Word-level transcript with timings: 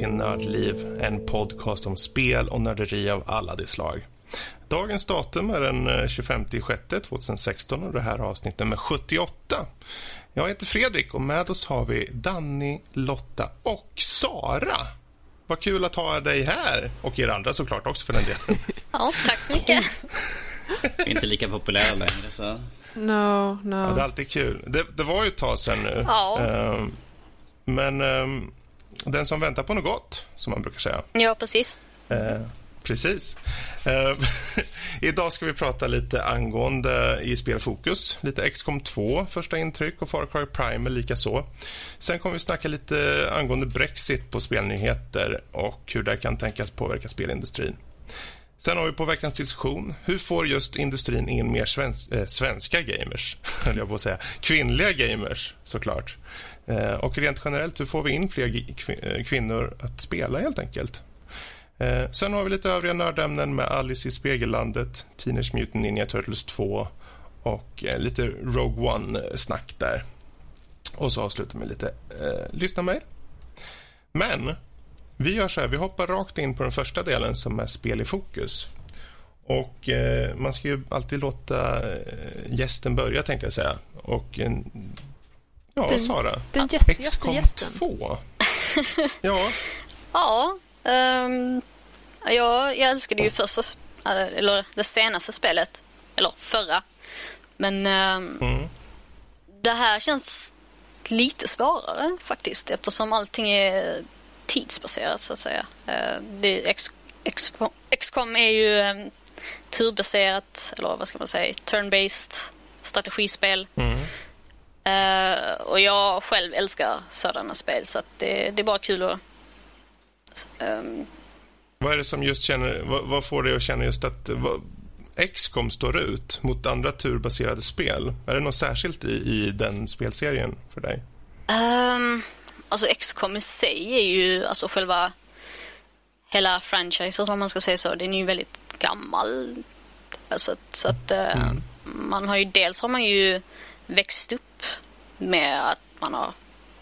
till 0.00 0.08
Nördliv, 0.08 0.98
en 1.00 1.26
podcast 1.26 1.86
om 1.86 1.96
spel 1.96 2.48
och 2.48 2.60
nörderi 2.60 3.10
av 3.10 3.22
alla 3.26 3.56
de 3.56 3.66
slag. 3.66 4.06
Dagens 4.68 5.06
datum 5.06 5.50
är 5.50 5.60
den 5.60 6.08
25 6.08 6.44
6 6.50 7.08
2016 7.08 7.82
och 7.82 7.92
det 7.92 8.00
här 8.00 8.14
är 8.14 8.22
avsnitt 8.22 8.58
nummer 8.58 8.76
78. 8.76 9.66
Jag 10.32 10.48
heter 10.48 10.66
Fredrik 10.66 11.14
och 11.14 11.20
med 11.20 11.50
oss 11.50 11.66
har 11.66 11.84
vi 11.84 12.08
Danny, 12.12 12.80
Lotta 12.92 13.50
och 13.62 13.92
Sara. 13.94 14.76
Vad 15.46 15.60
kul 15.60 15.84
att 15.84 15.94
ha 15.94 16.20
dig 16.20 16.42
här 16.42 16.90
och 17.02 17.18
er 17.18 17.28
andra 17.28 17.52
såklart 17.52 17.86
också 17.86 18.06
för 18.06 18.12
den 18.12 18.24
delen. 18.24 18.62
Ja, 18.92 19.12
tack 19.26 19.40
så 19.40 19.52
mycket. 19.52 19.84
Inte 21.06 21.26
lika 21.26 21.48
populär 21.48 21.96
längre 21.96 22.30
så. 22.30 22.58
No, 22.94 23.58
no. 23.64 23.76
Ja, 23.76 23.92
det 23.94 24.00
är 24.00 24.04
alltid 24.04 24.30
kul. 24.30 24.64
Det, 24.66 24.84
det 24.96 25.02
var 25.02 25.22
ju 25.22 25.28
ett 25.28 25.36
tag 25.36 25.58
sen 25.58 25.82
nu. 25.82 26.04
Ja. 26.08 26.38
Ehm, 26.40 26.92
men 27.64 28.00
ehm, 28.00 28.50
den 29.04 29.26
som 29.26 29.40
väntar 29.40 29.62
på 29.62 29.74
något 29.74 29.84
gott, 29.84 30.26
som 30.36 30.50
man 30.50 30.62
brukar 30.62 30.78
säga. 30.78 31.02
Ja, 31.12 31.36
precis. 31.38 31.78
Eh, 32.08 32.40
precis. 32.82 33.36
Eh, 33.84 34.18
idag 35.08 35.32
ska 35.32 35.46
vi 35.46 35.52
prata 35.52 35.86
lite 35.86 36.24
angående 36.24 37.20
i 37.22 37.36
spelfokus. 37.36 38.18
Lite 38.20 38.50
XCOM 38.50 38.80
2, 38.80 39.26
första 39.30 39.58
intryck 39.58 40.02
och 40.02 40.08
Far 40.08 40.26
Cry 40.26 40.46
Primal 40.46 40.92
lika 40.92 41.16
så. 41.16 41.44
Sen 41.98 42.18
kommer 42.18 42.32
vi 42.32 42.38
snacka 42.38 42.68
lite 42.68 43.30
angående 43.38 43.66
Brexit 43.66 44.30
på 44.30 44.40
spelnyheter 44.40 45.40
och 45.52 45.92
hur 45.94 46.02
det 46.02 46.16
kan 46.16 46.36
tänkas 46.36 46.70
påverka 46.70 47.08
spelindustrin. 47.08 47.76
Sen 48.58 48.76
har 48.76 48.86
vi 48.86 48.92
på 48.92 49.04
veckans 49.04 49.34
diskussion, 49.34 49.94
hur 50.04 50.18
får 50.18 50.46
just 50.46 50.76
industrin 50.76 51.28
in 51.28 51.52
mer 51.52 51.64
svens 51.64 52.08
äh, 52.08 52.26
svenska 52.26 52.82
gamers? 52.82 53.36
höll 53.64 53.76
jag 53.76 53.88
på 53.88 53.94
att 53.94 54.00
säga. 54.00 54.18
Kvinnliga 54.40 54.92
gamers, 54.92 55.54
såklart. 55.64 56.16
Eh, 56.70 56.94
och 56.94 57.18
rent 57.18 57.40
generellt, 57.44 57.80
hur 57.80 57.84
får 57.84 58.02
vi 58.02 58.12
in 58.12 58.28
fler 58.28 58.64
eh, 59.02 59.24
kvinnor 59.24 59.76
att 59.80 60.00
spela 60.00 60.38
helt 60.38 60.58
enkelt? 60.58 61.02
Eh, 61.78 62.10
sen 62.10 62.32
har 62.32 62.44
vi 62.44 62.50
lite 62.50 62.70
övriga 62.70 62.94
nördämnen 62.94 63.54
med 63.54 63.64
Alice 63.64 64.08
i 64.08 64.10
Spegellandet, 64.10 65.06
Teenage 65.16 65.54
Mutant 65.54 65.74
Ninja 65.74 66.06
Turtles 66.06 66.44
2 66.44 66.88
och 67.42 67.84
eh, 67.84 67.98
lite 67.98 68.26
Rogue 68.26 68.90
One-snack 68.90 69.74
där. 69.78 70.04
Och 70.96 71.12
så 71.12 71.22
avslutar 71.22 71.52
vi 71.52 71.58
med 71.58 71.68
lite 71.68 71.94
eh, 72.20 72.52
lyssna 72.52 72.82
mejl. 72.82 73.00
Men 74.12 74.54
vi 75.16 75.34
gör 75.34 75.48
så 75.48 75.60
här, 75.60 75.68
vi 75.68 75.76
hoppar 75.76 76.06
rakt 76.06 76.38
in 76.38 76.54
på 76.54 76.62
den 76.62 76.72
första 76.72 77.02
delen 77.02 77.36
som 77.36 77.60
är 77.60 77.66
spel 77.66 78.00
i 78.00 78.04
fokus. 78.04 78.68
Och 79.44 79.88
eh, 79.88 80.36
Man 80.36 80.52
ska 80.52 80.68
ju 80.68 80.82
alltid 80.88 81.20
låta 81.20 81.90
eh, 81.92 81.98
gästen 82.48 82.96
börja, 82.96 83.22
tänkte 83.22 83.46
jag 83.46 83.52
säga. 83.52 83.78
Och 83.94 84.40
eh, 84.40 84.50
Ja, 85.74 85.86
Den- 85.88 86.00
Sara. 86.00 86.40
Den 86.52 86.66
gästigaste 86.66 87.02
XCOM 87.16 87.34
gästen. 87.34 87.68
2. 87.78 88.18
ja, 89.20 89.48
Ja, 90.12 90.58
ehm, 90.84 91.62
jag, 92.26 92.78
jag 92.78 92.90
älskade 92.90 93.22
ju 93.22 93.30
första, 93.30 93.60
s- 93.60 93.76
äh, 94.06 94.12
eller 94.12 94.66
det 94.74 94.84
senaste 94.84 95.32
spelet. 95.32 95.82
Eller 96.16 96.32
förra. 96.38 96.82
Men 97.56 97.86
ehm, 97.86 98.38
mm. 98.40 98.68
det 99.62 99.70
här 99.72 100.00
känns 100.00 100.54
lite 101.04 101.48
svårare 101.48 102.16
faktiskt 102.22 102.70
eftersom 102.70 103.12
allting 103.12 103.50
är 103.50 104.02
tidsbaserat 104.46 105.20
så 105.20 105.32
att 105.32 105.38
säga. 105.38 105.66
Eh, 105.86 106.74
XCOM, 107.34 107.70
XCOM 108.00 108.36
är 108.36 108.48
ju 108.50 108.80
um, 108.90 109.10
turbaserat, 109.70 110.72
eller 110.78 110.88
vad 110.96 111.08
ska 111.08 111.18
man 111.18 111.26
säga, 111.28 111.54
turn-based 111.64 112.50
strategispel. 112.82 113.66
Mm. 113.76 113.98
Eh, 114.84 115.52
och 115.60 115.80
jag 115.80 116.22
själv 116.22 116.54
älskar 116.54 117.00
sådana 117.10 117.54
spel 117.54 117.86
så 117.86 118.02
det, 118.18 118.50
det 118.50 118.62
är 118.62 118.64
bara 118.64 118.78
kul 118.78 119.02
att... 119.02 119.18
ehm, 120.58 121.06
Vad 121.78 121.92
är 121.92 121.96
det 121.96 122.04
som 122.04 122.22
just 122.22 122.42
känner, 122.44 122.82
vad, 122.84 123.04
vad 123.04 123.24
får 123.24 123.42
dig 123.42 123.56
att 123.56 123.62
känna 123.62 123.84
just 123.84 124.04
att 124.04 124.28
vad, 124.28 124.60
XCOM 125.34 125.70
står 125.70 125.98
ut 125.98 126.38
mot 126.42 126.66
andra 126.66 126.92
turbaserade 126.92 127.62
spel? 127.62 128.14
Är 128.26 128.34
det 128.34 128.40
något 128.40 128.54
särskilt 128.54 129.04
i, 129.04 129.12
i 129.12 129.50
den 129.50 129.88
spelserien 129.88 130.56
för 130.74 130.80
dig? 130.80 131.02
Um, 131.96 132.22
alltså 132.68 132.86
XCOM 132.98 133.36
i 133.36 133.40
sig 133.40 133.92
är 133.92 134.02
ju 134.04 134.44
alltså 134.46 134.68
själva 134.68 135.12
hela 136.28 136.60
franchisen 136.60 137.28
om 137.30 137.38
man 137.38 137.48
ska 137.50 137.60
säga 137.60 137.78
så. 137.78 137.94
Den 137.94 138.14
är 138.14 138.18
ju 138.18 138.24
väldigt 138.24 138.58
gammal. 138.78 139.56
Alltså, 140.28 140.56
så 140.70 140.88
att 140.88 141.10
eh, 141.10 141.52
man 141.84 142.28
har 142.28 142.36
ju 142.36 142.44
dels 142.44 142.80
har 142.80 142.88
man 142.88 143.04
ju 143.04 143.42
växt 143.90 144.32
upp 144.32 144.62
med 145.18 145.70
att 145.70 145.80
man 145.98 146.14
har 146.14 146.32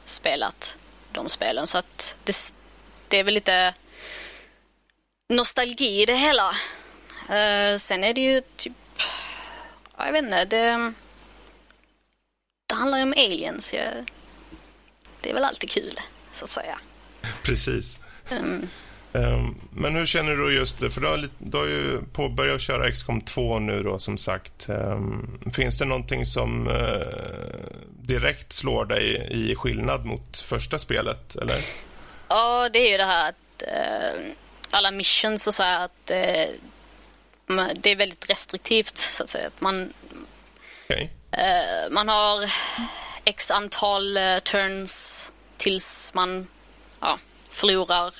spelat 0.04 0.76
de 1.12 1.28
spelen 1.28 1.66
så 1.66 1.78
att 1.78 2.16
det, 2.24 2.54
det 3.08 3.19
är 3.19 3.24
väl 3.24 3.34
lite 3.34 3.74
nostalgi 5.28 6.02
i 6.02 6.06
det 6.06 6.14
hela. 6.14 6.50
Eh, 7.28 7.76
sen 7.76 8.04
är 8.04 8.14
det 8.14 8.20
ju 8.20 8.42
typ, 8.56 8.72
ja, 9.97 10.06
jag 10.06 10.12
vet 10.12 10.24
inte, 10.24 10.44
det, 10.44 10.92
det 12.66 12.74
handlar 12.74 12.98
ju 12.98 13.04
om 13.04 13.12
aliens. 13.12 13.74
Jag, 13.74 14.10
det 15.20 15.30
är 15.30 15.34
väl 15.34 15.44
alltid 15.44 15.70
kul, 15.70 15.92
så 16.32 16.44
att 16.44 16.50
säga. 16.50 16.78
Precis. 17.42 17.98
Mm. 18.30 18.68
Ehm, 19.12 19.54
men 19.70 19.94
hur 19.94 20.06
känner 20.06 20.36
du 20.36 20.54
just 20.54 20.78
det? 20.78 20.91
För 20.91 21.00
du 21.00 21.06
har, 21.06 21.28
du 21.38 21.56
har 21.56 21.66
ju 21.66 22.02
påbörjat 22.12 22.60
köra 22.60 22.92
XCOM 22.92 23.20
2 23.20 23.58
nu 23.58 23.82
då, 23.82 23.98
som 23.98 24.19
sagt. 24.19 24.69
Ehm, 24.69 25.41
finns 25.52 25.78
det 25.78 25.84
någonting 25.84 26.26
som 26.26 26.69
eh, 26.69 27.78
direkt 27.91 28.52
slår 28.52 28.84
dig 28.84 29.28
i 29.30 29.54
skillnad 29.54 30.04
mot 30.04 30.38
första 30.38 30.78
spelet, 30.78 31.36
eller? 31.36 31.60
Ja, 32.28 32.68
det 32.68 32.78
är 32.78 32.91
ju 32.91 32.97
det 32.97 33.04
här 33.04 33.28
att 33.28 33.62
eh, 33.62 34.32
alla 34.70 34.91
missions 34.91 35.47
och 35.47 35.54
så 35.54 35.62
här 35.62 35.84
att 35.84 36.10
eh, 36.10 36.54
det 37.74 37.91
är 37.91 37.97
väldigt 37.97 38.30
restriktivt, 38.30 38.98
så 38.98 39.24
att 39.24 39.30
säga. 39.30 39.47
Att 39.47 39.60
man, 39.60 39.92
eh, 40.88 41.91
man 41.91 42.08
har 42.08 42.50
x 43.24 43.50
antal 43.50 44.18
turns 44.44 45.32
tills 45.56 46.10
man 46.14 46.47
ja, 47.00 47.18
förlorar. 47.50 48.14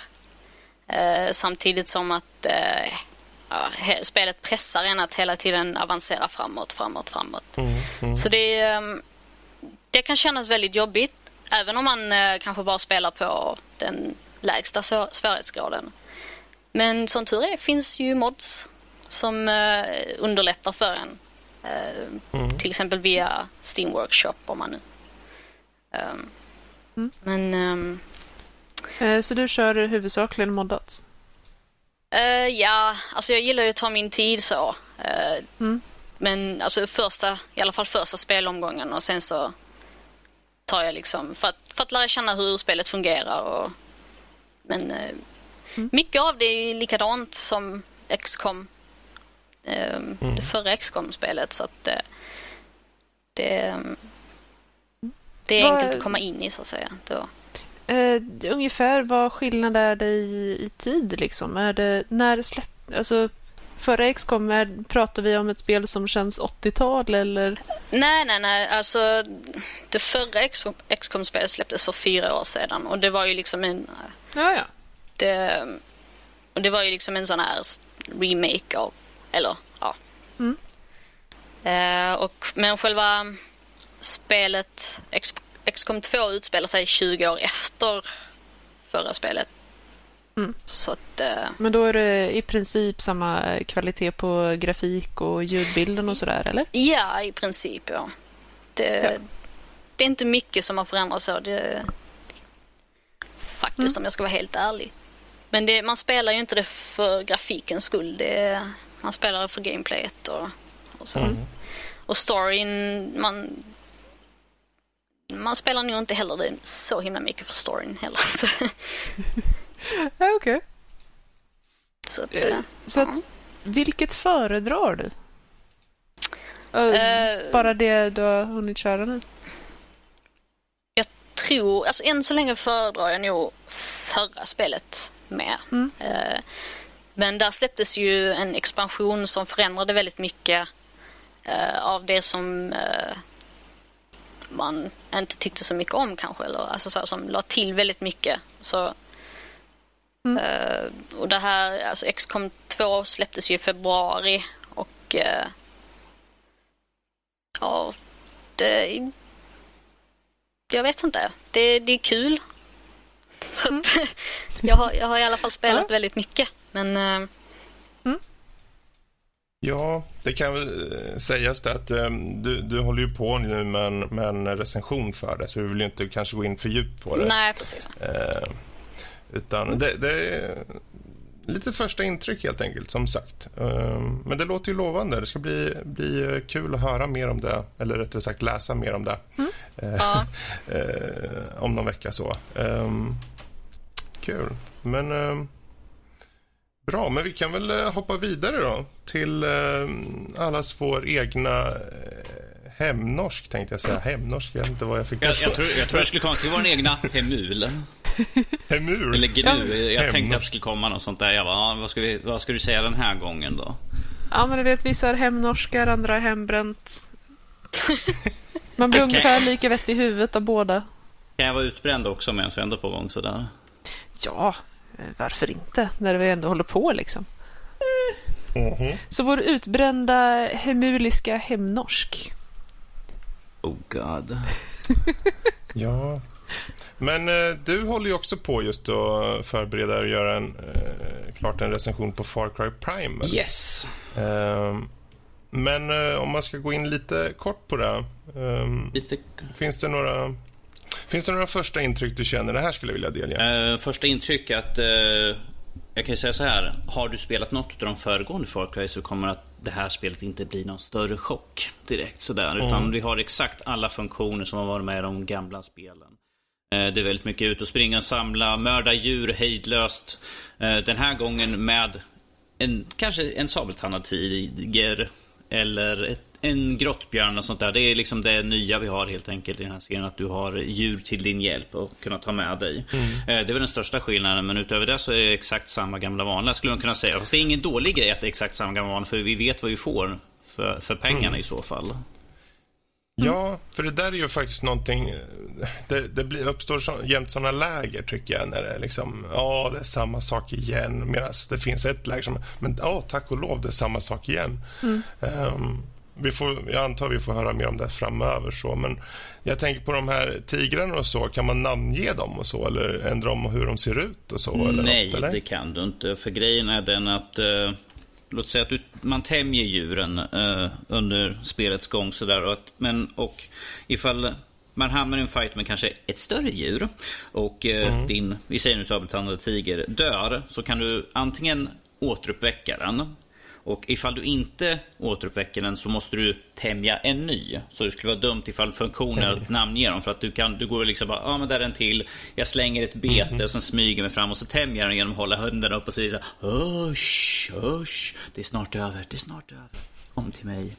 Eh, 0.89 1.31
samtidigt 1.33 1.89
som 1.89 2.11
att 2.11 2.47
eh, 2.47 2.93
ja, 3.49 3.69
he- 3.79 4.03
spelet 4.03 4.43
pressar 4.43 4.85
en 4.85 5.01
att 5.01 5.15
hela 5.15 5.37
tiden 5.37 5.77
avancera 5.77 6.29
framåt, 6.29 6.73
framåt, 6.73 7.11
framåt. 7.11 7.57
Mm, 7.57 7.75
mm. 8.03 8.17
Så 8.17 8.29
det, 8.29 8.61
ehm, 8.61 9.03
det 9.91 10.03
kan 10.03 10.17
kännas 10.17 10.49
väldigt 10.51 10.75
jobbigt 10.75 11.17
även 11.51 11.77
om 11.77 11.85
man 11.85 12.13
eh, 12.13 12.39
kanske 12.41 12.63
bara 12.63 12.79
spelar 12.79 13.11
på 13.11 13.59
den 13.79 14.15
lägsta 14.41 14.81
svå- 14.81 15.09
svårighetsgraden. 15.13 15.93
Men 16.73 17.09
som 17.09 17.25
tur 17.25 17.43
är 17.45 17.57
finns 17.57 18.01
ju 18.01 18.15
mods 18.15 18.69
som 19.09 19.49
eh, 19.49 19.85
underlättar 20.19 20.73
för 20.73 20.95
en. 20.95 21.19
Eh, 21.65 22.07
Mm. 22.33 22.59
Till 22.59 22.71
exempel 22.71 22.99
via 22.99 23.49
Steam 23.77 23.93
Workshop 23.93 24.35
om 24.47 24.59
man 24.59 24.71
nu. 24.71 24.79
Ehm, 25.93 26.31
Mm. 26.97 27.11
Men 27.23 27.55
ehm, 27.55 28.01
Eh, 28.03 28.08
Så 29.23 29.35
du 29.35 29.49
kör 29.49 29.75
huvudsakligen 29.87 30.53
moddat? 30.55 31.03
eh, 32.11 32.47
ja, 32.49 32.97
alltså 33.15 33.33
jag 33.33 33.43
gillar 33.43 33.63
ju 33.63 33.71
att 33.71 33.77
ta 33.77 33.91
min 33.91 34.11
tid 34.11 34.45
så. 34.45 34.75
Eh, 34.99 35.45
Mm. 35.59 35.81
Men 36.21 36.63
alltså 36.63 36.87
första, 36.87 37.39
i 37.55 37.61
alla 37.61 37.73
fall 37.73 37.87
första 37.87 38.17
spelomgången 38.17 38.93
och 38.93 39.03
sen 39.03 39.21
så 39.21 39.53
tar 40.65 40.83
jag 40.83 40.95
liksom 40.95 41.35
för 41.35 41.49
att, 41.49 41.57
för 41.75 41.83
att 41.83 41.93
lära 41.93 42.09
känna 42.09 42.35
hur 42.35 42.57
spelet 42.57 42.89
fungerar. 42.89 43.41
Och, 43.43 43.71
men 44.63 44.91
eh, 44.91 45.11
Mm. 45.77 45.91
mycket 45.93 46.23
av 46.23 46.39
det 46.39 46.45
är 46.45 46.75
likadant 46.75 47.35
som 47.35 47.83
XCOM. 48.23 48.69
Eh, 49.65 49.99
Det 50.37 50.43
förra 50.43 50.77
XCOM-spelet 50.77 51.53
så 51.53 51.65
att 51.65 51.87
eh, 51.89 51.95
det, 53.35 53.75
det 55.47 55.61
är 55.61 55.63
Vad- 55.63 55.73
enkelt 55.79 55.95
att 55.97 56.03
komma 56.03 56.19
in 56.19 56.43
i 56.43 56.51
så 56.51 56.61
att 56.61 56.67
säga. 56.67 56.89
Då. 57.07 57.29
Eh, 57.89 58.23
ungefär 58.53 59.03
vad 59.03 59.33
skillnad 59.33 59.77
är 59.77 59.97
det 59.97 60.07
i, 60.07 60.59
i 60.67 60.71
tid 60.77 61.21
liksom? 61.21 61.57
Är 61.57 61.73
det, 61.73 62.05
när 62.09 62.43
släpp, 62.43 62.95
alltså 62.97 63.29
förra 63.79 64.13
XCOM, 64.15 64.51
är, 64.51 64.85
pratar 64.89 65.23
vi 65.23 65.37
om 65.37 65.49
ett 65.49 65.59
spel 65.59 65.89
som 65.89 66.09
känns 66.09 66.41
80-tal 66.41 67.15
eller? 67.15 67.57
Nej, 67.91 68.25
nej, 68.25 68.41
nej. 68.41 68.69
Alltså, 68.69 69.25
det 69.89 69.99
förra 69.99 70.41
XCOM- 70.41 70.97
XCOM-spelet 71.01 71.51
släpptes 71.51 71.85
för 71.85 71.93
fyra 71.93 72.35
år 72.35 72.45
sedan 72.45 72.87
och 72.87 72.99
det 72.99 73.11
var 73.11 73.27
ju 73.27 73.35
liksom 73.35 73.65
en 73.65 73.87
Ja, 74.35 74.53
ja. 74.53 74.63
det, 75.17 75.65
och 76.55 76.63
det 76.63 76.71
var 76.71 76.83
ju 76.83 76.91
liksom 76.91 77.17
en 77.17 77.27
sån 77.27 77.41
här 77.41 77.61
remake 78.21 78.79
av, 78.79 78.93
eller 79.33 79.57
ja. 79.81 79.95
Mm. 80.39 80.57
Eh, 81.65 82.15
och, 82.21 82.47
men 82.55 82.79
själva 82.79 83.27
spelet 84.01 85.01
X, 85.11 85.35
XCOM 85.75 86.01
2 86.01 86.31
utspelar 86.33 86.67
sig 86.67 86.87
20 86.87 87.29
år 87.29 87.39
efter 87.41 88.05
förra 88.87 89.15
spelet. 89.15 89.49
Mm. 90.37 90.55
Att, 90.89 91.21
eh, 91.21 91.49
Men 91.59 91.73
då 91.73 91.85
är 91.85 91.93
det 91.93 92.37
i 92.37 92.43
princip 92.43 93.01
samma 93.03 93.59
kvalitet 93.67 94.11
på 94.11 94.57
grafik 94.59 95.21
och 95.21 95.45
ljudbilden 95.45 96.09
och 96.09 96.17
sådär, 96.17 96.43
eller? 96.47 96.65
ja, 96.73 97.23
i 97.23 97.33
princip 97.33 97.91
ja. 97.91 98.11
Det, 98.75 99.01
Ja. 99.03 99.11
det 99.97 100.05
är 100.05 100.09
inte 100.09 100.25
mycket 100.25 100.65
som 100.65 100.79
har 100.79 100.85
förändrats 100.85 101.25
så. 101.25 101.41
Det, 101.41 101.83
faktiskt 103.39 103.97
om 103.97 104.05
jag 104.05 104.13
ska 104.13 104.23
vara 104.23 104.33
helt 104.33 104.57
ärlig. 104.57 104.93
Men 105.51 105.67
det, 105.67 105.83
man 105.83 105.97
spelar 105.97 106.33
ju 106.33 106.39
inte 106.39 106.55
det 106.55 106.63
för 106.67 107.23
grafikens 107.23 107.85
skull. 107.85 108.17
Det, 108.17 108.63
man 109.01 109.13
spelar 109.13 109.43
det 109.43 109.49
för 109.49 109.61
gameplayet 109.61 110.29
och, 110.29 110.49
och 110.99 111.09
så. 111.09 111.37
Och 112.07 112.17
storyn, 112.17 113.13
man, 113.21 113.51
man 115.33 115.57
spelar 115.57 115.83
nog 115.83 115.99
inte 115.99 116.15
heller 116.15 116.37
det 116.37 116.55
så 116.63 117.01
himla 117.01 117.21
mycket 117.21 117.47
för 117.47 117.55
storyn 117.55 117.99
heller. 118.03 118.21
Okej. 120.37 120.61
så 122.07 122.23
att, 122.23 122.35
eh, 122.35 122.57
Så 122.87 123.01
att, 123.01 123.17
vilket 123.63 124.13
föredrar 124.13 124.97
du? 124.97 125.11
Eh, 126.79 127.53
Bara 127.53 127.75
det 127.75 128.11
du 128.11 128.23
har 128.23 128.45
hunnit 128.45 128.79
köra 128.79 129.05
nu? 129.05 129.21
tror, 131.35 131.87
alltså 131.87 132.05
än 132.05 132.25
så 132.25 132.35
länge 132.35 132.57
föredrar 132.57 133.09
jag 133.09 133.21
nog 133.21 133.53
förra 133.67 134.47
spelet 134.47 135.13
mer. 135.29 135.61
Mm. 135.73 135.91
Eh, 135.99 136.39
men 137.15 137.39
där 137.39 137.51
släpptes 137.51 137.97
ju 137.97 138.33
en 138.33 138.55
expansion 138.55 139.27
som 139.27 139.47
förändrade 139.47 139.93
väldigt 139.93 140.19
mycket 140.19 140.69
av 141.83 142.05
det 142.05 142.23
som 142.23 142.75
man 144.49 144.91
inte 145.15 145.37
tyckte 145.37 145.65
så 145.65 145.75
mycket 145.75 145.95
om 145.95 146.17
kanske. 146.17 146.45
Eller, 146.45 146.59
alltså 146.59 146.91
så, 146.91 147.07
som 147.07 147.29
la 147.29 147.43
till 147.43 147.75
väldigt 147.75 148.01
mycket. 148.01 148.41
Så, 148.61 148.95
Mm. 150.25 150.39
eh, 150.45 151.17
och 151.19 151.29
det 151.29 151.39
här, 151.39 151.81
alltså 151.85 152.07
XCOM 152.17 152.51
2 152.69 153.05
släpptes 153.05 153.51
ju 153.51 153.55
i 153.55 153.59
februari 153.59 154.45
och 154.75 155.15
eh, 155.15 155.47
ja, 157.61 157.95
det 158.57 159.11
jag 160.73 160.83
vet 160.83 161.03
inte. 161.05 161.33
Det, 161.51 161.79
det 161.79 161.93
är 161.93 161.99
kul. 161.99 162.41
Så 163.41 163.75
att, 163.79 163.87
jag, 164.61 164.77
har, 164.77 164.93
jag 164.93 165.07
har 165.07 165.19
i 165.19 165.23
alla 165.23 165.37
fall 165.37 165.51
spelat 165.51 165.85
Ja. 165.89 165.93
väldigt 165.93 166.17
mycket. 166.17 166.53
Men 166.73 166.97
eh, 166.97 167.29
Ja, 169.61 170.03
det 170.25 170.33
kan 170.33 170.55
väl 170.55 170.93
eh, 170.93 171.17
sägas 171.17 171.67
att 171.67 171.91
eh, 171.91 172.11
du, 172.35 172.61
du 172.61 172.81
håller 172.81 173.03
ju 173.03 173.15
på 173.15 173.39
nu 173.39 173.65
med 173.65 173.87
en, 173.87 173.99
med 174.01 174.29
en 174.29 174.47
recension 174.47 175.13
för 175.13 175.37
det, 175.39 175.49
så 175.49 175.61
vi 175.61 175.69
vill 175.69 175.79
ju 175.81 175.85
inte 175.85 176.09
kanske 176.09 176.37
gå 176.37 176.45
in 176.45 176.57
för 176.59 176.69
djupt 176.69 177.05
på 177.05 177.17
det. 177.17 177.25
nej, 177.25 177.55
precis. 177.59 177.89
Eh, 178.01 178.49
utan 179.33 179.79
det, 179.79 179.97
det 180.01 180.35
är 180.35 180.65
lite 181.47 181.73
första 181.73 182.05
intryck 182.05 182.45
helt 182.45 182.61
enkelt, 182.61 182.91
som 182.91 183.07
sagt. 183.07 183.49
Eh, 183.57 184.01
men 184.25 184.39
det 184.39 184.45
låter 184.45 184.73
ju 184.73 184.77
lovande. 184.79 185.21
Det 185.21 185.27
ska 185.27 185.39
bli, 185.39 185.75
bli 185.85 186.23
eh, 186.35 186.41
kul 186.47 186.75
att 186.75 186.81
höra 186.81 187.07
mer 187.07 187.29
om 187.29 187.41
det, 187.41 187.63
eller 187.79 187.99
rättare 187.99 188.23
sagt 188.23 188.43
läsa 188.43 188.75
mer 188.75 188.93
om 188.95 189.05
det. 189.05 189.19
Eh, 189.77 189.95
Ja. 189.99 190.27
eh, 190.75 191.63
om 191.63 191.75
någon 191.75 191.87
vecka 191.87 192.13
så. 192.13 192.33
Eh, 192.55 192.93
kul. 194.21 194.49
Men 194.83 195.49
bra, 196.91 197.09
men 197.09 197.25
vi 197.25 197.33
kan 197.33 197.53
väl 197.53 197.71
eh, 197.71 197.93
hoppa 197.93 198.17
vidare 198.17 198.57
då 198.57 198.85
till 199.05 199.43
eh, 199.43 199.49
allas 200.47 200.75
vår 200.79 201.09
egna 201.09 201.67
eh, 201.67 201.75
hemnorsk 202.79 203.49
tänkte 203.49 203.75
jag 203.75 203.81
säga. 203.81 203.99
Hemnorsk, 203.99 204.51
jag 204.53 204.61
vet 204.61 204.71
inte 204.71 204.85
vad 204.85 204.99
jag 204.99 205.07
fick 205.07 205.25
Jag, 205.25 205.35
jag, 205.41 205.55
tror, 205.55 205.67
jag 205.79 205.89
tror 205.89 206.01
det 206.01 206.07
skulle 206.07 206.21
komma 206.21 206.35
till 206.35 206.51
vår 206.51 206.67
egna 206.67 206.99
Hemul. 207.13 207.69
Hemur. 208.69 209.15
Eller 209.15 209.29
GNU. 209.29 209.93
Jag 209.93 210.03
Hem. 210.03 210.13
tänkte 210.13 210.37
att 210.37 210.43
det 210.43 210.47
skulle 210.47 210.61
komma 210.61 210.89
något 210.89 211.03
sånt 211.03 211.19
där. 211.19 211.33
Jag 211.33 211.47
bara, 211.47 211.75
vad, 211.75 211.91
ska 211.91 212.01
vi, 212.01 212.19
vad 212.25 212.41
ska 212.41 212.53
du 212.53 212.59
säga 212.59 212.83
den 212.83 212.95
här 212.95 213.15
gången 213.15 213.57
då? 213.57 213.77
Ja, 214.31 214.47
men 214.47 214.59
du 214.59 214.65
vet, 214.65 214.87
vissa 214.87 215.09
är 215.09 215.15
hemnorskar, 215.15 215.87
andra 215.87 216.17
är 216.17 216.21
hembränt. 216.21 217.11
Man 218.77 218.91
blir 218.91 219.01
Okej. 219.05 219.09
ungefär 219.09 219.41
lika 219.41 219.69
vett 219.69 219.89
i 219.89 219.95
huvudet 219.95 220.37
av 220.37 220.43
båda. 220.43 220.83
Kan 221.37 221.47
jag 221.47 221.55
vara 221.55 221.65
utbränd 221.65 222.07
också 222.07 222.33
medan 222.33 222.51
vi 222.57 222.63
ändå 222.63 222.77
på 222.77 222.89
gång 222.91 223.11
sådär? 223.11 223.47
Ja, 224.25 224.55
varför 225.17 225.51
inte? 225.51 225.89
När 225.99 226.15
vi 226.15 226.31
ändå 226.31 226.49
håller 226.49 226.65
på 226.65 226.93
liksom. 226.93 227.25
Mhm. 228.55 228.97
Så 229.09 229.23
vår 229.23 229.41
utbrända 229.41 230.49
hemuliska 230.53 231.37
hemnorsk. 231.37 232.33
Oh 233.61 233.77
god. 233.89 234.39
Ja. 235.73 236.21
Men 236.99 237.29
eh, 237.29 237.57
du 237.65 237.83
håller 237.87 238.07
ju 238.07 238.15
också 238.15 238.37
på 238.37 238.63
just 238.63 238.89
att 238.89 239.47
förbereda 239.47 239.99
och 239.99 240.09
göra 240.09 240.37
en, 240.37 240.57
eh, 240.75 241.35
klart 241.35 241.61
en 241.61 241.71
recension 241.71 242.13
på 242.13 242.25
Far 242.25 242.51
Cry 242.57 242.71
Primal. 242.81 243.35
Yes. 243.35 243.89
Eh, 244.17 244.79
men 245.51 245.91
eh, 245.91 246.23
om 246.23 246.31
man 246.31 246.43
ska 246.43 246.59
gå 246.59 246.73
in 246.73 246.91
lite 246.91 247.33
kort 247.39 247.69
på 247.69 247.77
det. 247.77 248.05
Eh, 248.37 248.95
Lite... 248.95 249.17
finns, 249.55 249.79
det 249.79 249.89
några, 249.89 250.35
finns 251.09 251.27
det 251.27 251.33
några 251.33 251.47
första 251.47 251.83
intryck 251.83 252.17
du 252.17 252.25
känner? 252.25 252.53
Det 252.53 252.61
här 252.61 252.73
skulle 252.73 252.93
jag 252.93 252.95
vilja 252.95 253.11
delge. 253.11 253.71
Eh, 253.73 253.77
första 253.77 254.07
intryck 254.07 254.51
att... 254.51 254.79
eh, 254.79 254.87
jag 255.95 256.05
kan 256.07 256.13
ju 256.13 256.17
säga 256.17 256.33
så 256.33 256.45
här. 256.45 256.73
Har 256.89 257.09
du 257.09 257.19
spelat 257.19 257.51
något 257.51 257.73
av 257.73 257.79
de 257.87 257.97
föregående 257.97 258.47
Far 258.47 258.71
Cry 258.73 258.89
så 258.89 259.03
kommer 259.03 259.29
att 259.29 259.53
det 259.63 259.71
här 259.71 259.89
spelet 259.89 260.23
inte 260.23 260.45
bli 260.45 260.65
någon 260.65 260.79
större 260.79 261.17
chock 261.17 261.71
direkt 261.87 262.21
sådär. 262.21 262.67
Utan 262.67 262.91
vi 262.91 263.01
har 263.01 263.17
exakt 263.17 263.63
alla 263.65 263.89
funktioner 263.89 264.45
som 264.45 264.59
har 264.59 264.67
varit 264.67 264.85
med 264.85 264.99
i 264.99 265.03
de 265.03 265.27
gamla 265.27 265.63
spelen. 265.63 266.09
Eh, 266.75 266.87
Det 266.93 267.01
är 267.01 267.05
väldigt 267.05 267.25
mycket 267.25 267.47
ut 267.47 267.61
och 267.61 267.69
springa 267.69 268.01
samla, 268.01 268.57
mörda 268.57 268.93
djur 268.93 269.33
hejdlöst. 269.33 270.21
Den 270.59 270.97
här 270.97 271.15
gången 271.15 271.65
med 271.65 272.01
en, 272.59 272.85
kanske 272.97 273.31
en 273.31 273.49
sabeltandad 273.49 274.05
tiger 274.05 275.09
eller 275.51 276.03
ett, 276.05 276.28
en 276.41 276.79
grottbjörn 276.79 277.39
och 277.39 277.45
sånt 277.45 277.61
där. 277.61 277.73
Det 277.73 277.81
är 277.81 277.95
liksom 277.95 278.23
det 278.23 278.43
nya 278.43 278.79
vi 278.79 278.87
har 278.87 279.07
helt 279.07 279.29
enkelt 279.29 279.61
i 279.61 279.63
den 279.63 279.73
här 279.73 279.81
serien. 279.81 280.05
Att 280.05 280.17
du 280.17 280.27
har 280.27 280.57
djur 280.57 280.99
till 280.99 281.23
din 281.23 281.41
hjälp 281.41 281.75
och 281.75 281.93
kunna 282.03 282.19
ta 282.19 282.33
med 282.33 282.59
dig. 282.59 282.85
Eh, 282.93 283.27
Det 283.27 283.33
är 283.33 283.45
väl 283.45 283.59
den 283.59 283.69
största 283.69 284.01
skillnaden. 284.01 284.47
Men 284.47 284.57
utöver 284.57 284.87
det 284.87 284.99
så 284.99 285.13
är 285.13 285.17
det 285.17 285.35
exakt 285.35 285.69
samma 285.69 285.99
gamla 285.99 286.25
vanliga 286.25 286.55
skulle 286.55 286.71
man 286.73 286.81
kunna 286.81 286.95
säga. 286.95 287.19
Fast 287.19 287.31
det 287.31 287.37
är 287.39 287.43
ingen 287.43 287.61
dålig 287.61 287.97
grej 287.97 288.11
att 288.11 288.21
det 288.21 288.27
är 288.27 288.29
exakt 288.29 288.55
samma 288.55 288.73
gamla 288.73 288.93
vanliga. 288.93 289.09
För 289.11 289.17
vi 289.17 289.35
vet 289.35 289.63
vad 289.63 289.71
vi 289.71 289.77
får 289.77 290.19
för, 290.47 290.81
för 290.81 290.95
pengarna 290.95 291.39
i 291.39 291.43
så 291.43 291.63
fall. 291.63 291.85
Ja, 293.21 293.59
för 293.73 293.83
det 293.83 293.91
där 293.91 294.13
är 294.13 294.17
ju 294.17 294.29
faktiskt 294.29 294.63
någonting... 294.63 295.15
Det, 295.89 296.09
det 296.09 296.25
blir, 296.25 296.49
uppstår 296.49 296.79
så, 296.79 296.93
jämt 297.05 297.31
såna 297.31 297.51
läger, 297.51 298.03
tycker 298.03 298.35
jag, 298.35 298.49
när 298.49 298.63
det 298.63 298.69
är 298.75 298.79
liksom... 298.79 299.27
Ja, 299.33 299.71
det 299.73 299.79
är 299.79 299.85
samma 299.85 300.21
sak 300.21 300.53
igen. 300.53 301.11
Medan 301.11 301.33
det 301.51 301.59
finns 301.59 301.87
ett 301.87 302.07
läger 302.07 302.23
som... 302.23 302.39
Men 302.59 302.77
ja, 302.83 303.05
tack 303.09 303.31
och 303.31 303.39
lov, 303.39 303.61
det 303.61 303.69
är 303.69 303.73
samma 303.73 304.01
sak 304.01 304.29
igen. 304.29 304.61
Ehm, 305.21 305.83
vi 306.23 306.33
får, 306.33 306.71
jag 306.73 306.85
antar 306.85 307.09
vi 307.09 307.21
får 307.21 307.33
höra 307.33 307.53
mer 307.53 307.67
om 307.67 307.77
det 307.77 307.89
framöver. 307.89 308.51
Så, 308.51 308.75
men 308.75 309.01
jag 309.43 309.59
tänker 309.59 309.81
på 309.81 309.93
de 309.93 310.09
här 310.09 310.43
tigrarna 310.47 310.95
och 310.95 311.07
så. 311.07 311.29
Kan 311.29 311.47
man 311.47 311.63
namnge 311.63 312.13
dem 312.13 312.39
och 312.39 312.47
så? 312.47 312.67
Eller 312.67 312.99
ändra 312.99 313.31
om 313.31 313.47
hur 313.47 313.67
de 313.67 313.79
ser 313.79 313.99
ut 313.99 314.33
och 314.33 314.41
så? 314.41 314.69
Eller 314.69 314.83
Nej, 314.83 315.07
något, 315.07 315.15
eller? 315.15 315.31
det 315.31 315.41
kan 315.41 315.75
du 315.75 315.85
inte. 315.85 316.17
För 316.17 316.31
grejen 316.31 316.69
är 316.69 316.83
den 316.83 317.09
att... 317.09 317.39
Eh, 317.39 317.73
låt 318.31 318.49
säga 318.49 318.63
att 318.63 318.69
du, 318.69 318.81
man 319.01 319.23
tämjer 319.23 319.65
djuren 319.65 320.19
eh, 320.19 320.71
under 320.89 321.39
spelets 321.43 321.89
gång. 321.89 322.13
Sådär, 322.13 322.43
och 322.43 322.53
att, 322.53 322.73
men, 322.77 323.09
och 323.15 323.43
ifall 323.87 324.35
man 324.75 324.91
hamnar 324.91 325.19
i 325.19 325.21
en 325.21 325.29
fight 325.29 325.55
med 325.55 325.67
kanske 325.67 325.93
ett 326.07 326.19
större 326.19 326.51
djur 326.51 326.89
och 327.33 327.67
eh, 327.67 328.07
din, 328.07 328.37
vi 328.47 328.59
säger 328.59 328.77
nu 328.77 328.85
sabeltandade 328.85 329.39
tiger, 329.39 329.85
dör. 329.89 330.43
Så 330.49 330.63
kan 330.63 330.79
du 330.79 331.07
antingen 331.13 331.69
återuppväcka 332.01 332.77
den. 332.77 333.17
Och 333.69 333.85
ifall 333.89 334.15
du 334.15 334.23
inte 334.23 334.79
återuppväcker 334.99 335.63
den 335.63 335.77
så 335.77 335.89
måste 335.89 336.17
du 336.17 336.35
tämja 336.55 336.97
en 336.97 337.27
ny. 337.27 337.61
Så 337.71 337.85
det 337.85 337.91
skulle 337.91 338.13
vara 338.13 338.21
dumt 338.21 338.43
ifall 338.47 338.73
funktionen 338.73 339.25
är 339.25 339.33
att 339.33 339.49
namnge 339.49 339.91
dem. 339.91 340.03
För 340.03 340.11
att 340.11 340.21
du, 340.21 340.31
kan, 340.31 340.59
du 340.59 340.67
går 340.67 340.85
liksom 340.85 341.09
bara, 341.09 341.19
ja 341.19 341.25
ah, 341.25 341.39
men 341.39 341.49
där 341.49 341.61
är 341.61 341.65
en 341.65 341.73
till. 341.73 342.09
Jag 342.35 342.47
slänger 342.47 342.85
ett 342.85 342.95
bete 342.95 343.45
och 343.45 343.51
sen 343.51 343.61
smyger 343.61 344.03
mig 344.03 344.11
fram 344.11 344.31
och 344.31 344.37
så 344.37 344.45
tämjer 344.47 344.87
den 344.87 344.97
genom 344.97 345.13
att 345.13 345.19
hålla 345.19 345.37
hunden 345.37 345.73
upp 345.73 345.89
och 345.89 345.95
säger 345.95 346.09
så 346.09 346.17
här, 346.17 346.55
Usch, 346.91 347.53
usch, 347.65 348.15
det 348.35 348.41
är 348.41 348.45
snart 348.45 348.77
över, 348.77 349.05
det 349.11 349.17
är 349.17 349.19
snart 349.19 349.53
över. 349.53 349.69
Kom 350.15 350.33
till 350.33 350.47
mig. 350.47 350.77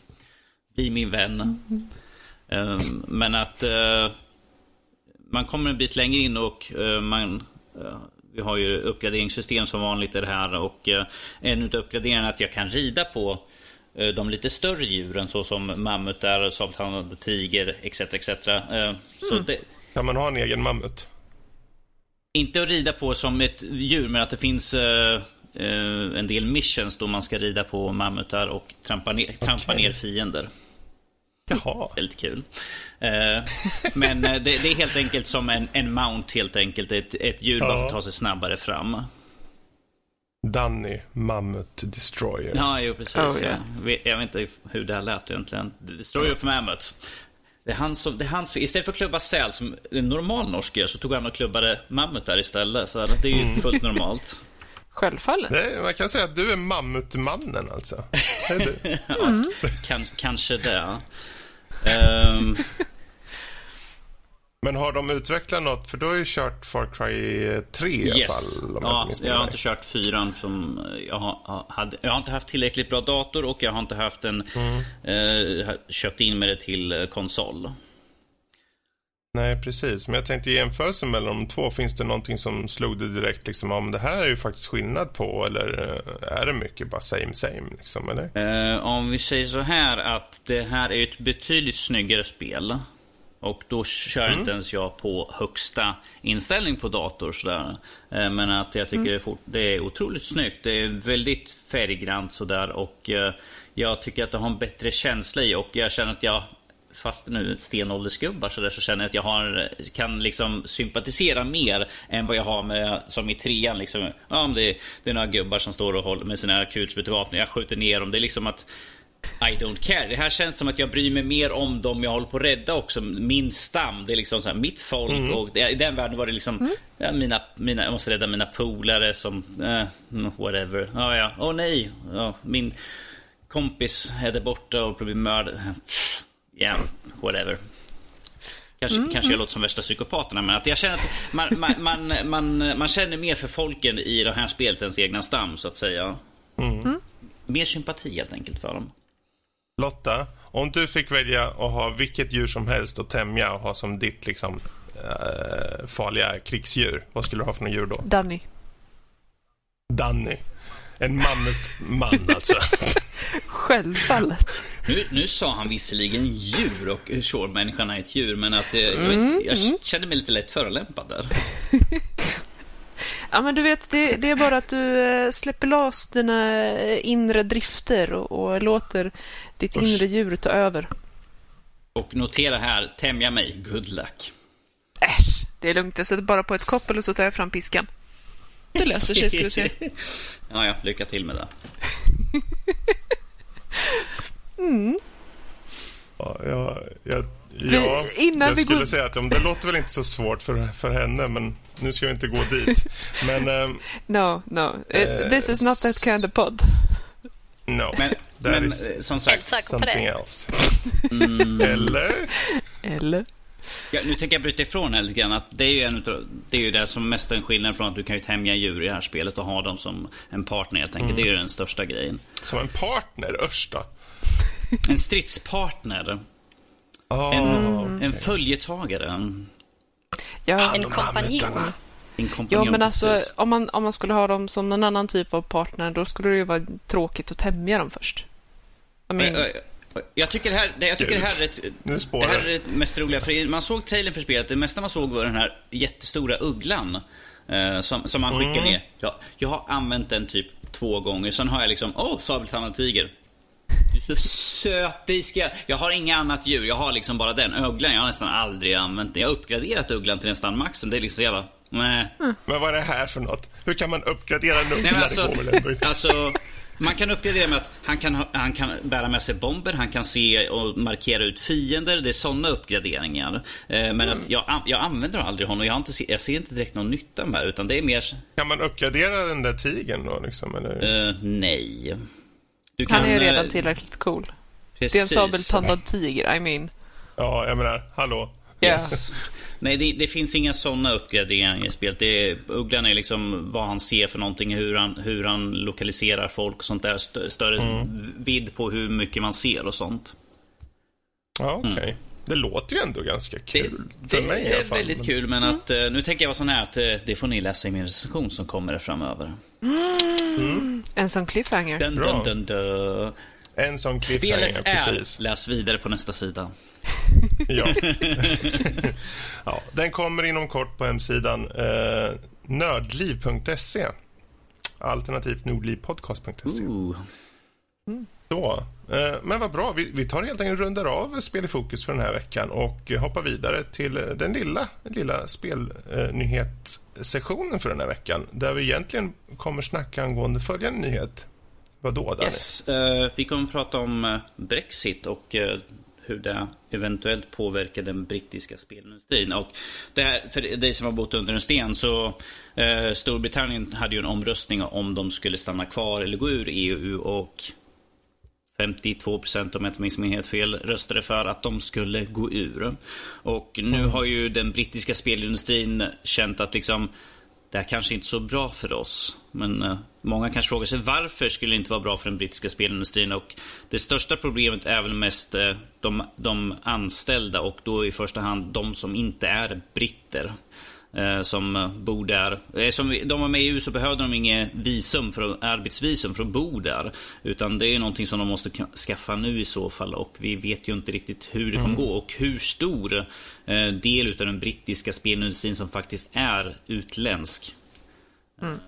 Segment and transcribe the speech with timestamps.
[0.76, 1.60] Bli min vän.
[2.50, 4.12] Ehm, men att eh,
[5.32, 7.44] man kommer en bit längre in och eh, man
[7.82, 7.98] eh,
[8.40, 11.06] vi har ju uppgraderingssystem som vanligt i det här och eh,
[11.42, 13.40] en utav uppgraderingarna är att jag kan rida på
[13.96, 18.02] eh, de lite större djuren såsom mammutar, sabeltandade tiger etc.
[18.02, 18.48] etc.
[18.48, 18.94] Eh,
[19.30, 19.58] Så det,
[19.94, 21.08] Kan man ha en egen mammut?
[22.34, 24.74] inte att rida på som ett djur men att det finns
[26.16, 29.84] en del missions då man ska rida på mammutar och trampa ner, trampa Okej.
[29.84, 30.50] ner fiender.
[31.50, 31.90] Jaha.
[31.96, 32.44] Väldigt kul.
[33.00, 33.44] Eh,
[33.94, 36.92] men eh, det, det är helt enkelt som en, en mount helt enkelt.
[36.92, 39.02] Ett, ett djur bara för att ta sig snabbare fram.
[40.48, 42.54] Danny, Mammut Destroyer.
[42.56, 43.16] Ja, jo precis.
[43.16, 43.48] Oh, ja.
[43.48, 43.60] yeah.
[43.78, 45.74] Jag vet- Jag vet inte hur det här lät egentligen.
[45.80, 46.86] Destroyer of Mammoth.
[47.66, 50.10] Det är han som, det är han som, istället för att klubba säl som en
[50.10, 52.90] normal norsk gör så tog han och klubbade mammutar istället.
[52.90, 53.62] Så det är ju Mm.
[53.62, 54.40] fullt normalt.
[54.90, 55.52] Självfallet.
[55.52, 58.04] Det, man kan säga att du är mammutmannen alltså.
[58.48, 58.98] Det är du.
[59.08, 59.44] Ja,
[59.88, 60.98] kan, kanske det.
[61.86, 62.56] Ehm,
[64.62, 65.90] Men har de utvecklat något?
[65.92, 68.58] För du har ju kört Far Cry 3 i alla yes.
[68.60, 68.66] fall.
[68.70, 72.18] Om jag Ja, missminner jag har inte kört fyran som jag har, hade, jag har
[72.18, 75.60] inte haft tillräckligt bra dator och jag har inte haft en Mm.
[75.70, 77.72] eh, köpt in med det till eh, konsol.
[79.34, 80.08] Nej, precis.
[80.08, 83.48] Men jag tänkte i jämförelse mellan de två, finns det någonting som slog dig direkt
[83.48, 87.02] liksom, om det här är ju faktiskt skillnad på eller eh, är det mycket bara
[87.02, 88.74] same same liksom, eller?
[88.74, 92.78] Eh, om vi säger så här att det här är ett betydligt snyggare spel.
[93.40, 97.32] Och då kör inte ens jag på högsta inställning på dator.
[97.32, 97.78] Sådär.
[98.12, 100.64] Eh, men att jag tycker det, är fort, det är otroligt snyggt.
[100.64, 102.70] Det är väldigt färggrant sådär.
[102.70, 103.34] Och eh,
[103.74, 105.56] jag tycker att det har en bättre känsla i.
[105.56, 106.44] Och jag känner att jag,
[107.00, 111.88] fast nu stenåldersgubbar så, där, så känner jag att jag har, kan liksom sympatisera mer
[112.10, 113.78] än vad jag har med, som i trean.
[113.78, 114.08] Liksom.
[114.28, 117.40] Ja, om det, är, det är några gubbar som står och håller med sina kulsprutevapen.
[117.40, 118.12] Jag skjuter ner dem.
[118.12, 118.66] Det är liksom att
[119.42, 120.08] I don't care.
[120.08, 122.44] Det här känns som att jag bryr mig mer om dem jag håller på att
[122.44, 123.02] rädda också.
[123.02, 124.06] Min stam.
[124.06, 125.36] Det är liksom så här, mitt folk.
[125.36, 128.46] Och det, I den världen var det liksom ja, mina, mina, jag måste rädda mina
[128.46, 130.90] polare som eh, whatever.
[130.94, 131.32] Ja, ja.
[131.40, 131.92] Åh nej.
[132.14, 132.74] Ja, min
[133.48, 135.60] kompis är där borta och blir mördad.
[136.62, 136.80] Ja, yeah,
[137.22, 137.58] whatever.
[138.80, 142.14] Kanske, kanske jag låter som värsta psykopaterna men att jag känner att man, man, man,
[142.26, 145.68] man, man känner mer för folken i det här spelet än sin egna stam så
[145.68, 146.18] att säga.
[147.46, 148.92] Mer sympati helt enkelt för dem.
[149.82, 153.74] Lotta, om du fick välja att ha vilket djur som helst att tämja och ha
[153.74, 154.60] som ditt liksom
[154.96, 158.02] eh, farliga krigsdjur, vad skulle du ha för något djur då?
[158.06, 158.40] Danny.
[159.94, 160.38] Danny.
[160.98, 162.56] En mammutman alltså.
[163.70, 164.50] Självfallet.
[164.88, 168.82] Nu, nu sa han visserligen djur och sure, människan är ett djur men att eh,
[168.82, 171.26] jag, vet, jag kände mig lite lätt förolämpad där.
[173.32, 177.00] Ja, men du vet, det, det är bara att du eh, släpper loss dina eh,
[177.08, 179.12] inre drifter och, och låter
[179.58, 179.84] ditt Usch.
[179.84, 180.88] inre djur ta över.
[181.94, 184.32] Och notera här, tämja mig, good luck.
[185.02, 185.98] Äsch, det är lugnt.
[185.98, 187.88] Jag sätter bara på ett koppel och så tar jag fram piskan.
[188.72, 189.70] Det löser sig, ska du se.
[190.54, 191.48] ja, ja, lycka till med det.
[196.18, 197.26] Ja, jag, jag,
[197.74, 200.04] ja, Vi- innan jag vi skulle går- säga att om det låter väl inte så
[200.04, 202.86] svårt för, för henne, men nu ska jag inte gå dit.
[203.28, 204.76] Men ehm, No, no.
[204.90, 206.62] Eh, This is not that kind of pod.
[207.66, 210.52] no, Men, that men is eh, som sagt, something else.
[211.12, 212.30] mm, Eller?
[212.82, 213.26] Eller?
[213.92, 215.32] Ja, nu tänker jag bryta ifrån här lite grann.
[215.34, 217.78] Att det är ju, en utav, det är ju det som mest är en skillnad
[217.78, 220.08] från att du kan ju tämja djur i det här spelet och ha dem som
[220.30, 221.16] en partner helt enkelt.
[221.16, 222.20] Det är ju den största grejen.
[222.44, 223.36] Som en partner,
[223.72, 223.86] då.
[224.90, 226.20] En stridspartner.
[227.08, 229.22] Ah, En, en följetagare.
[230.46, 231.74] Ja, En kompanjon.
[232.18, 232.66] En kompanjon.
[232.66, 233.34] ja men alltså precis.
[233.36, 236.30] om man, om man skulle ha dem som någon annan typ av partner då skulle
[236.30, 238.26] det ju vara tråkigt att tämja dem först.
[239.12, 239.36] I mean,
[239.94, 241.50] Jag, jag, jag tycker det här, det- jag tycker det här är
[241.84, 244.82] Nu Det här är det mest roliga, för man såg trailern för spelet, det mesta
[244.82, 246.98] man såg var den här jättestora ugglan.
[247.48, 248.84] Eh, som, som man skickar ner.
[249.00, 252.76] Ja, jag har använt den typ två gånger, sen har jag liksom, åh, oh, sabeltandad
[252.76, 253.12] tiger.
[254.08, 255.52] Du är så söt, ska jag.
[255.68, 257.54] Jag har inga annat djur, jag har liksom bara den.
[257.66, 259.22] Ugglan, jag har nästan aldrig använt den.
[259.22, 262.08] Jag har uppgraderat ugglan till nästan maxen, det är liksom jävla, nej.
[262.20, 263.50] Men vad är det här för något?
[263.66, 264.90] Hur kan man uppgradera en uggla?
[265.02, 265.88] alltså, det går väl ändå inte?
[265.88, 266.34] alltså,
[266.80, 269.90] man kan uppgradera med att han kan, ha- han kan bära med sig bomber, han
[269.92, 272.02] kan se och markera ut fiender.
[272.02, 273.42] Det är sådana uppgraderingar.
[273.68, 275.66] Eh, Men att jag, jag använder aldrig honom.
[275.66, 277.50] Jag, har inte, jag ser inte direkt någon nytta med det.
[277.50, 278.04] Utan det är mer...
[278.36, 280.56] Kan man uppgradera den där tigern då liksom?
[280.56, 281.08] Eller?
[281.10, 281.96] eh, nej.
[282.76, 284.24] Du han är ju eh, redan tillräckligt cool.
[284.80, 285.10] Det är en precis.
[285.10, 286.70] sabeltandad tiger, I mean.
[287.16, 288.30] Ja, jag menar, hallå?
[288.62, 289.14] Yes.
[289.60, 292.00] Nej, det, det finns inga sådana uppgraderingar i spelet.
[292.00, 296.28] Det är, ugglan är liksom vad han ser för någonting, hur han, hur han lokaliserar
[296.28, 296.98] folk och sånt där.
[296.98, 298.14] Stö, större Mm.
[298.18, 300.16] vidd på hur mycket man ser och sånt.
[301.40, 301.96] Ja, okej.
[302.26, 303.46] Det låter ju ändå ganska Mm.
[303.54, 303.82] Det, kul.
[304.10, 304.78] för det mig i är alla fall.
[304.78, 307.16] väldigt men- kul, men att, eh, nu tänker jag vara sån här att eh, det
[307.16, 309.34] får ni läsa i min recension som kommer framöver.
[310.96, 311.80] En sån cliffhanger.
[311.80, 312.24] Dun, Bra.
[312.24, 313.14] dun, dun, dun.
[313.56, 315.20] En sån cliffhanger, Spelet är, precis.
[315.20, 316.52] läs vidare på nästa sida.
[317.48, 317.74] Ja.
[319.46, 319.62] ja.
[319.72, 322.12] Den kommer inom kort på hemsidan eh,
[322.44, 323.88] nördliv.se
[324.80, 326.64] alternativt nordlivpodcast.se.
[326.64, 326.98] Ooh.
[328.32, 329.74] Så, eh, men vad bra.
[329.76, 332.92] Vi, vi tar helt enkelt rundar av Spel i fokus för den här veckan och
[333.00, 339.14] hoppar vidare till eh, den lilla, lilla spelnyhetssessionen för den här veckan där vi egentligen
[339.38, 341.26] kommer snacka angående följande nyhet.
[341.82, 342.26] Vad då, Danny?
[342.26, 345.36] Yes, eh, vi kommer att prata om Brexit och
[346.10, 349.34] hur det eventuellt påverkar den brittiska spelindustrin.
[349.34, 349.48] Och
[349.94, 352.18] det här, för dig som har bott under en sten så
[352.56, 357.02] eh, Storbritannien hade ju en omröstning om de skulle stanna kvar eller gå ur EU
[357.02, 357.44] och
[358.58, 362.76] 52 procent om jag inte minns helt fel röstade för att de skulle gå ur.
[363.24, 363.90] Och nu mm.
[363.90, 366.90] har ju den brittiska spelindustrin känt att liksom
[367.52, 369.18] det här kanske inte är så bra för oss.
[369.32, 372.50] Men eh, många kanske frågar sig varför skulle det inte vara bra för den brittiska
[372.50, 373.12] spelindustrin?
[373.12, 373.36] Och
[373.70, 378.54] det största problemet är väl mest eh, de, de anställda och då i första hand
[378.54, 380.34] de som inte är britter.
[380.94, 382.40] Eh, som eh, bor där.
[382.54, 386.24] Eh, som de var med i EU så behövde de inget visum för, arbetsvisum för
[386.24, 386.92] att bo där.
[387.24, 388.50] Utan det är någonting som de måste
[388.88, 391.86] skaffa nu i så fall och vi vet ju inte riktigt hur det kommer mm.
[391.86, 393.06] gå och hur stor
[393.82, 397.56] del av den brittiska spelindustrin som faktiskt är utländsk.
[398.42, 398.60] Mm.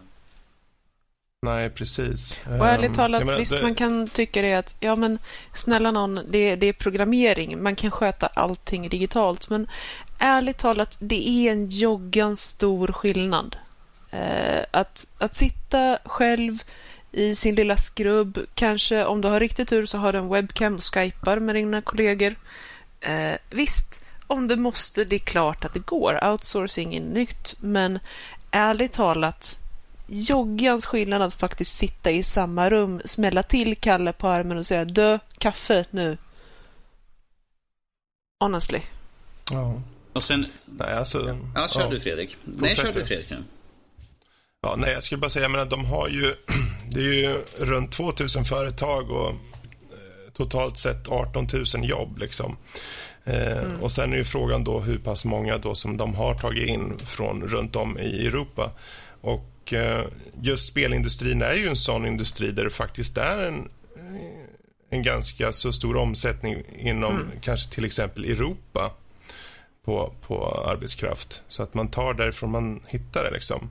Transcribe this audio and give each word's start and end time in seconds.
Nej, 1.45 1.69
precis. 1.69 2.41
Och 2.45 2.67
ärligt 2.67 2.89
ehm, 2.89 2.95
talat, 2.95 3.25
menar, 3.25 3.39
visst 3.39 3.51
det... 3.51 3.61
man 3.61 3.75
kan 3.75 4.07
tycka 4.07 4.41
det 4.41 4.53
att, 4.53 4.75
ja 4.79 4.95
men 4.95 5.19
snälla 5.53 5.91
någon, 5.91 6.15
det, 6.29 6.55
det 6.55 6.67
är 6.67 6.73
programmering, 6.73 7.63
man 7.63 7.75
kan 7.75 7.91
sköta 7.91 8.27
allting 8.27 8.89
digitalt, 8.89 9.49
men 9.49 9.67
ärligt 10.21 10.57
talat, 10.57 10.97
det 10.99 11.27
är 11.27 11.51
en 11.51 11.69
joggans 11.69 12.41
stor 12.41 12.87
skillnad. 12.87 13.55
Eh, 14.09 14.65
att, 14.71 15.07
att 15.17 15.35
sitta 15.35 15.97
själv 16.05 16.63
i 17.11 17.35
sin 17.35 17.55
lilla 17.55 17.77
skrubb, 17.77 18.39
kanske 18.55 19.05
om 19.05 19.21
du 19.21 19.27
har 19.27 19.39
riktigt 19.39 19.69
tur 19.69 19.85
så 19.85 19.97
har 19.97 20.13
du 20.13 20.19
en 20.19 20.29
webcam 20.29 20.75
och 20.75 20.93
skypar 20.93 21.39
med 21.39 21.55
dina 21.55 21.81
kollegor. 21.81 22.35
Eh, 22.99 23.35
visst, 23.49 24.03
om 24.27 24.47
du 24.47 24.55
måste, 24.55 25.03
det 25.03 25.15
är 25.15 25.19
klart 25.19 25.65
att 25.65 25.73
det 25.73 25.85
går. 25.85 26.25
Outsourcing 26.31 26.95
är 26.95 27.01
nytt, 27.01 27.55
men 27.59 27.99
ärligt 28.51 28.93
talat, 28.93 29.59
joggans 30.07 30.85
skillnad 30.85 31.21
att 31.21 31.33
faktiskt 31.33 31.77
sitta 31.77 32.11
i 32.11 32.23
samma 32.23 32.69
rum, 32.69 33.01
smälla 33.05 33.43
till 33.43 33.75
Kalle 33.75 34.13
på 34.13 34.27
armen 34.27 34.57
och 34.57 34.65
säga 34.65 34.85
dö, 34.85 35.19
kaffe 35.37 35.85
nu. 35.91 36.17
Honestly. 38.39 38.81
Ja. 39.51 39.81
Och 40.13 40.23
sen... 40.23 40.45
Nej, 40.65 40.93
alltså... 40.93 41.39
Ja, 41.55 41.67
kör 41.67 41.81
ja. 41.81 41.89
du 41.89 41.99
Fredrik. 41.99 42.37
Nej, 42.43 42.75
kör 42.75 42.93
du 42.93 43.05
Fredrik 43.05 43.29
nu. 43.29 43.43
Ja, 44.61 44.75
nej, 44.77 44.93
jag 44.93 45.03
skulle 45.03 45.19
bara 45.19 45.29
säga, 45.29 45.61
att 45.61 45.69
de 45.69 45.85
har 45.85 46.07
ju, 46.07 46.35
det 46.89 46.99
är 46.99 47.13
ju 47.13 47.43
runt 47.57 47.91
2000 47.91 48.45
företag 48.45 49.11
och 49.11 49.29
eh, 49.29 49.35
totalt 50.33 50.77
sett 50.77 51.09
18 51.09 51.47
000 51.75 51.89
jobb 51.89 52.17
liksom. 52.17 52.57
Eh, 53.23 53.57
mm. 53.57 53.81
Och 53.81 53.91
sen 53.91 54.13
är 54.13 54.17
ju 54.17 54.23
frågan 54.23 54.63
då 54.63 54.79
hur 54.79 54.97
pass 54.97 55.25
många 55.25 55.57
då 55.57 55.75
som 55.75 55.97
de 55.97 56.15
har 56.15 56.33
tagit 56.33 56.69
in 56.69 56.97
från 56.97 57.41
runt 57.41 57.75
om 57.75 57.99
i 57.99 58.27
Europa. 58.27 58.71
Och 59.21 59.73
eh, 59.73 60.05
just 60.41 60.67
spelindustrin 60.67 61.41
är 61.41 61.53
ju 61.53 61.67
en 61.67 61.75
sån 61.75 62.05
industri 62.05 62.51
där 62.51 62.63
det 62.63 62.69
faktiskt 62.69 63.17
är 63.17 63.47
en, 63.47 63.69
en 64.89 65.03
ganska 65.03 65.53
så 65.53 65.73
stor 65.73 65.97
omsättning 65.97 66.63
inom 66.79 67.15
mm. 67.15 67.27
kanske 67.41 67.73
till 67.73 67.85
exempel 67.85 68.25
Europa 68.25 68.91
på, 69.85 70.13
på 70.21 70.63
arbetskraft. 70.67 71.43
Så 71.47 71.63
att 71.63 71.73
man 71.73 71.87
tar 71.87 72.13
därifrån 72.13 72.51
man 72.51 72.81
hittar 72.87 73.23
det. 73.23 73.31
Liksom. 73.31 73.69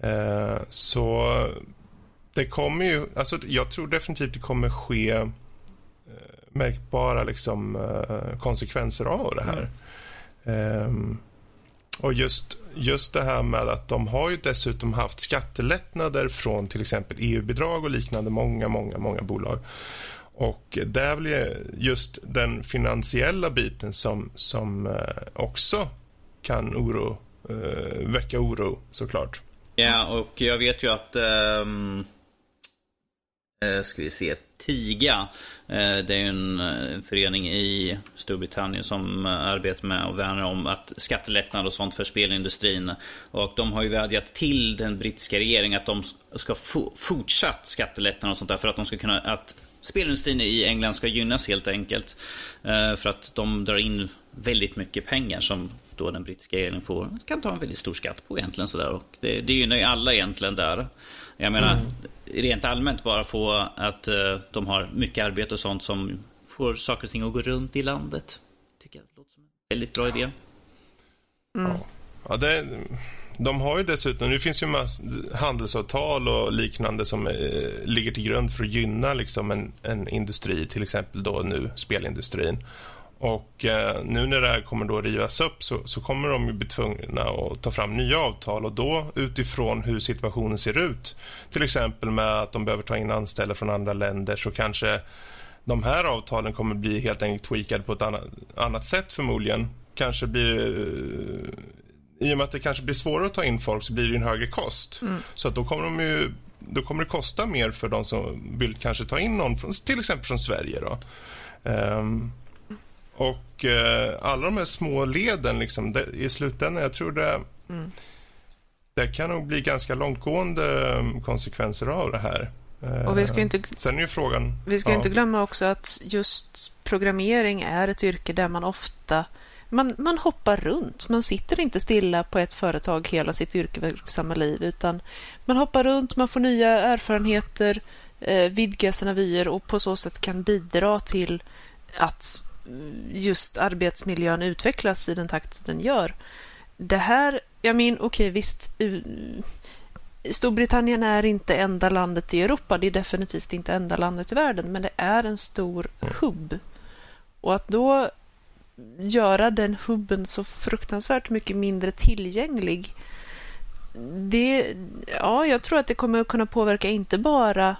Eh, 0.00 0.58
så 0.68 1.26
det 2.34 2.46
kommer 2.46 2.84
ju, 2.84 3.06
alltså 3.16 3.38
jag 3.46 3.70
tror 3.70 3.86
definitivt 3.86 4.34
det 4.34 4.40
kommer 4.40 4.70
ske 4.70 5.10
eh, 5.10 5.28
märkbara 6.48 7.24
liksom, 7.24 7.76
eh, 7.76 8.38
konsekvenser 8.38 9.04
av 9.04 9.34
det 9.34 9.42
här. 9.42 9.70
Mm. 10.44 11.18
och 12.00 12.12
just, 12.12 12.58
just 12.74 13.12
det 13.12 13.22
här 13.22 13.42
med 13.42 13.68
att 13.68 13.88
de 13.88 14.08
har 14.08 14.30
ju 14.30 14.36
dessutom 14.36 14.92
haft 14.92 15.20
skattelättnader 15.20 16.28
från 16.28 16.68
till 16.68 16.80
exempel 16.80 17.16
EU-bidrag 17.20 17.84
och 17.84 17.90
liknande, 17.90 18.30
många, 18.30 18.68
många, 18.68 18.98
många 18.98 19.22
bolag. 19.22 19.58
Och 20.40 20.78
det 20.86 21.00
är 21.00 21.16
väl 21.16 21.56
just 21.78 22.18
den 22.22 22.62
finansiella 22.62 23.50
biten 23.50 23.92
som, 23.92 24.30
som 24.34 24.86
eh, 24.86 24.92
också 25.32 25.88
kan 26.42 26.76
oro, 26.76 27.18
eh, 27.48 28.08
väcka 28.08 28.40
oro 28.40 28.78
såklart. 28.90 29.40
Ja, 29.76 30.06
och 30.06 30.40
jag 30.40 30.58
vet 30.58 30.82
ju 30.82 30.88
att 30.88 31.16
um, 31.16 32.04
ska 33.82 34.02
vi 34.02 34.10
se, 34.10 34.34
TIGA. 34.66 35.28
Det 35.66 35.74
är 35.74 36.10
en, 36.10 36.60
en 36.60 37.02
förening 37.02 37.48
i 37.48 37.98
Storbritannien 38.14 38.84
som 38.84 39.26
arbetar 39.26 39.88
med 39.88 40.06
och 40.06 40.18
värnar 40.18 40.42
om 40.42 40.66
att 40.66 40.92
skattelättnader 40.96 41.66
och 41.66 41.72
sånt 41.72 41.94
för 41.94 42.04
spelindustrin. 42.04 42.92
Och 43.30 43.52
de 43.56 43.72
har 43.72 43.82
ju 43.82 43.88
vädjat 43.88 44.34
till 44.34 44.76
den 44.76 44.98
brittiska 44.98 45.38
regeringen 45.38 45.80
att 45.80 45.86
de 45.86 46.02
ska 46.36 46.54
få 46.54 46.92
fortsatt 46.96 47.66
skattelättnader 47.66 48.30
och 48.30 48.36
sånt 48.38 48.48
där 48.48 48.56
för 48.56 48.68
att 48.68 48.76
de 48.76 48.86
ska 48.86 48.96
kunna, 48.96 49.18
att 49.18 49.54
spelindustrin 49.80 50.40
i 50.40 50.64
England 50.64 50.94
ska 50.94 51.06
gynnas 51.06 51.48
helt 51.48 51.68
enkelt. 51.68 52.16
Eh, 52.62 52.96
för 52.96 53.10
att 53.10 53.34
de 53.34 53.64
drar 53.64 53.76
in 53.76 54.08
väldigt 54.30 54.76
mycket 54.76 55.06
pengar 55.06 55.40
som 55.40 55.70
då 55.96 56.10
den 56.10 56.22
brittiska 56.22 56.56
regeringen 56.56 56.82
får, 56.82 57.18
kan 57.24 57.40
ta 57.40 57.52
en 57.52 57.58
väldigt 57.58 57.78
stor 57.78 57.92
skatt 57.92 58.28
på 58.28 58.38
egentligen. 58.38 58.68
Sådär. 58.68 58.88
Och 58.88 59.16
det, 59.20 59.40
det 59.40 59.52
gynnar 59.52 59.76
ju 59.76 59.82
alla 59.82 60.14
egentligen 60.14 60.56
där. 60.56 60.86
Jag 61.36 61.52
menar, 61.52 61.72
mm. 61.72 61.86
rent 62.24 62.64
allmänt 62.64 63.04
bara 63.04 63.24
få 63.24 63.68
att 63.76 64.08
uh, 64.08 64.40
de 64.50 64.66
har 64.66 64.90
mycket 64.94 65.26
arbete 65.26 65.54
och 65.54 65.60
sånt 65.60 65.82
som 65.82 66.18
får 66.44 66.74
saker 66.74 67.04
och 67.04 67.10
ting 67.10 67.22
att 67.22 67.32
gå 67.32 67.42
runt 67.42 67.76
i 67.76 67.82
landet. 67.82 68.40
Tycker 68.82 68.98
jag 68.98 69.06
låter 69.16 69.32
som 69.32 69.42
en 69.42 69.48
väldigt 69.70 69.92
bra 69.92 70.08
idé. 70.08 70.30
Mm. 71.58 71.72
Ja, 72.28 72.36
det, 72.36 72.66
de 73.44 73.60
har 73.60 73.78
ju 73.78 73.84
dessutom, 73.84 74.30
det 74.30 74.38
finns 74.38 74.62
ju 74.62 74.66
handelsavtal 75.34 76.28
och 76.28 76.52
liknande 76.52 77.04
som 77.04 77.26
eh, 77.26 77.34
ligger 77.84 78.12
till 78.12 78.22
grund 78.22 78.52
för 78.52 78.64
att 78.64 78.70
gynna 78.70 79.14
liksom 79.14 79.50
en, 79.50 79.72
en 79.82 80.08
industri, 80.08 80.66
till 80.66 80.82
exempel 80.82 81.22
då 81.22 81.42
nu 81.44 81.70
spelindustrin. 81.74 82.64
Och 83.18 83.64
eh, 83.64 84.04
nu 84.04 84.26
när 84.26 84.40
det 84.40 84.48
här 84.48 84.60
kommer 84.60 84.84
då 84.84 85.00
rivas 85.00 85.40
upp 85.40 85.62
så, 85.62 85.80
så, 85.84 86.00
kommer 86.00 86.28
de 86.28 86.46
ju 86.46 86.52
bli 86.52 86.68
tvungna 86.68 87.22
att 87.22 87.62
ta 87.62 87.70
fram 87.70 87.96
nya 87.96 88.18
avtal 88.18 88.64
och 88.64 88.72
då 88.72 89.06
utifrån 89.14 89.82
hur 89.82 90.00
situationen 90.00 90.58
ser 90.58 90.78
ut, 90.78 91.16
till 91.50 91.62
exempel 91.62 92.10
med 92.10 92.40
att 92.40 92.52
de 92.52 92.64
behöver 92.64 92.82
ta 92.82 92.96
in 92.96 93.10
anställda 93.10 93.54
från 93.54 93.70
andra 93.70 93.92
länder 93.92 94.36
så 94.36 94.50
kanske 94.50 95.00
de 95.64 95.82
här 95.82 96.04
avtalen 96.04 96.52
kommer 96.52 96.74
bli 96.74 97.00
helt 97.00 97.22
enkelt 97.22 97.48
tweakade 97.48 97.84
på 97.84 97.92
ett 97.92 98.02
annat, 98.02 98.24
annat 98.54 98.84
sätt 98.84 99.12
förmodligen. 99.12 99.68
Kanske 99.94 100.26
blir 100.26 100.78
eh, 100.78 101.64
i 102.20 102.34
och 102.34 102.38
med 102.38 102.44
att 102.44 102.52
det 102.52 102.60
kanske 102.60 102.82
blir 102.82 102.94
svårare 102.94 103.26
att 103.26 103.34
ta 103.34 103.44
in 103.44 103.60
folk 103.60 103.84
så 103.84 103.92
blir 103.92 104.08
det 104.08 104.16
en 104.16 104.22
högre 104.22 104.46
kost. 104.46 105.02
Mm. 105.02 105.22
Så 105.34 105.48
att 105.48 105.54
då 105.54 105.64
kommer 105.64 105.84
de 105.84 106.00
ju 106.00 106.32
då 106.58 106.82
kommer 106.82 107.04
det 107.04 107.10
kosta 107.10 107.46
mer 107.46 107.70
för 107.70 107.88
de 107.88 108.04
som 108.04 108.42
vill 108.58 108.74
kanske 108.74 109.04
ta 109.04 109.20
in 109.20 109.38
någon 109.38 109.56
från, 109.56 109.72
till 109.72 109.98
exempel 109.98 110.26
från 110.26 110.38
Sverige. 110.38 110.80
Då. 110.80 110.98
Um, 111.70 112.32
och 113.14 113.64
uh, 113.64 114.14
alla 114.22 114.44
de 114.44 114.56
här 114.56 114.64
små 114.64 115.04
leden 115.04 115.58
liksom, 115.58 115.92
det, 115.92 116.06
i 116.12 116.28
slutändan, 116.28 116.82
jag 116.82 116.92
tror 116.92 117.12
det, 117.12 117.40
mm. 117.68 117.90
det 118.94 119.06
kan 119.06 119.30
nog 119.30 119.46
bli 119.46 119.60
ganska 119.60 119.94
långtgående 119.94 120.92
ehm, 120.92 121.20
konsekvenser 121.20 121.86
av 121.86 122.10
det 122.10 122.18
här. 122.18 122.50
Och 123.06 123.18
vi 123.18 123.26
ska 123.26 123.40
inte, 123.40 123.62
Sen 123.76 123.96
är 123.96 124.00
ju 124.00 124.06
frågan... 124.06 124.52
Vi 124.66 124.80
ska 124.80 124.90
ja. 124.90 124.96
inte 124.96 125.08
glömma 125.08 125.42
också 125.42 125.64
att 125.64 125.98
just 126.02 126.72
programmering 126.84 127.62
är 127.62 127.88
ett 127.88 128.04
yrke 128.04 128.32
där 128.32 128.48
man 128.48 128.64
ofta 128.64 129.24
man, 129.70 129.94
man 129.98 130.18
hoppar 130.18 130.56
runt. 130.56 131.08
Man 131.08 131.22
sitter 131.22 131.60
inte 131.60 131.80
stilla 131.80 132.22
på 132.22 132.38
ett 132.38 132.54
företag 132.54 133.08
hela 133.08 133.32
sitt 133.32 133.56
yrkesverksamma 133.56 134.34
liv 134.34 134.62
utan 134.62 135.02
man 135.44 135.56
hoppar 135.56 135.84
runt, 135.84 136.16
man 136.16 136.28
får 136.28 136.40
nya 136.40 136.68
erfarenheter, 136.68 137.80
eh, 138.20 138.50
vidgar 138.50 138.92
sina 138.92 139.12
vyer 139.12 139.48
och 139.48 139.66
på 139.66 139.80
så 139.80 139.96
sätt 139.96 140.20
kan 140.20 140.42
bidra 140.42 141.00
till 141.00 141.42
att 141.96 142.42
mm, 142.66 143.10
just 143.12 143.58
arbetsmiljön 143.58 144.42
utvecklas 144.42 145.08
i 145.08 145.14
den 145.14 145.28
takt 145.28 145.66
den 145.66 145.80
gör. 145.80 146.14
Det 146.76 146.96
här, 146.96 147.40
jag 147.62 147.76
menar, 147.76 147.98
okej 148.02 148.06
okay, 148.06 148.30
visst, 148.30 148.70
Storbritannien 150.30 151.02
är 151.02 151.24
inte 151.24 151.54
enda 151.56 151.88
landet 151.88 152.34
i 152.34 152.42
Europa, 152.42 152.78
det 152.78 152.86
är 152.86 152.90
definitivt 152.90 153.52
inte 153.52 153.72
enda 153.74 153.96
landet 153.96 154.32
i 154.32 154.34
världen, 154.34 154.72
men 154.72 154.82
det 154.82 154.90
är 154.96 155.24
en 155.24 155.38
stor 155.38 155.86
hubb. 156.00 156.58
Och 157.40 157.54
att 157.54 157.68
då 157.68 158.10
göra 158.98 159.50
den 159.50 159.76
hubben 159.86 160.26
så 160.26 160.44
fruktansvärt 160.44 161.30
mycket 161.30 161.56
mindre 161.56 161.90
tillgänglig. 161.90 162.94
Det, 164.16 164.76
ja, 165.06 165.46
jag 165.46 165.62
tror 165.62 165.78
att 165.78 165.86
det 165.86 165.94
kommer 165.94 166.20
att 166.20 166.28
kunna 166.28 166.46
påverka 166.46 166.88
inte 166.88 167.18
bara 167.18 167.76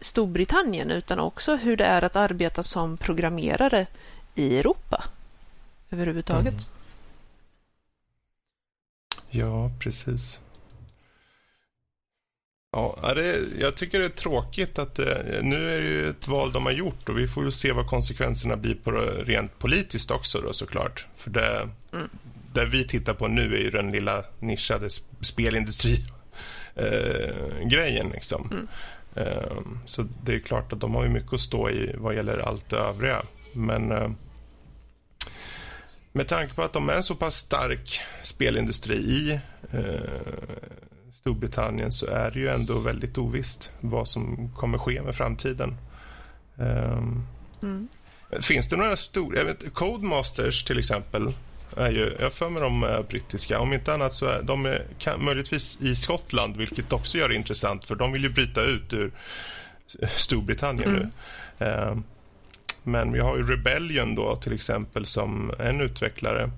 Storbritannien 0.00 0.90
utan 0.90 1.18
också 1.18 1.56
hur 1.56 1.76
det 1.76 1.84
är 1.84 2.02
att 2.02 2.16
arbeta 2.16 2.62
som 2.62 2.96
programmerare 2.96 3.86
i 4.34 4.58
Europa 4.58 5.04
överhuvudtaget. 5.90 6.52
Mm. 6.52 6.82
Ja, 9.30 9.70
precis. 9.78 10.40
Ja, 12.74 13.12
det, 13.14 13.40
jag 13.58 13.76
tycker 13.76 13.98
det 13.98 14.04
är 14.04 14.08
tråkigt 14.08 14.78
att 14.78 14.94
det, 14.94 15.40
nu 15.42 15.74
är 15.74 15.80
det 15.80 15.88
ju 15.88 16.10
ett 16.10 16.28
val 16.28 16.52
de 16.52 16.66
har 16.66 16.72
gjort 16.72 17.08
och 17.08 17.18
vi 17.18 17.28
får 17.28 17.50
se 17.50 17.72
vad 17.72 17.86
konsekvenserna 17.86 18.56
blir 18.56 18.74
på 18.74 18.90
rent 19.24 19.58
politiskt 19.58 20.10
också 20.10 20.40
då 20.40 20.52
såklart. 20.52 21.06
För 21.16 21.30
det, 21.30 21.68
mm. 21.92 22.08
det 22.54 22.64
vi 22.64 22.86
tittar 22.86 23.14
på 23.14 23.28
nu 23.28 23.54
är 23.54 23.58
ju 23.58 23.70
den 23.70 23.90
lilla 23.90 24.24
nischade 24.38 24.88
spelindustri-grejen 25.20 28.06
eh, 28.06 28.12
liksom. 28.12 28.48
Mm. 28.50 28.68
Eh, 29.14 29.58
så 29.86 30.06
det 30.24 30.34
är 30.34 30.38
klart 30.38 30.72
att 30.72 30.80
de 30.80 30.94
har 30.94 31.02
ju 31.02 31.08
mycket 31.08 31.32
att 31.32 31.40
stå 31.40 31.70
i 31.70 31.94
vad 31.98 32.14
gäller 32.14 32.38
allt 32.38 32.70
det 32.70 32.76
övriga. 32.76 33.22
Men 33.52 33.92
eh, 33.92 34.10
med 36.12 36.28
tanke 36.28 36.54
på 36.54 36.62
att 36.62 36.72
de 36.72 36.88
är 36.88 36.94
en 36.94 37.02
så 37.02 37.14
pass 37.14 37.36
stark 37.36 38.00
spelindustri 38.22 38.96
i 38.96 39.40
eh, 39.72 40.00
Storbritannien 41.22 41.92
så 41.92 42.06
är 42.06 42.30
det 42.30 42.38
ju 42.38 42.48
ändå 42.48 42.78
väldigt 42.78 43.18
ovisst 43.18 43.70
vad 43.80 44.08
som 44.08 44.50
kommer 44.56 44.78
ske 44.78 45.02
med 45.02 45.14
framtiden. 45.14 45.76
Um, 46.56 47.26
mm. 47.62 47.88
Finns 48.40 48.68
det 48.68 48.76
några 48.76 48.96
stora... 48.96 49.44
Vet, 49.44 49.74
Codemasters 49.74 50.64
till 50.64 50.78
exempel 50.78 51.34
är 51.76 51.90
ju, 51.90 52.16
jag 52.20 52.32
för 52.32 52.50
mig 52.50 52.62
de 52.62 52.82
är 52.82 53.02
brittiska. 53.02 53.60
Om 53.60 53.72
inte 53.72 53.94
annat 53.94 54.14
så 54.14 54.26
är 54.26 54.42
de 54.42 54.66
är, 54.66 54.86
kan, 54.98 55.24
möjligtvis 55.24 55.80
i 55.80 55.96
Skottland, 55.96 56.56
vilket 56.56 56.92
också 56.92 57.18
gör 57.18 57.28
det 57.28 57.34
intressant 57.34 57.84
för 57.84 57.94
de 57.94 58.12
vill 58.12 58.22
ju 58.22 58.30
bryta 58.30 58.62
ut 58.62 58.92
ur 58.92 59.12
Storbritannien 60.08 60.88
mm. 60.88 61.10
nu. 61.58 61.66
Um, 61.66 62.04
men 62.82 63.12
vi 63.12 63.18
har 63.18 63.36
ju 63.36 63.46
Rebellion 63.46 64.14
då 64.14 64.36
till 64.36 64.52
exempel 64.52 65.06
som 65.06 65.52
en 65.58 65.80
utvecklare. 65.80 66.50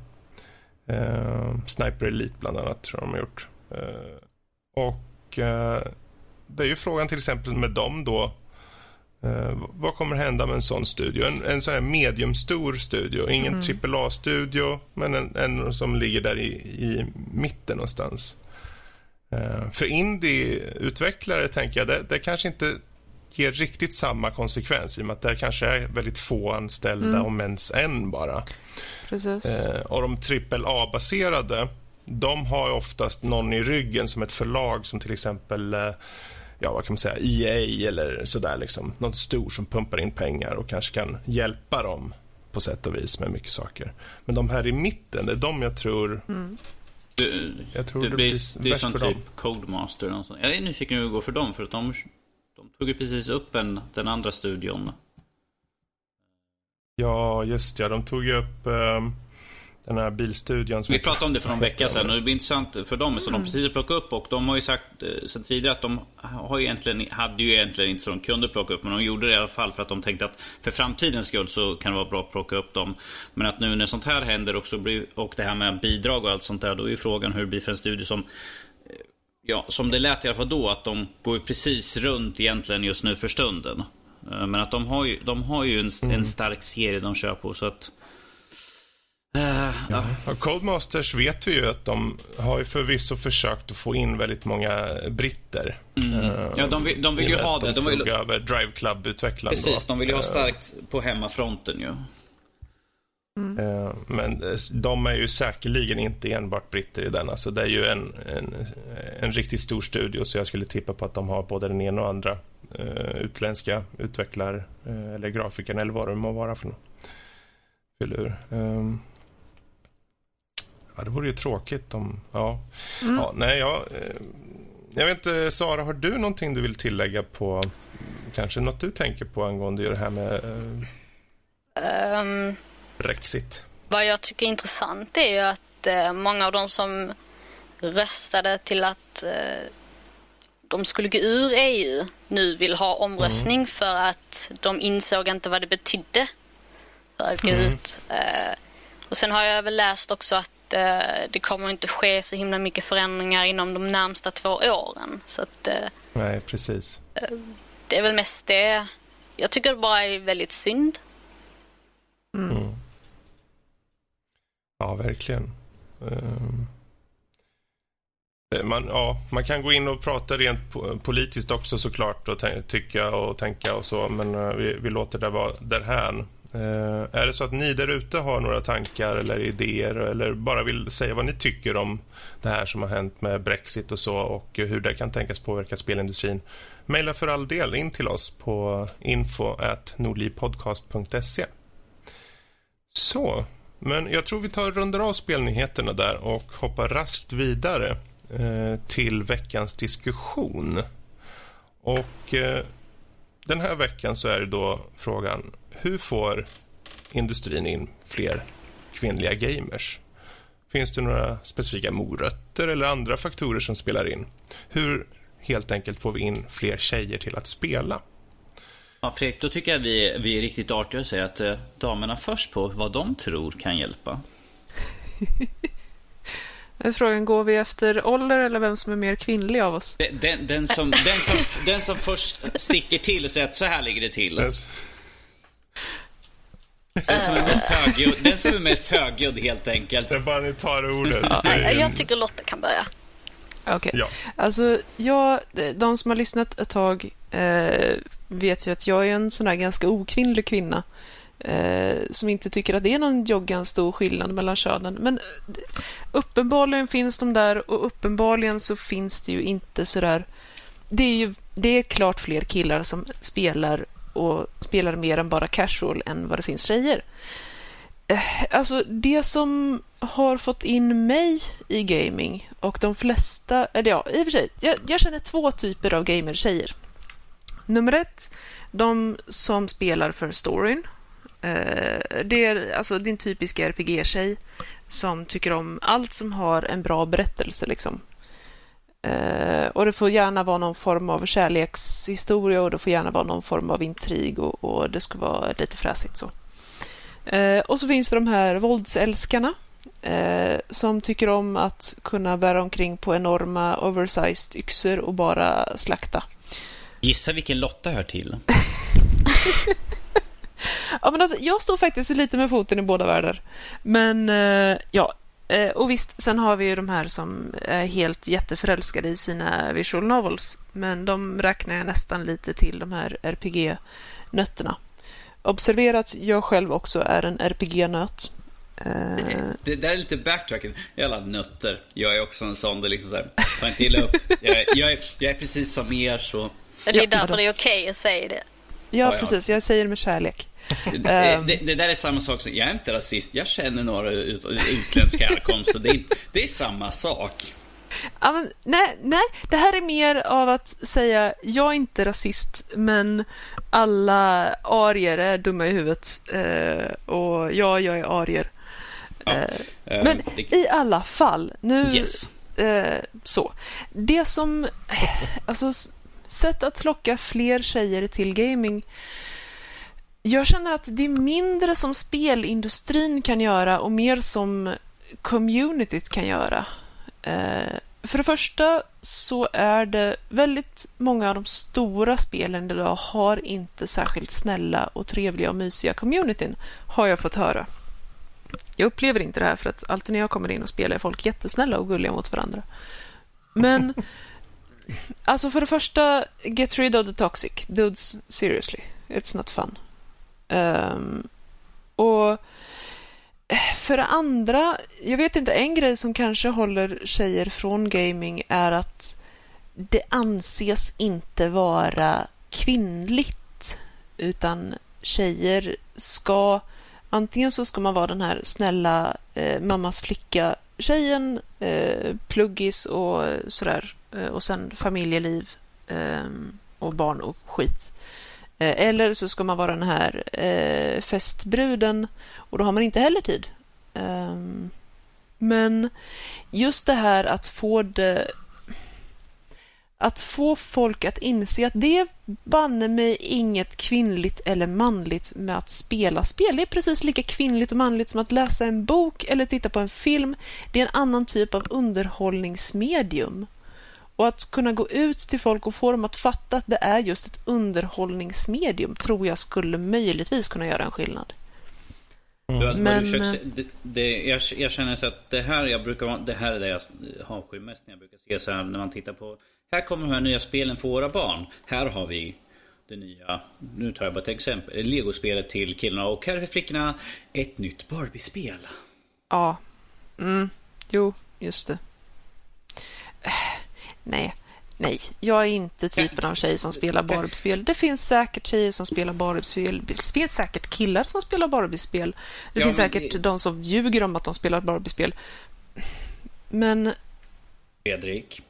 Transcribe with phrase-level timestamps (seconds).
[0.90, 3.48] Uh, Sniper Elite bland annat tror jag de har gjort.
[3.72, 4.18] Uh,
[4.74, 5.92] och uh,
[6.46, 8.32] det är ju frågan till exempel med dem då.
[9.70, 11.24] vad kommer hända med en sån studio?
[11.26, 13.30] En, en sån här mediumstor studio.
[13.30, 13.94] Ingen mm.
[13.94, 18.36] AAA-studio, men en, en, som ligger där i, i mitten någonstans.
[19.72, 22.66] för indie-utvecklare tänker jag, det, det kanske inte
[23.38, 27.26] ger riktigt samma konsekvens i och med att det kanske är väldigt få anställda, mm.
[27.26, 28.42] om ens en bara.
[29.08, 29.44] Precis.
[29.44, 31.68] Eh, och de AAA-baserade,
[32.04, 35.94] de har oftast någon i ryggen som ett förlag som till exempel eh,
[36.58, 38.92] ja, vad kan man säga, EA eller sådär liksom.
[38.98, 42.14] Något stor som pumpar in pengar och kanske kan hjälpa dem
[42.52, 43.92] på sätt och vis med mycket saker.
[44.24, 46.58] Men de här i mitten, det är de jag tror mm.
[47.72, 50.12] jag tror det, det blir, blir det är som typ Codemaster.
[50.12, 50.40] Och sånt.
[50.42, 51.54] Jag är nyfiken hur det går för dem.
[51.54, 51.92] För att de
[52.56, 54.90] de tog ju precis upp en, den andra studion.
[56.96, 57.88] Ja, just ja.
[57.88, 59.14] De tog ju upp um,
[59.86, 60.82] den här bilstudion.
[60.88, 63.34] Vi pratade om det för någon vecka sedan och det blir intressant för dem som
[63.34, 63.40] mm.
[63.40, 66.58] de precis plockade upp och de har ju sagt eh, sedan tidigare att de har
[66.58, 69.32] ju egentligen, hade ju egentligen inte så de kunde plocka upp men de gjorde det
[69.32, 72.10] i alla fall för att de tänkte att för framtidens skull så kan det vara
[72.10, 72.94] bra att plocka upp dem.
[73.34, 76.30] Men att nu när sånt här händer också blir, och det här med bidrag och
[76.30, 78.24] allt sånt där då är ju frågan hur det blir för en studio som
[79.46, 83.04] Ja, som det lät i alla fall då att de går precis runt egentligen just
[83.04, 83.82] nu för stunden.
[84.30, 86.14] Eh, men att de har ju, de har ju en, mm.
[86.14, 87.90] en stark serie de kör på så att...
[89.90, 90.04] Ja.
[90.38, 94.88] Codemasters vet vi ju att de har ju förvisso försökt att få in väldigt många
[95.10, 95.78] britter.
[95.96, 96.20] Mm.
[96.20, 97.72] Uh, ja, de vill, de vill ju ha det.
[97.72, 99.54] De, de tog över Drive Club-utvecklaren.
[99.54, 99.92] Precis, då.
[99.92, 101.94] de vill ju ha starkt på hemmafronten ju.
[103.40, 103.58] Mm.
[103.58, 107.30] Eh, men eh, de är ju säkerligen inte enbart britter i den.
[107.30, 108.54] Alltså det är ju en, en,
[109.20, 112.02] en riktigt stor studio så jag skulle tippa på att de har både den ena
[112.02, 112.38] och andra
[113.20, 116.78] utländska utvecklare eller grafiker eller vad det må vara för något.
[118.02, 118.36] Filur.
[120.96, 122.20] Ja, det vore ju tråkigt om...
[122.32, 122.60] Ja,
[123.02, 123.16] mm.
[123.16, 123.78] ja nej, jag,
[124.94, 127.62] jag vet inte, Sara, har du någonting du vill tillägga på
[128.34, 130.44] kanske något du tänker på angående det här med...
[132.18, 132.56] Um
[132.98, 133.62] Brexit.
[133.88, 137.12] Vad jag tycker är intressant är ju att eh, många av de som
[137.80, 139.68] röstade till att eh,
[140.68, 143.66] de skulle gå ur EU nu vill ha omröstning mm.
[143.66, 146.28] för att de insåg inte vad det betydde
[147.16, 147.66] för att gå mm.
[147.66, 148.00] ut.
[148.08, 148.54] Eh,
[149.08, 152.58] och sen har jag väl läst också att eh, det kommer inte ske så himla
[152.58, 155.20] mycket förändringar inom de närmsta två åren.
[155.26, 157.00] Så att, eh, Nej, precis.
[157.14, 157.38] Eh,
[157.88, 158.86] det är väl mest det.
[159.36, 160.98] Jag tycker det bara är väldigt synd.
[162.36, 162.56] Mm.
[162.56, 162.74] mm.
[164.78, 165.50] Ja, verkligen.
[166.00, 166.66] Ehm.
[168.62, 170.58] Man, ja, man kan gå in och prata rent
[171.02, 175.30] politiskt också såklart och tycka och tänka och så, men eh, vi, vi låter det
[175.30, 176.26] vara därhän.
[176.54, 180.62] Eh, är det så att ni där ute har några tankar eller idéer eller bara
[180.62, 182.00] vill säga vad ni tycker om
[182.42, 185.76] det här som har hänt med Brexit och så och hur det kan tänkas påverka
[185.76, 186.40] spelindustrin,
[186.86, 191.46] mejla för all del in till oss på info.nordlivpodcast.se.
[192.92, 193.44] Så,
[193.78, 197.96] men jag tror vi tar rundar av spelnyheterna där och hoppar raskt vidare
[198.30, 200.82] eh, till veckans diskussion.
[201.82, 202.64] Och eh,
[203.46, 206.46] den här veckan så är det då frågan hur får
[207.12, 208.42] industrin in fler
[208.94, 209.98] kvinnliga gamers?
[210.72, 214.26] Finns det några specifika morötter eller andra faktorer som spelar in?
[214.68, 215.06] Hur
[215.40, 218.00] helt enkelt får vi in fler tjejer till att spela?
[219.00, 222.16] Ja, Fredrik, då tycker jag vi, vi är riktigt artiga och säger att eh, damerna
[222.16, 224.20] först på vad de tror kan hjälpa.
[226.94, 229.96] Frågan, går vi efter ålder eller vem som är mer kvinnlig av oss?
[229.98, 233.64] Den, den, den, som, den, som, den som först sticker till och säger att så
[233.64, 234.38] här ligger det till.
[237.06, 240.08] Den som är mest högljudd, den som är mest högljudd helt enkelt.
[240.08, 241.26] Det är bara ni tar ordet.
[241.44, 241.70] Ja.
[241.70, 242.86] Jag tycker Lotta kan börja.
[243.64, 243.76] Okej.
[243.76, 244.00] Okay.
[244.00, 244.08] Ja.
[244.36, 245.40] Alltså, jag,
[245.74, 247.96] de som har lyssnat ett tag eh,
[248.28, 250.82] vet ju att jag är en sån här ganska okvinnlig kvinna.
[251.38, 254.94] Eh, som inte tycker att det är någon joggans stor skillnad mellan könen.
[254.94, 255.54] Men eh,
[256.12, 260.24] uppenbarligen finns de där och uppenbarligen så finns det ju inte sådär...
[260.88, 265.48] Det är ju det är klart fler killar som spelar och spelar mer än bara
[265.48, 267.04] casual än vad det finns tjejer.
[268.06, 274.06] Eh, alltså det som har fått in mig i gaming och de flesta, eller ja,
[274.10, 276.74] i och för sig, jag, jag känner två typer av gamertjejer.
[277.66, 278.34] Nummer ett,
[278.70, 280.82] de som spelar för storyn.
[281.40, 284.36] Eh, det är alltså din typiska RPG-tjej
[284.88, 287.66] som tycker om allt som har en bra berättelse.
[287.66, 288.00] Liksom.
[289.04, 293.24] Eh, och det får gärna vara någon form av kärlekshistoria och det får gärna vara
[293.24, 296.30] någon form av intrig och, och det ska vara lite fräsigt så.
[297.36, 299.54] Eh, och så finns det de här våldsälskarna
[300.02, 306.22] eh, som tycker om att kunna bära omkring på enorma oversized yxor och bara slakta.
[307.00, 308.36] Gissa vilken Lotta hör till.
[311.02, 313.42] ja, men alltså, jag står faktiskt lite med foten i båda världar.
[313.82, 315.12] Men eh, ja,
[315.74, 320.04] och visst, sen har vi ju de här som är helt jätteförälskade i sina visual
[320.04, 320.58] novels.
[320.72, 324.76] Men de räknar jag nästan lite till de här RPG-nötterna.
[325.42, 328.30] Observera att jag själv också är en RPG-nöt.
[328.86, 329.16] Uh...
[329.62, 330.72] Det där är lite backtracking.
[330.96, 331.80] Jävla nötter.
[331.94, 332.80] Jag är också en sån.
[332.80, 334.16] Det liksom så här, ta inte illa upp.
[334.40, 336.50] Jag är, jag, är, jag är precis som er så.
[336.84, 338.42] Det är ja, därför det är okej okay att säga det.
[338.90, 339.48] Ja, ja, precis.
[339.48, 340.48] Jag säger det med kärlek.
[340.92, 341.46] Det, ehm.
[341.46, 344.44] det, det, där är samma sak som, jag är inte rasist, jag känner några ut,
[344.70, 345.72] utländsk härkomst.
[345.72, 347.54] Så det, det är samma sak.
[348.20, 352.64] Ja, men, nej, nej, det här är mer av att säga jag är inte rasist
[352.76, 353.24] men
[353.70, 358.50] alla arier är dumma i huvudet eh, och ja, jag är arier.
[359.24, 360.56] Ja, eh, men det...
[360.56, 362.28] i alla fall, nu yes.
[362.56, 363.52] eh, så.
[363.92, 364.68] Det som,
[365.46, 365.72] alltså
[366.28, 368.82] sätt att locka fler tjejer till gaming
[370.26, 374.74] jag känner att det är mindre som spelindustrin kan göra och mer som
[375.22, 376.66] communityt kan göra.
[377.22, 383.46] Eh, för det första så är det väldigt många av de stora spelen idag har
[383.46, 386.56] inte särskilt snälla och trevliga och mysiga communityn,
[386.88, 387.66] har jag fått höra.
[388.76, 390.98] Jag upplever inte det här för att alltid när jag kommer in och spelar är
[390.98, 392.62] folk jättesnälla och gulliga mot varandra.
[393.52, 393.94] Men
[395.24, 397.52] alltså för det första, get rid of the toxic.
[397.66, 398.80] Dudes, seriously.
[399.08, 399.78] It's not fun.
[400.48, 401.28] Um,
[401.96, 402.30] och
[403.48, 408.42] eh, för det andra, jag vet inte, en grej som kanske håller tjejer från gaming
[408.48, 409.22] är att
[409.74, 413.78] det anses inte vara kvinnligt
[414.16, 416.60] utan tjejer ska
[417.10, 423.24] antingen så ska man vara den här snälla eh, mammas flicka tjejen, eh, pluggis och
[423.48, 425.50] sådär eh, och sen familjeliv
[425.86, 426.24] eh,
[426.78, 427.92] och barn och skit.
[428.58, 433.00] Eh, eller så ska man vara den här eh, festbruden och då har man inte
[433.00, 433.46] heller tid.
[433.94, 434.70] Um,
[435.38, 435.90] men
[436.50, 438.30] just det här att få det
[439.98, 442.06] att få folk att inse att det är
[442.44, 446.56] banne mig inget kvinnligt eller manligt med att spela spel.
[446.56, 449.80] Det är precis lika kvinnligt och manligt som att läsa en bok eller titta på
[449.80, 450.36] en film.
[450.72, 453.46] Det är en annan typ av underhållningsmedium.
[454.16, 456.98] Och att kunna gå ut till folk och få dem att fatta att det är
[456.98, 461.32] just ett underhållningsmedium tror jag skulle möjligtvis kunna göra en skillnad.
[462.46, 462.82] Mm.
[462.82, 466.52] Men, försökt, det, det, jag, jag, känner så att det här, jag brukar, det här
[466.52, 466.80] är det jag
[467.26, 469.36] avskyr mest när jag brukar se så här när man tittar på
[469.72, 471.46] Här kommer de här nya spelen för våra barn.
[471.66, 472.36] Här har vi
[472.88, 473.40] det nya,
[473.76, 476.94] nu tar jag bara ett exempel, Lego-spelet till killarna och här är för flickorna
[477.32, 478.58] ett nytt Barbie-spel.
[479.28, 479.56] Ja,
[480.18, 480.50] mm,
[480.90, 481.78] jo, just det.
[484.04, 484.34] Nej,
[484.76, 487.64] nej, jag är inte typen av tjej som spelar Barbie-spel.
[487.64, 489.82] Det finns säkert tjejer som spelar Barbie-spel.
[489.86, 492.16] Det finns säkert killar som spelar Barbie-spel.
[492.52, 493.18] Det ja, finns säkert det...
[493.18, 495.14] de som ljuger om att de spelar Barbie-spel.
[496.48, 496.92] Men...
[497.82, 498.42] Fredrik.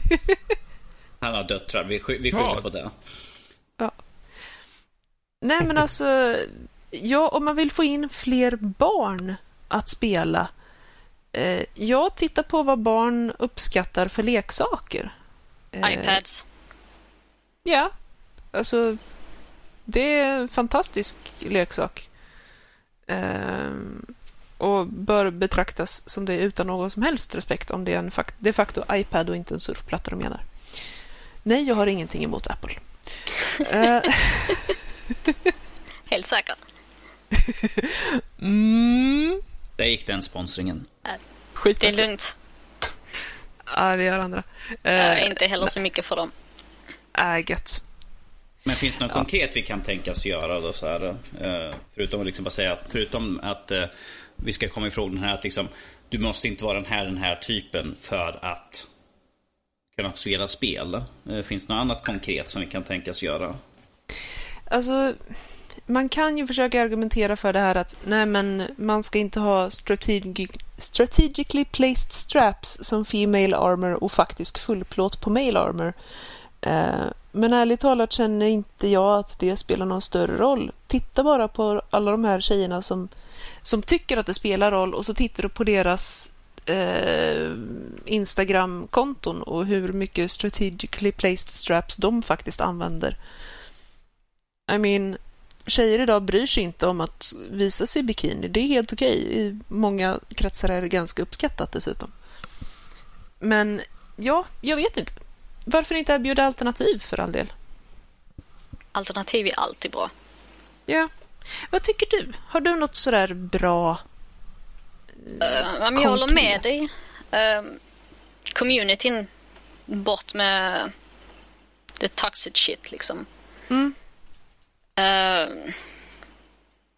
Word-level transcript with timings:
Han 1.20 1.34
har 1.34 1.44
döttrar. 1.44 1.84
Vi, 1.84 1.94
vi 1.94 2.00
skyller 2.00 2.30
ja. 2.32 2.60
på 2.62 2.68
det. 2.68 2.90
Ja. 3.76 3.92
Nej, 5.40 5.64
men 5.64 5.78
alltså... 5.78 6.36
Ja, 6.90 7.28
om 7.28 7.44
man 7.44 7.56
vill 7.56 7.72
få 7.72 7.84
in 7.84 8.08
fler 8.08 8.56
barn 8.56 9.34
att 9.68 9.88
spela 9.88 10.48
jag 11.74 12.16
tittar 12.16 12.42
på 12.42 12.62
vad 12.62 12.78
barn 12.78 13.32
uppskattar 13.38 14.08
för 14.08 14.22
leksaker. 14.22 15.14
Eh, 15.70 15.92
iPads. 15.92 16.46
Ja, 17.62 17.90
alltså 18.52 18.96
det 19.84 20.20
är 20.20 20.36
en 20.36 20.48
fantastisk 20.48 21.16
leksak. 21.38 22.08
Eh, 23.06 23.70
och 24.58 24.86
bör 24.86 25.30
betraktas 25.30 26.02
som 26.06 26.24
det 26.24 26.36
utan 26.36 26.66
någon 26.66 26.90
som 26.90 27.02
helst 27.02 27.34
respekt 27.34 27.70
om 27.70 27.84
det 27.84 27.94
är 27.94 27.98
en 27.98 28.10
fakt 28.10 28.34
de 28.38 28.52
facto 28.52 28.84
iPad 28.92 29.30
och 29.30 29.36
inte 29.36 29.54
en 29.54 29.60
surfplatta 29.60 30.10
de 30.10 30.18
menar. 30.18 30.40
Nej, 31.42 31.62
jag 31.62 31.74
har 31.74 31.86
ingenting 31.86 32.24
emot 32.24 32.46
Apple. 32.46 32.74
Helt 36.04 36.26
säkert. 36.26 36.58
mm. 38.40 39.42
Där 39.76 39.84
gick 39.84 40.06
den 40.06 40.22
sponsringen. 40.22 40.86
Skit 41.52 41.80
det 41.80 41.86
är 41.86 41.92
lugnt. 41.92 42.36
Ja, 43.76 43.96
vi 43.96 44.08
har 44.08 44.18
andra. 44.18 44.42
Uh, 44.86 45.26
inte 45.26 45.46
heller 45.46 45.66
så 45.66 45.80
mycket 45.80 46.04
för 46.04 46.16
dem. 46.16 46.30
Äh, 47.18 47.50
gött. 47.50 47.82
Men 48.64 48.76
finns 48.76 48.96
det 48.96 49.04
något 49.04 49.14
ja. 49.14 49.18
konkret 49.18 49.56
vi 49.56 49.62
kan 49.62 49.82
tänkas 49.82 50.26
göra 50.26 50.60
då 50.60 50.72
så 50.72 50.86
här? 50.86 51.04
Uh, 51.04 51.74
förutom 51.94 52.20
att 52.20 52.26
liksom 52.26 52.44
bara 52.44 52.50
säga, 52.50 52.78
förutom 52.88 53.40
att 53.42 53.72
uh, 53.72 53.84
vi 54.36 54.52
ska 54.52 54.68
komma 54.68 54.86
ifrån 54.86 55.14
den 55.14 55.24
här 55.24 55.34
att 55.34 55.44
liksom, 55.44 55.68
du 56.08 56.18
måste 56.18 56.48
inte 56.48 56.64
vara 56.64 56.74
den 56.74 56.90
här, 56.90 57.04
den 57.04 57.16
här 57.18 57.36
typen 57.36 57.96
för 58.00 58.38
att 58.42 58.86
kunna 59.96 60.12
spela 60.12 60.48
spel. 60.48 61.02
Uh, 61.30 61.42
finns 61.42 61.66
det 61.66 61.72
något 61.72 61.80
annat 61.80 62.04
konkret 62.04 62.48
som 62.48 62.60
vi 62.62 62.66
kan 62.66 62.84
tänkas 62.84 63.22
göra? 63.22 63.54
Alltså, 64.70 65.14
man 65.86 66.08
kan 66.08 66.38
ju 66.38 66.46
försöka 66.46 66.82
argumentera 66.82 67.36
för 67.36 67.52
det 67.52 67.58
här 67.58 67.74
att 67.74 67.98
nej 68.04 68.26
men 68.26 68.62
man 68.76 69.02
ska 69.02 69.18
inte 69.18 69.40
ha 69.40 69.70
strategic, 69.70 70.50
strategically 70.78 71.64
placed 71.64 72.12
straps 72.12 72.78
som 72.80 73.04
female 73.04 73.56
armor 73.56 74.04
och 74.04 74.12
faktisk 74.12 74.58
fullplåt 74.58 75.20
på 75.20 75.30
male 75.30 75.60
armor. 75.60 75.92
Eh, 76.60 77.06
men 77.32 77.52
ärligt 77.52 77.80
talat 77.80 78.12
känner 78.12 78.46
inte 78.46 78.88
jag 78.88 79.18
att 79.18 79.38
det 79.38 79.56
spelar 79.56 79.86
någon 79.86 80.02
större 80.02 80.36
roll. 80.36 80.72
Titta 80.86 81.22
bara 81.24 81.48
på 81.48 81.82
alla 81.90 82.10
de 82.10 82.24
här 82.24 82.40
tjejerna 82.40 82.82
som, 82.82 83.08
som 83.62 83.82
tycker 83.82 84.16
att 84.16 84.26
det 84.26 84.34
spelar 84.34 84.70
roll 84.72 84.94
och 84.94 85.06
så 85.06 85.14
tittar 85.14 85.42
du 85.42 85.48
på 85.48 85.64
deras 85.64 86.32
eh, 86.66 87.52
Instagram-konton 88.04 89.42
och 89.42 89.66
hur 89.66 89.92
mycket 89.92 90.32
strategically 90.32 91.12
placed 91.12 91.48
straps 91.48 91.96
de 91.96 92.22
faktiskt 92.22 92.60
använder. 92.60 93.16
I 94.72 94.78
mean, 94.78 95.16
tjejer 95.66 95.98
idag 95.98 96.22
bryr 96.22 96.46
sig 96.46 96.62
inte 96.62 96.86
om 96.86 97.00
att 97.00 97.32
visa 97.50 97.86
sig 97.86 98.00
i 98.00 98.02
bikini. 98.02 98.48
Det 98.48 98.60
är 98.60 98.66
helt 98.66 98.92
okej. 98.92 99.38
I 99.40 99.60
många 99.68 100.20
kretsar 100.34 100.68
är 100.68 100.82
det 100.82 100.88
ganska 100.88 101.22
uppskattat 101.22 101.72
dessutom. 101.72 102.12
Men 103.38 103.82
ja, 104.16 104.44
jag 104.60 104.76
vet 104.76 104.96
inte. 104.96 105.12
Varför 105.64 105.94
inte 105.94 106.12
erbjuda 106.12 106.44
alternativ 106.44 106.98
för 106.98 107.20
all 107.20 107.32
del? 107.32 107.52
Alternativ 108.92 109.46
är 109.46 109.60
alltid 109.60 109.90
bra. 109.90 110.10
Ja. 110.86 111.08
Vad 111.70 111.82
tycker 111.82 112.06
du? 112.10 112.32
Har 112.48 112.60
du 112.60 112.76
något 112.76 112.94
sådär 112.94 113.34
bra 113.34 113.98
uh, 115.26 116.00
Jag 116.02 116.10
håller 116.10 116.34
med 116.34 116.62
dig. 116.62 116.82
Uh, 116.82 117.70
communityn, 118.52 119.26
bort 119.86 120.34
med 120.34 120.92
the 122.00 122.08
toxic 122.08 122.56
shit 122.56 122.92
liksom. 122.92 123.26
Mm. 123.68 123.94
Uh, 125.00 125.72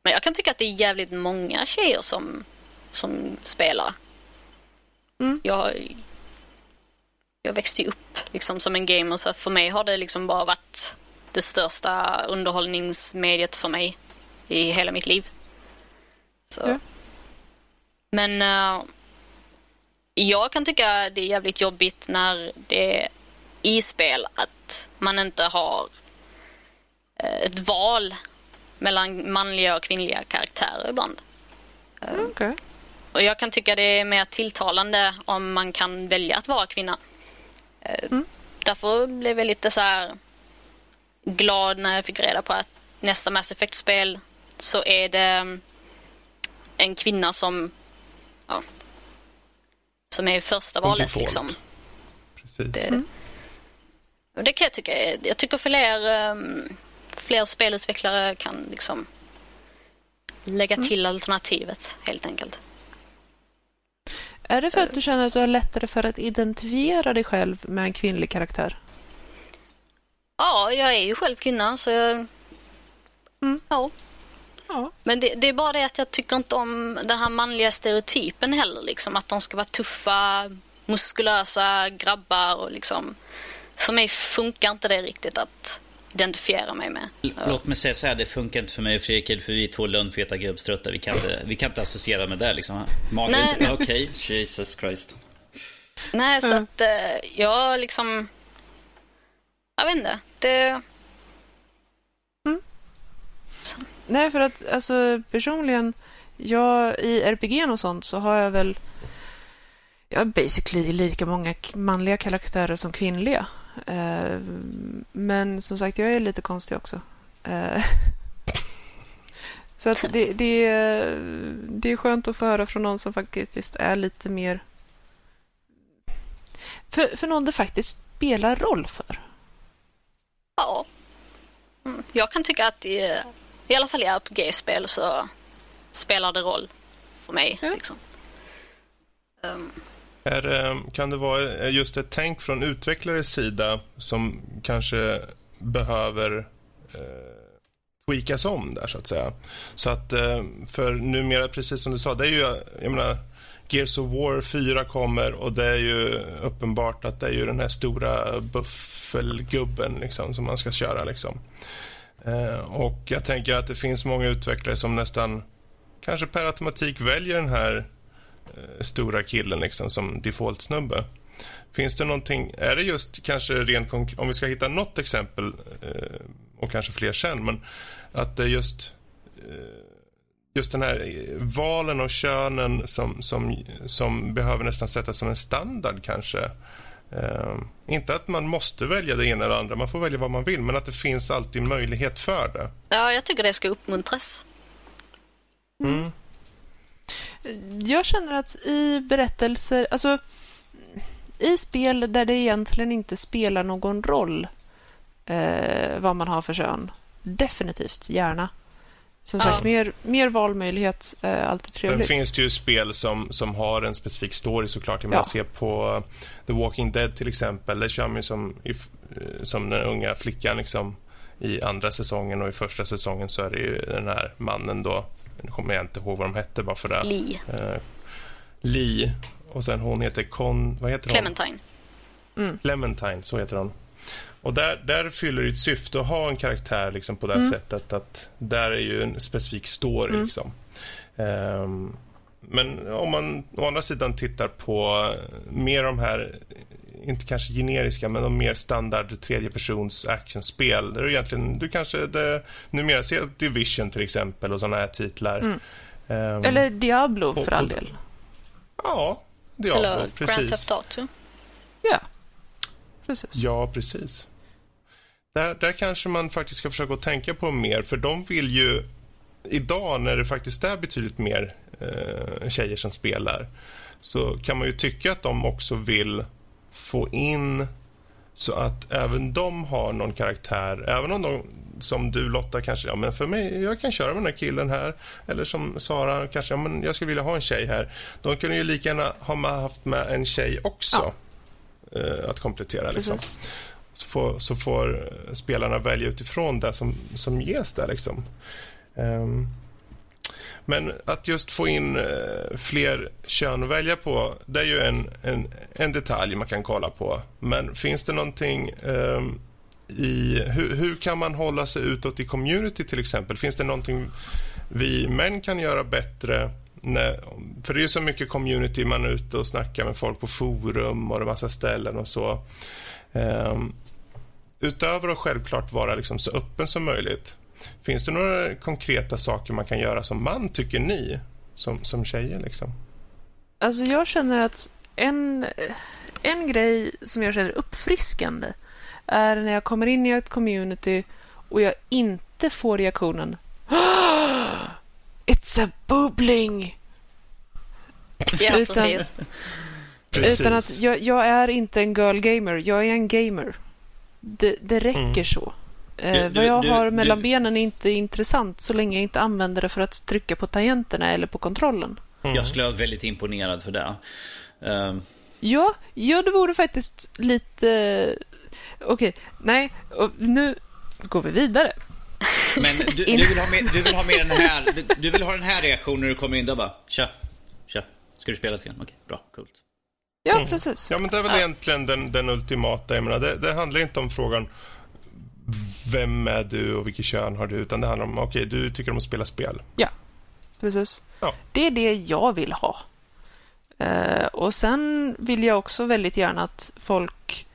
men 0.03 0.13
jag 0.13 0.23
kan 0.23 0.35
tycka 0.35 0.51
att 0.51 0.59
det 0.59 0.65
är 0.65 0.81
jävligt 0.81 1.13
många 1.13 1.67
tjejer 1.67 2.01
som, 2.01 2.45
som 2.91 3.37
spelar. 3.43 3.95
Mm. 5.21 5.41
Jag, 5.45 5.97
jag 7.43 7.53
växte 7.53 7.85
upp 7.85 8.19
liksom 8.33 8.61
som 8.61 8.75
en 8.75 8.87
gamer 8.87 9.17
så 9.17 9.33
för 9.33 9.51
mig 9.51 9.69
har 9.69 9.85
det 9.85 9.97
liksom 9.97 10.27
bara 10.27 10.45
varit 10.45 10.97
det 11.33 11.43
största 11.43 12.25
underhållningsmediet 12.29 13.57
för 13.57 13.69
mig 13.69 13.97
i 14.49 14.71
hela 14.71 14.93
mitt 14.93 15.07
liv. 15.07 15.29
Så. 16.49 16.63
Mm. 16.63 16.81
Men 18.11 18.43
uh, 18.43 18.85
jag 20.15 20.53
kan 20.53 20.65
tycka 20.65 21.11
det 21.11 21.21
är 21.21 21.27
jävligt 21.27 21.61
jobbigt 21.61 22.09
när 22.09 22.53
det 22.55 23.03
är 23.03 23.09
i 23.63 23.83
spel 23.83 24.27
att 24.35 24.89
man 24.99 25.19
inte 25.19 25.43
har 25.43 25.89
ett 27.19 27.59
val 27.59 28.15
mellan 28.79 29.33
manliga 29.33 29.77
och 29.77 29.83
kvinnliga 29.83 30.25
karaktärer 30.25 30.91
ibland. 30.91 31.21
Uh, 32.03 32.21
okay. 32.21 32.53
Och 33.13 33.23
jag 33.23 33.39
kan 33.39 33.51
tycka 33.51 33.75
det 33.75 33.83
är 33.83 34.05
mer 34.05 34.25
tilltalande 34.25 35.15
om 35.25 35.53
man 35.53 35.73
kan 35.73 36.09
välja 36.09 36.37
att 36.37 36.49
vara 36.49 36.67
kvinna. 36.67 36.99
Mm. 37.81 38.25
Därför 38.65 39.07
blev 39.07 39.39
jag 39.39 39.47
lite 39.47 39.71
så 39.71 39.81
här 39.81 40.13
glad 41.25 41.79
när 41.79 41.95
jag 41.95 42.05
fick 42.05 42.21
reda 42.21 42.43
på 42.43 42.53
att 42.53 42.69
nästa 43.01 43.31
Mass 43.31 43.53
Effect-spel 43.53 44.19
så 44.59 44.85
är 44.85 45.09
det 45.09 45.19
mm, 45.19 45.61
en 46.77 46.95
kvinna 46.95 47.33
som 47.33 47.71
ja, 48.47 48.63
som 50.11 50.29
är 50.29 50.41
första 50.41 50.81
valet. 50.81 51.17
Liksom. 51.17 51.49
Precis. 52.35 52.73
Det, 52.73 52.89
mm. 52.89 53.07
det 54.35 54.53
kan 54.53 54.65
jag 54.65 54.73
tycka. 54.73 55.17
Jag 55.23 55.37
tycker 55.37 55.59
fler, 55.59 56.31
um, 56.31 56.77
fler 57.21 57.45
spelutvecklare 57.45 58.35
kan 58.35 58.67
liksom 58.71 59.07
lägga 60.45 60.77
mm. 60.77 60.89
till 60.89 61.07
alternativet 61.07 61.97
helt 62.03 62.27
enkelt. 62.27 62.59
Är 64.43 64.63
det 64.63 64.71
för 64.71 64.81
att 64.81 64.95
du 64.95 65.01
känner 65.01 65.27
att 65.27 65.33
du 65.33 65.39
har 65.39 65.47
lättare 65.47 65.87
för 65.87 66.07
att 66.07 66.19
identifiera 66.19 67.13
dig 67.13 67.25
själv 67.25 67.59
med 67.63 67.85
en 67.85 67.93
kvinnlig 67.93 68.31
karaktär? 68.31 68.79
Ja, 70.37 70.73
jag 70.73 70.95
är 70.95 71.01
ju 71.01 71.15
själv 71.15 71.37
kvinna 71.37 71.77
så 71.77 71.91
jag... 71.91 72.27
Mm. 73.43 73.61
Ja. 73.69 73.91
ja. 74.69 74.91
Men 75.03 75.21
det, 75.21 75.35
det, 75.35 75.49
är 75.49 75.53
bara 75.53 75.73
det 75.73 75.85
att 75.85 75.99
jag 75.99 76.11
tycker 76.11 76.37
inte 76.37 76.55
om 76.55 76.99
den 77.05 77.19
här 77.19 77.29
manliga 77.29 77.71
stereotypen 77.71 78.53
heller. 78.53 78.83
Liksom, 78.83 79.17
att 79.17 79.29
de 79.29 79.41
ska 79.41 79.57
vara 79.57 79.65
tuffa, 79.65 80.51
muskulösa 80.87 81.89
grabbar 81.89 82.55
och 82.55 82.73
liksom... 82.73 83.15
För 83.77 83.93
mig 83.93 84.09
funkar 84.09 84.71
inte 84.71 84.89
det 84.89 85.03
riktigt 85.03 85.39
att 85.39 85.81
identifiera 86.15 86.75
mig 86.75 86.91
med. 86.91 87.09
Låt 87.47 87.65
mig 87.65 87.77
säga 87.77 87.95
så 87.95 88.07
här, 88.07 88.15
det 88.15 88.27
funkar 88.27 88.61
inte 88.61 88.73
för 88.73 88.83
mig 88.83 88.97
och 88.97 89.03
Fredrik, 89.03 89.43
för 89.43 89.53
vi 89.53 89.65
är 89.65 89.69
två 89.69 89.87
lönnfeta 89.87 90.37
gubbstruttar. 90.37 90.91
Vi 90.91 90.99
kan 90.99 91.15
inte, 91.15 91.43
vi 91.47 91.57
kan 91.57 91.71
inte 91.71 91.83
associera 91.83 92.27
med 92.27 92.39
det 92.39 92.55
liksom. 92.55 92.85
Magen, 93.13 93.37
okej, 93.61 93.73
okay. 93.73 94.09
Jesus 94.13 94.77
Christ. 94.77 95.17
Nej, 96.13 96.43
så 96.43 96.55
att 96.55 96.81
uh, 96.81 97.31
jag 97.41 97.81
liksom... 97.81 98.29
Jag 99.77 99.85
vet 99.85 99.97
inte. 99.97 100.19
Det... 100.39 100.81
Mm. 102.47 102.61
Nej, 104.07 104.31
för 104.31 104.41
att 104.41 104.69
alltså 104.69 105.23
personligen, 105.31 105.93
jag 106.37 106.99
i 106.99 107.23
RPG 107.23 107.71
och 107.71 107.81
sånt 107.81 108.05
så 108.05 108.19
har 108.19 108.37
jag 108.37 108.51
väl 108.51 108.79
jag 110.09 110.21
har 110.21 110.25
basically 110.25 110.93
lika 110.93 111.27
många 111.27 111.55
manliga 111.75 112.17
karaktärer 112.17 112.77
som 112.77 112.93
kvinnliga. 112.93 113.47
Eh, 113.87 114.41
men 115.13 115.63
som 115.63 115.79
sagt, 115.79 115.99
jag 115.99 116.13
är 116.13 116.21
lite 116.21 116.41
konstig 116.41 116.77
också. 116.77 117.01
Eh, 117.43 117.85
så 119.79 119.91
att 119.91 120.05
det, 120.13 120.33
det, 120.33 120.71
det 121.69 121.93
är 121.93 121.97
skönt 121.97 122.29
att 122.29 122.37
få 122.37 122.47
höra 122.47 122.67
från 122.67 122.83
någon 122.83 122.99
som 122.99 123.13
faktiskt 123.13 123.77
är 123.77 123.97
lite 123.97 124.29
mer... 124.29 124.63
För, 126.91 127.17
för 127.17 127.27
någon 127.27 127.45
det 127.45 127.53
faktiskt 127.53 127.99
spelar 128.17 128.57
roll 128.57 128.87
för. 128.87 129.21
Ja. 130.57 130.85
Mm. 131.85 132.03
Jag 132.13 132.31
kan 132.31 132.43
tycka 132.43 132.67
att 132.67 132.85
i, 132.85 133.17
i 133.69 133.75
alla 133.75 133.89
fall 133.89 134.03
i 134.03 134.07
RPG-spel 134.07 134.89
så 134.89 135.29
spelar 135.93 136.33
det 136.33 136.41
roll 136.41 136.69
för 137.15 137.33
mig. 137.33 137.59
Ja. 137.63 137.71
Liksom. 137.71 137.97
Um, 139.43 139.73
här 140.31 140.67
eh, 140.67 140.77
kan 140.93 141.11
det 141.11 141.17
vara 141.17 141.55
eh, 141.55 141.75
just 141.75 141.97
ett 141.97 142.11
tänk 142.11 142.43
från 142.43 142.63
utvecklares 142.63 143.29
sida 143.29 143.81
som 143.97 144.41
kanske 144.63 145.21
behöver 145.59 146.39
eh, 146.95 147.01
tweakas 148.09 148.45
om 148.45 148.75
där, 148.75 148.87
så 148.87 148.99
att 148.99 149.07
säga? 149.07 149.33
Så 149.75 149.91
att, 149.91 150.13
eh, 150.13 150.43
för 150.69 150.93
numera, 150.93 151.49
precis 151.49 151.83
som 151.83 151.93
du 151.93 151.99
sa, 151.99 152.15
det 152.15 152.27
är 152.27 152.31
ju, 152.31 152.41
jag 152.83 152.91
menar, 152.91 153.17
Gears 153.69 153.99
of 153.99 154.07
War 154.07 154.41
4 154.41 154.85
kommer 154.85 155.33
och 155.33 155.53
det 155.53 155.65
är 155.65 155.77
ju 155.77 156.21
uppenbart 156.43 157.05
att 157.05 157.21
det 157.21 157.27
är 157.27 157.33
ju 157.33 157.47
den 157.47 157.61
här 157.61 157.69
stora 157.69 158.41
buffelgubben 158.41 159.93
liksom, 160.01 160.35
som 160.35 160.45
man 160.45 160.59
ska 160.59 160.71
köra. 160.71 161.05
Liksom. 161.05 161.41
Eh, 162.25 162.59
och 162.59 162.99
jag 163.05 163.25
tänker 163.25 163.55
att 163.55 163.67
det 163.67 163.75
finns 163.75 164.05
många 164.05 164.27
utvecklare 164.27 164.77
som 164.77 164.97
nästan 164.97 165.43
kanske 166.01 166.27
per 166.27 166.45
automatik 166.45 167.01
väljer 167.01 167.37
den 167.37 167.49
här 167.49 167.87
stora 168.81 169.23
killen 169.23 169.61
liksom 169.61 169.91
som 169.91 170.23
default-snubbe. 170.23 171.05
Finns 171.73 171.97
det 171.97 172.05
någonting, 172.05 172.53
är 172.59 172.77
det 172.77 172.83
just 172.83 173.23
kanske 173.23 173.55
rent 173.55 173.93
om 173.93 174.29
vi 174.29 174.35
ska 174.35 174.47
hitta 174.47 174.69
något 174.69 174.99
exempel 174.99 175.53
eh, 175.83 176.21
och 176.59 176.71
kanske 176.71 176.93
fler 176.93 177.13
sen, 177.13 177.45
men 177.45 177.61
att 178.13 178.37
det 178.37 178.47
just 178.47 178.95
eh, 179.37 179.89
just 180.55 180.73
den 180.73 180.83
här 180.83 181.27
valen 181.39 182.01
och 182.01 182.11
könen 182.11 182.89
som, 182.89 183.23
som, 183.23 183.57
som 183.87 184.35
behöver 184.35 184.65
nästan 184.65 184.89
sättas 184.89 185.17
som 185.17 185.29
en 185.29 185.37
standard 185.37 186.03
kanske. 186.03 186.51
Inte 187.89 188.15
att 188.15 188.29
man 188.29 188.49
måste 188.49 188.87
välja 188.87 189.17
det 189.17 189.27
ena 189.27 189.45
eller 189.45 189.55
andra, 189.55 189.77
man 189.77 189.89
får 189.89 189.99
välja 190.01 190.19
vad 190.19 190.31
man 190.31 190.45
vill, 190.45 190.63
men 190.63 190.77
att 190.77 190.87
det 190.87 190.93
finns 190.93 191.31
alltid 191.31 191.63
möjlighet 191.63 192.19
för 192.19 192.49
det. 192.49 192.71
Ja, 192.89 193.13
jag 193.13 193.25
tycker 193.25 193.43
det 193.43 193.53
ska 193.53 193.69
uppmuntras. 193.69 194.45
Mm. 195.85 196.13
Jag 197.83 198.05
känner 198.05 198.33
att 198.33 198.57
i 198.57 199.01
berättelser, 199.01 199.87
alltså 199.91 200.19
i 201.39 201.57
spel 201.59 202.13
där 202.13 202.25
det 202.25 202.35
egentligen 202.35 202.93
inte 202.93 203.17
spelar 203.17 203.63
någon 203.63 204.03
roll 204.03 204.47
eh, 205.27 205.99
vad 205.99 206.17
man 206.17 206.29
har 206.29 206.43
för 206.43 206.55
kön, 206.55 206.91
definitivt 207.23 208.11
gärna. 208.11 208.49
som 209.25 209.41
sagt, 209.41 209.65
mer, 209.65 209.93
mer 210.03 210.29
valmöjlighet 210.29 211.15
är 211.21 211.43
alltid 211.43 211.73
trevligt. 211.73 212.07
Sen 212.07 212.17
finns 212.17 212.33
det 212.33 212.43
ju 212.43 212.51
spel 212.51 212.95
som, 212.95 213.29
som 213.31 213.55
har 213.55 213.83
en 213.83 213.95
specifik 213.95 214.35
story 214.35 214.69
såklart. 214.69 215.05
Om 215.05 215.11
man 215.11 215.25
ser 215.25 215.45
på 215.45 216.03
The 216.47 216.53
Walking 216.53 216.93
Dead 216.93 217.17
till 217.17 217.29
exempel. 217.29 217.81
Där 217.81 217.89
kör 217.89 218.09
man 218.09 218.17
ju 218.17 218.23
som, 218.23 218.57
som 219.43 219.71
den 219.71 219.83
unga 219.83 220.15
flickan 220.15 220.57
liksom 220.57 220.97
i 221.41 221.63
andra 221.63 221.91
säsongen 221.91 222.43
och 222.43 222.49
i 222.49 222.53
första 222.53 222.85
säsongen 222.85 223.29
så 223.29 223.43
är 223.43 223.51
det 223.51 223.59
ju 223.59 223.77
den 223.77 224.07
här 224.07 224.35
mannen 224.37 224.83
då. 224.83 225.05
Nu 225.43 225.51
kommer 225.51 225.75
jag 225.75 225.85
inte 225.85 226.01
ihåg 226.01 226.19
vad 226.19 226.29
de 226.29 226.35
hette 226.35 226.63
bara 226.63 226.77
för 226.77 226.89
det. 226.89 227.03
Lee. 227.03 227.41
Uh, 227.55 227.79
Lee. 228.61 229.15
Och 229.49 229.65
sen 229.65 229.81
hon 229.81 230.01
heter 230.01 230.23
Con... 230.23 230.79
Vad 230.81 230.91
heter 230.91 231.11
Clementine. 231.11 231.59
hon? 232.35 232.45
Mm. 232.45 232.59
Clementine, 232.59 233.23
så 233.23 233.39
heter 233.39 233.57
hon. 233.57 233.73
Och 234.43 234.55
där, 234.55 234.83
där 234.85 235.11
fyller 235.11 235.43
det 235.43 235.49
ett 235.49 235.59
syfte 235.59 236.01
att 236.01 236.07
ha 236.07 236.29
en 236.29 236.37
karaktär 236.37 236.93
liksom, 236.93 237.17
på 237.17 237.27
det 237.27 237.35
mm. 237.35 237.51
sättet 237.51 237.93
att 237.93 238.29
där 238.39 238.71
är 238.71 238.81
ju 238.81 239.03
en 239.03 239.21
specifik 239.21 239.67
story. 239.67 240.13
Mm. 240.13 240.25
Liksom. 240.25 240.53
Um, 241.17 241.97
men 242.41 242.93
om 242.93 243.11
man 243.11 243.45
å 243.57 243.67
andra 243.67 243.83
sidan 243.83 244.17
tittar 244.17 244.49
på 244.49 245.11
mer 245.51 245.83
de 245.83 245.99
här, 245.99 246.39
inte 247.09 247.27
kanske 247.27 247.53
generiska, 247.53 248.09
men 248.09 248.23
de 248.23 248.39
mer 248.39 248.55
standard 248.55 249.21
tredjepersons 249.21 250.07
actionspel. 250.07 250.95
Där 250.95 251.03
du 251.03 251.11
egentligen, 251.11 251.59
du 251.59 251.69
kanske 251.69 252.07
det, 252.07 252.43
numera 252.71 253.03
ser 253.03 253.29
Division 253.39 253.91
till 253.91 254.03
exempel 254.03 254.53
och 254.53 254.61
sådana 254.61 254.77
här 254.77 254.87
titlar. 254.87 255.39
Mm. 255.39 255.61
Um, 256.07 256.45
Eller 256.45 256.71
Diablo 256.71 257.35
på, 257.35 257.45
för 257.45 257.53
all 257.53 257.69
del. 257.69 257.97
Ja, 258.83 259.23
Diablo, 259.57 259.85
Eller 259.85 260.09
precis. 260.09 260.37
Grand 260.37 260.51
Theft 260.51 260.71
Auto. 260.71 261.07
Ja, 261.83 262.01
precis. 263.07 263.31
Ja, 263.35 263.71
precis. 263.75 264.29
Där, 265.35 265.55
där 265.55 265.73
kanske 265.73 266.09
man 266.09 266.31
faktiskt 266.31 266.59
ska 266.59 266.71
försöka 266.71 266.97
tänka 266.97 267.35
på 267.35 267.51
mer, 267.51 267.83
för 267.83 267.97
de 267.97 268.25
vill 268.25 268.57
ju 268.57 268.83
idag 269.45 270.01
när 270.01 270.17
det 270.17 270.25
faktiskt 270.25 270.65
är 270.65 270.77
betydligt 270.77 271.19
mer 271.19 271.55
eh, 271.81 272.49
tjejer 272.49 272.77
som 272.77 272.91
spelar 272.91 273.47
så 274.01 274.39
kan 274.39 274.59
man 274.59 274.67
ju 274.67 274.73
tycka 274.73 275.13
att 275.13 275.23
de 275.23 275.45
också 275.45 275.75
vill 275.75 276.25
få 276.79 277.09
in 277.13 277.67
så 278.35 278.55
att 278.55 278.93
även 278.93 279.33
de 279.33 279.65
har 279.65 279.93
någon 279.93 280.13
karaktär. 280.13 280.89
Även 280.89 281.13
om 281.13 281.23
de, 281.23 281.43
som 281.79 282.11
du 282.11 282.29
Lotta 282.29 282.61
kanske, 282.61 282.89
ja 282.89 282.97
men 282.97 283.13
för 283.13 283.27
mig, 283.27 283.63
jag 283.63 283.81
kan 283.81 283.93
köra 283.93 284.07
med 284.07 284.17
den 284.17 284.27
här 284.27 284.39
killen 284.39 284.71
här. 284.71 284.95
Eller 285.27 285.45
som 285.45 285.81
Sara, 285.81 286.27
kanske, 286.27 286.55
ja 286.55 286.59
men 286.59 286.83
jag 286.83 286.95
skulle 286.95 287.09
vilja 287.09 287.23
ha 287.23 287.35
en 287.35 287.41
tjej 287.41 287.67
här. 287.67 287.93
De 288.23 288.37
kunde 288.37 288.57
ju 288.57 288.65
lika 288.65 288.89
gärna 288.89 289.13
ha 289.21 289.61
haft 289.61 289.85
med 289.85 290.09
en 290.09 290.27
tjej 290.27 290.61
också. 290.65 291.13
Ja. 291.93 292.01
Eh, 292.01 292.31
att 292.31 292.41
komplettera 292.41 292.91
liksom. 292.91 293.19
Så 293.93 294.07
får, 294.07 294.39
så 294.39 294.57
får 294.57 295.13
spelarna 295.33 295.79
välja 295.79 296.09
utifrån 296.09 296.61
det 296.61 296.73
som, 296.73 296.95
som 297.15 297.41
ges 297.41 297.73
där 297.73 297.89
liksom. 297.89 298.25
Um, 298.95 299.49
men 300.71 300.93
att 301.05 301.29
just 301.29 301.51
få 301.51 301.69
in 301.69 301.97
eh, 301.97 302.57
fler 302.57 303.09
kön 303.27 303.63
att 303.63 303.69
välja 303.69 303.97
på, 303.97 304.35
det 304.47 304.61
är 304.61 304.65
ju 304.65 304.81
en, 304.81 305.11
en, 305.23 305.55
en 305.73 305.93
detalj 305.93 306.37
man 306.37 306.49
kan 306.49 306.63
kolla 306.63 306.91
på. 306.91 307.23
Men 307.39 307.75
finns 307.75 308.05
det 308.05 308.13
någonting 308.13 308.73
um, 308.83 309.41
i... 309.89 310.43
Hur, 310.47 310.77
hur, 310.77 310.95
kan 310.97 311.19
man 311.19 311.35
hålla 311.35 311.67
sig 311.67 311.83
utåt 311.83 312.21
i 312.21 312.25
community 312.25 312.85
till 312.85 313.01
exempel? 313.01 313.37
Finns 313.37 313.57
det 313.57 313.65
någonting 313.65 314.11
vi 314.69 315.09
män 315.09 315.41
kan 315.41 315.59
göra 315.59 315.85
bättre? 315.85 316.51
När, 316.75 317.21
för 317.65 317.75
det 317.75 317.81
är 317.81 317.83
ju 317.83 317.89
så 317.89 318.01
mycket 318.01 318.29
community, 318.29 318.85
man 318.85 319.05
är 319.05 319.09
ute 319.09 319.37
och 319.37 319.47
snackar 319.47 319.85
med 319.85 319.97
folk 319.97 320.21
på 320.21 320.27
forum 320.27 321.13
och 321.13 321.21
en 321.21 321.27
massa 321.27 321.49
ställen 321.49 321.97
och 321.97 322.09
så. 322.09 322.43
Um, 323.13 323.75
utöver 324.61 325.09
att 325.09 325.19
självklart 325.19 325.73
vara 325.73 325.95
liksom 325.95 326.19
så 326.19 326.31
öppen 326.31 326.67
som 326.67 326.85
möjligt, 326.85 327.38
finns 327.83 328.05
det 328.05 328.13
några 328.13 328.55
konkreta 328.55 329.19
saker 329.19 329.53
man 329.53 329.65
kan 329.65 329.79
göra 329.79 330.03
som 330.03 330.25
man, 330.25 330.49
tycker 330.49 330.79
ni, 330.81 331.19
som, 331.55 331.85
som 331.85 332.05
tjejer? 332.05 332.41
Liksom? 332.41 332.73
Alltså 333.59 333.85
jag 333.85 334.07
känner 334.07 334.45
att 334.45 334.71
en, 334.97 335.47
en 336.23 336.53
grej 336.53 336.91
som 337.03 337.23
jag 337.23 337.35
känner 337.35 337.59
uppfriskande 337.59 338.53
är 339.07 339.37
när 339.37 339.53
jag 339.53 339.65
kommer 339.65 339.87
in 339.87 340.07
i 340.07 340.11
ett 340.11 340.29
community 340.29 341.05
och 341.49 341.61
jag 341.61 341.75
inte 341.89 342.51
får 342.51 342.79
reaktionen 342.79 343.37
It's 345.27 345.65
a 345.65 345.71
bubbling! 345.87 346.79
Ja, 348.39 348.59
utan, 348.59 348.99
precis. 350.11 350.41
Utan 350.41 350.53
att 350.53 350.79
jag, 350.79 351.03
jag, 351.03 351.27
är 351.27 351.49
inte 351.49 351.81
en 351.81 351.95
girl 351.95 352.21
gamer, 352.21 352.63
jag 352.65 352.87
är 352.87 352.93
en 352.93 353.09
gamer. 353.09 353.57
Det, 354.21 354.57
det 354.63 354.79
räcker 354.79 355.01
mm. 355.01 355.25
så. 355.25 355.53
Eh, 355.99 356.29
vad 356.29 356.45
jag 356.45 356.63
du, 356.63 356.71
har 356.71 356.91
mellan 356.91 357.19
du, 357.19 357.23
benen 357.23 357.57
är 357.57 357.61
inte 357.61 357.91
intressant 357.91 358.61
så 358.61 358.73
länge 358.73 358.97
jag 358.97 359.03
inte 359.03 359.21
använder 359.21 359.63
det 359.63 359.69
för 359.69 359.81
att 359.81 360.07
trycka 360.07 360.37
på 360.37 360.47
tangenterna 360.47 361.11
eller 361.11 361.27
på 361.27 361.39
kontrollen. 361.39 362.01
Mm. 362.23 362.37
Jag 362.37 362.47
skulle 362.47 362.65
vara 362.65 362.75
väldigt 362.75 363.05
imponerad 363.05 363.63
för 363.63 363.73
det. 363.73 363.97
Uh. 364.67 364.99
Ja, 365.41 365.75
ja, 365.95 366.23
det 366.23 366.31
vore 366.31 366.55
faktiskt 366.55 367.19
lite... 367.19 368.17
Okej, 368.81 369.09
okay, 369.09 369.13
nej, 369.41 369.73
nu 370.19 370.55
går 371.03 371.23
vi 371.23 371.31
vidare. 371.31 371.73
Men 372.57 372.77
du, 372.97 373.05
du, 373.05 373.17
vill 373.29 373.39
ha 373.39 373.51
mer, 373.51 373.71
du 373.73 373.83
vill 373.83 373.95
ha 373.95 374.03
mer 374.03 374.19
den 374.19 374.31
här, 374.31 374.85
du, 374.99 375.11
vill 375.11 375.23
ha 375.23 375.33
den 375.33 375.43
här 375.43 375.63
reaktionen 375.63 376.01
när 376.01 376.09
du 376.09 376.15
kommer 376.15 376.37
in 376.37 376.47
där 376.47 376.55
bara, 376.55 376.73
tja, 376.89 377.09
tja, 377.67 377.83
ska 378.19 378.33
du 378.33 378.37
spela 378.37 378.57
lite 378.57 378.75
Okej, 378.81 378.97
bra, 379.09 379.21
coolt. 379.35 379.63
Ja, 380.23 380.37
mm. 380.37 380.49
precis. 380.49 380.89
Ja, 380.91 380.99
men 380.99 381.11
det 381.11 381.19
är 381.19 381.23
väl 381.23 381.33
ja. 381.33 381.39
egentligen 381.39 381.87
den, 381.87 382.13
den 382.13 382.29
ultimata. 382.29 382.95
Jag 382.95 383.05
menar, 383.05 383.19
det, 383.19 383.37
det, 383.37 383.55
handlar 383.55 383.81
inte 383.81 384.01
om 384.01 384.11
frågan 384.11 384.49
vem 385.93 386.29
är 386.29 386.45
du 386.45 386.75
och 386.75 386.87
vilket 386.87 387.05
kön 387.05 387.37
har 387.37 387.47
du, 387.47 387.57
utan 387.57 387.81
det 387.81 387.87
handlar 387.87 388.07
om 388.07 388.19
okej, 388.19 388.47
okay, 388.47 388.61
du 388.61 388.71
tycker 388.71 388.91
om 388.91 388.97
att 388.97 389.03
spela 389.03 389.25
spel. 389.25 389.63
Ja, 389.77 389.89
precis. 390.61 391.03
Ja. 391.21 391.35
Det 391.53 391.67
är 391.67 391.71
det 391.71 391.95
jag 391.95 392.33
vill 392.33 392.53
ha. 392.53 392.81
Uh, 393.83 394.27
och 394.27 394.55
sen 394.55 395.17
vill 395.19 395.45
jag 395.45 395.59
också 395.59 395.85
väldigt 395.85 396.17
gärna 396.17 396.43
att 396.43 396.73
folk 396.77 397.47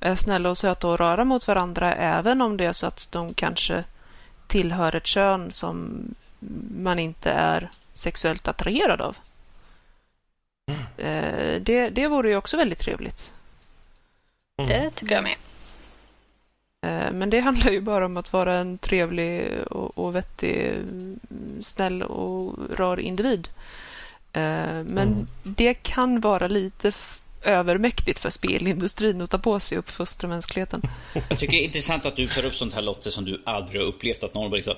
är 0.00 0.14
snälla 0.14 0.50
och 0.50 0.58
söta 0.58 0.88
och 0.88 0.98
röra 0.98 1.24
mot 1.24 1.48
varandra, 1.48 1.94
även 1.94 2.42
om 2.42 2.56
det 2.56 2.64
är 2.64 2.72
så 2.72 2.86
att 2.86 3.08
de 3.12 3.34
kanske 3.34 3.84
tillhör 4.46 4.96
ett 4.96 5.06
kön 5.06 5.52
som 5.52 6.00
man 6.78 6.98
inte 6.98 7.30
är 7.30 7.70
sexuellt 7.94 8.48
attraherad 8.48 9.00
av. 9.00 9.16
Mm. 10.66 11.64
Det, 11.64 11.90
det 11.90 12.08
vore 12.08 12.28
ju 12.28 12.36
också 12.36 12.56
väldigt 12.56 12.78
trevligt. 12.78 13.32
Mm. 14.58 14.68
Det 14.68 14.90
tycker 14.90 15.14
jag 15.14 15.22
med. 15.22 15.36
Men 17.18 17.30
det 17.30 17.40
handlar 17.40 17.70
ju 17.70 17.80
bara 17.80 18.06
om 18.06 18.16
att 18.16 18.32
vara 18.32 18.54
en 18.54 18.78
trevlig 18.78 19.50
och, 19.70 19.98
och 19.98 20.14
vettig, 20.14 20.72
snäll 21.60 22.02
och 22.02 22.58
rar 22.78 22.96
individ. 22.96 23.48
Eh, 24.32 24.40
men 24.84 24.98
mm. 24.98 25.26
det 25.42 25.74
kan 25.74 26.20
vara 26.20 26.48
lite 26.48 26.92
övermäktigt 27.42 28.18
för 28.18 28.30
spelindustrin 28.30 29.20
att 29.20 29.30
ta 29.30 29.38
på 29.38 29.60
sig 29.60 29.78
och 29.78 29.84
uppfostra 29.84 30.28
mänskligheten. 30.28 30.82
Jag 31.28 31.38
tycker 31.38 31.56
det 31.56 31.62
är 31.62 31.66
intressant 31.66 32.06
att 32.06 32.16
du 32.16 32.28
tar 32.28 32.44
upp 32.44 32.54
sånt 32.54 32.74
här 32.74 32.82
Lotte 32.82 33.10
som 33.10 33.24
du 33.24 33.42
aldrig 33.44 33.80
har 33.80 33.88
upplevt 33.88 34.24
att 34.24 34.34
någon 34.34 34.50
bara 34.50 34.56
liksom 34.56 34.74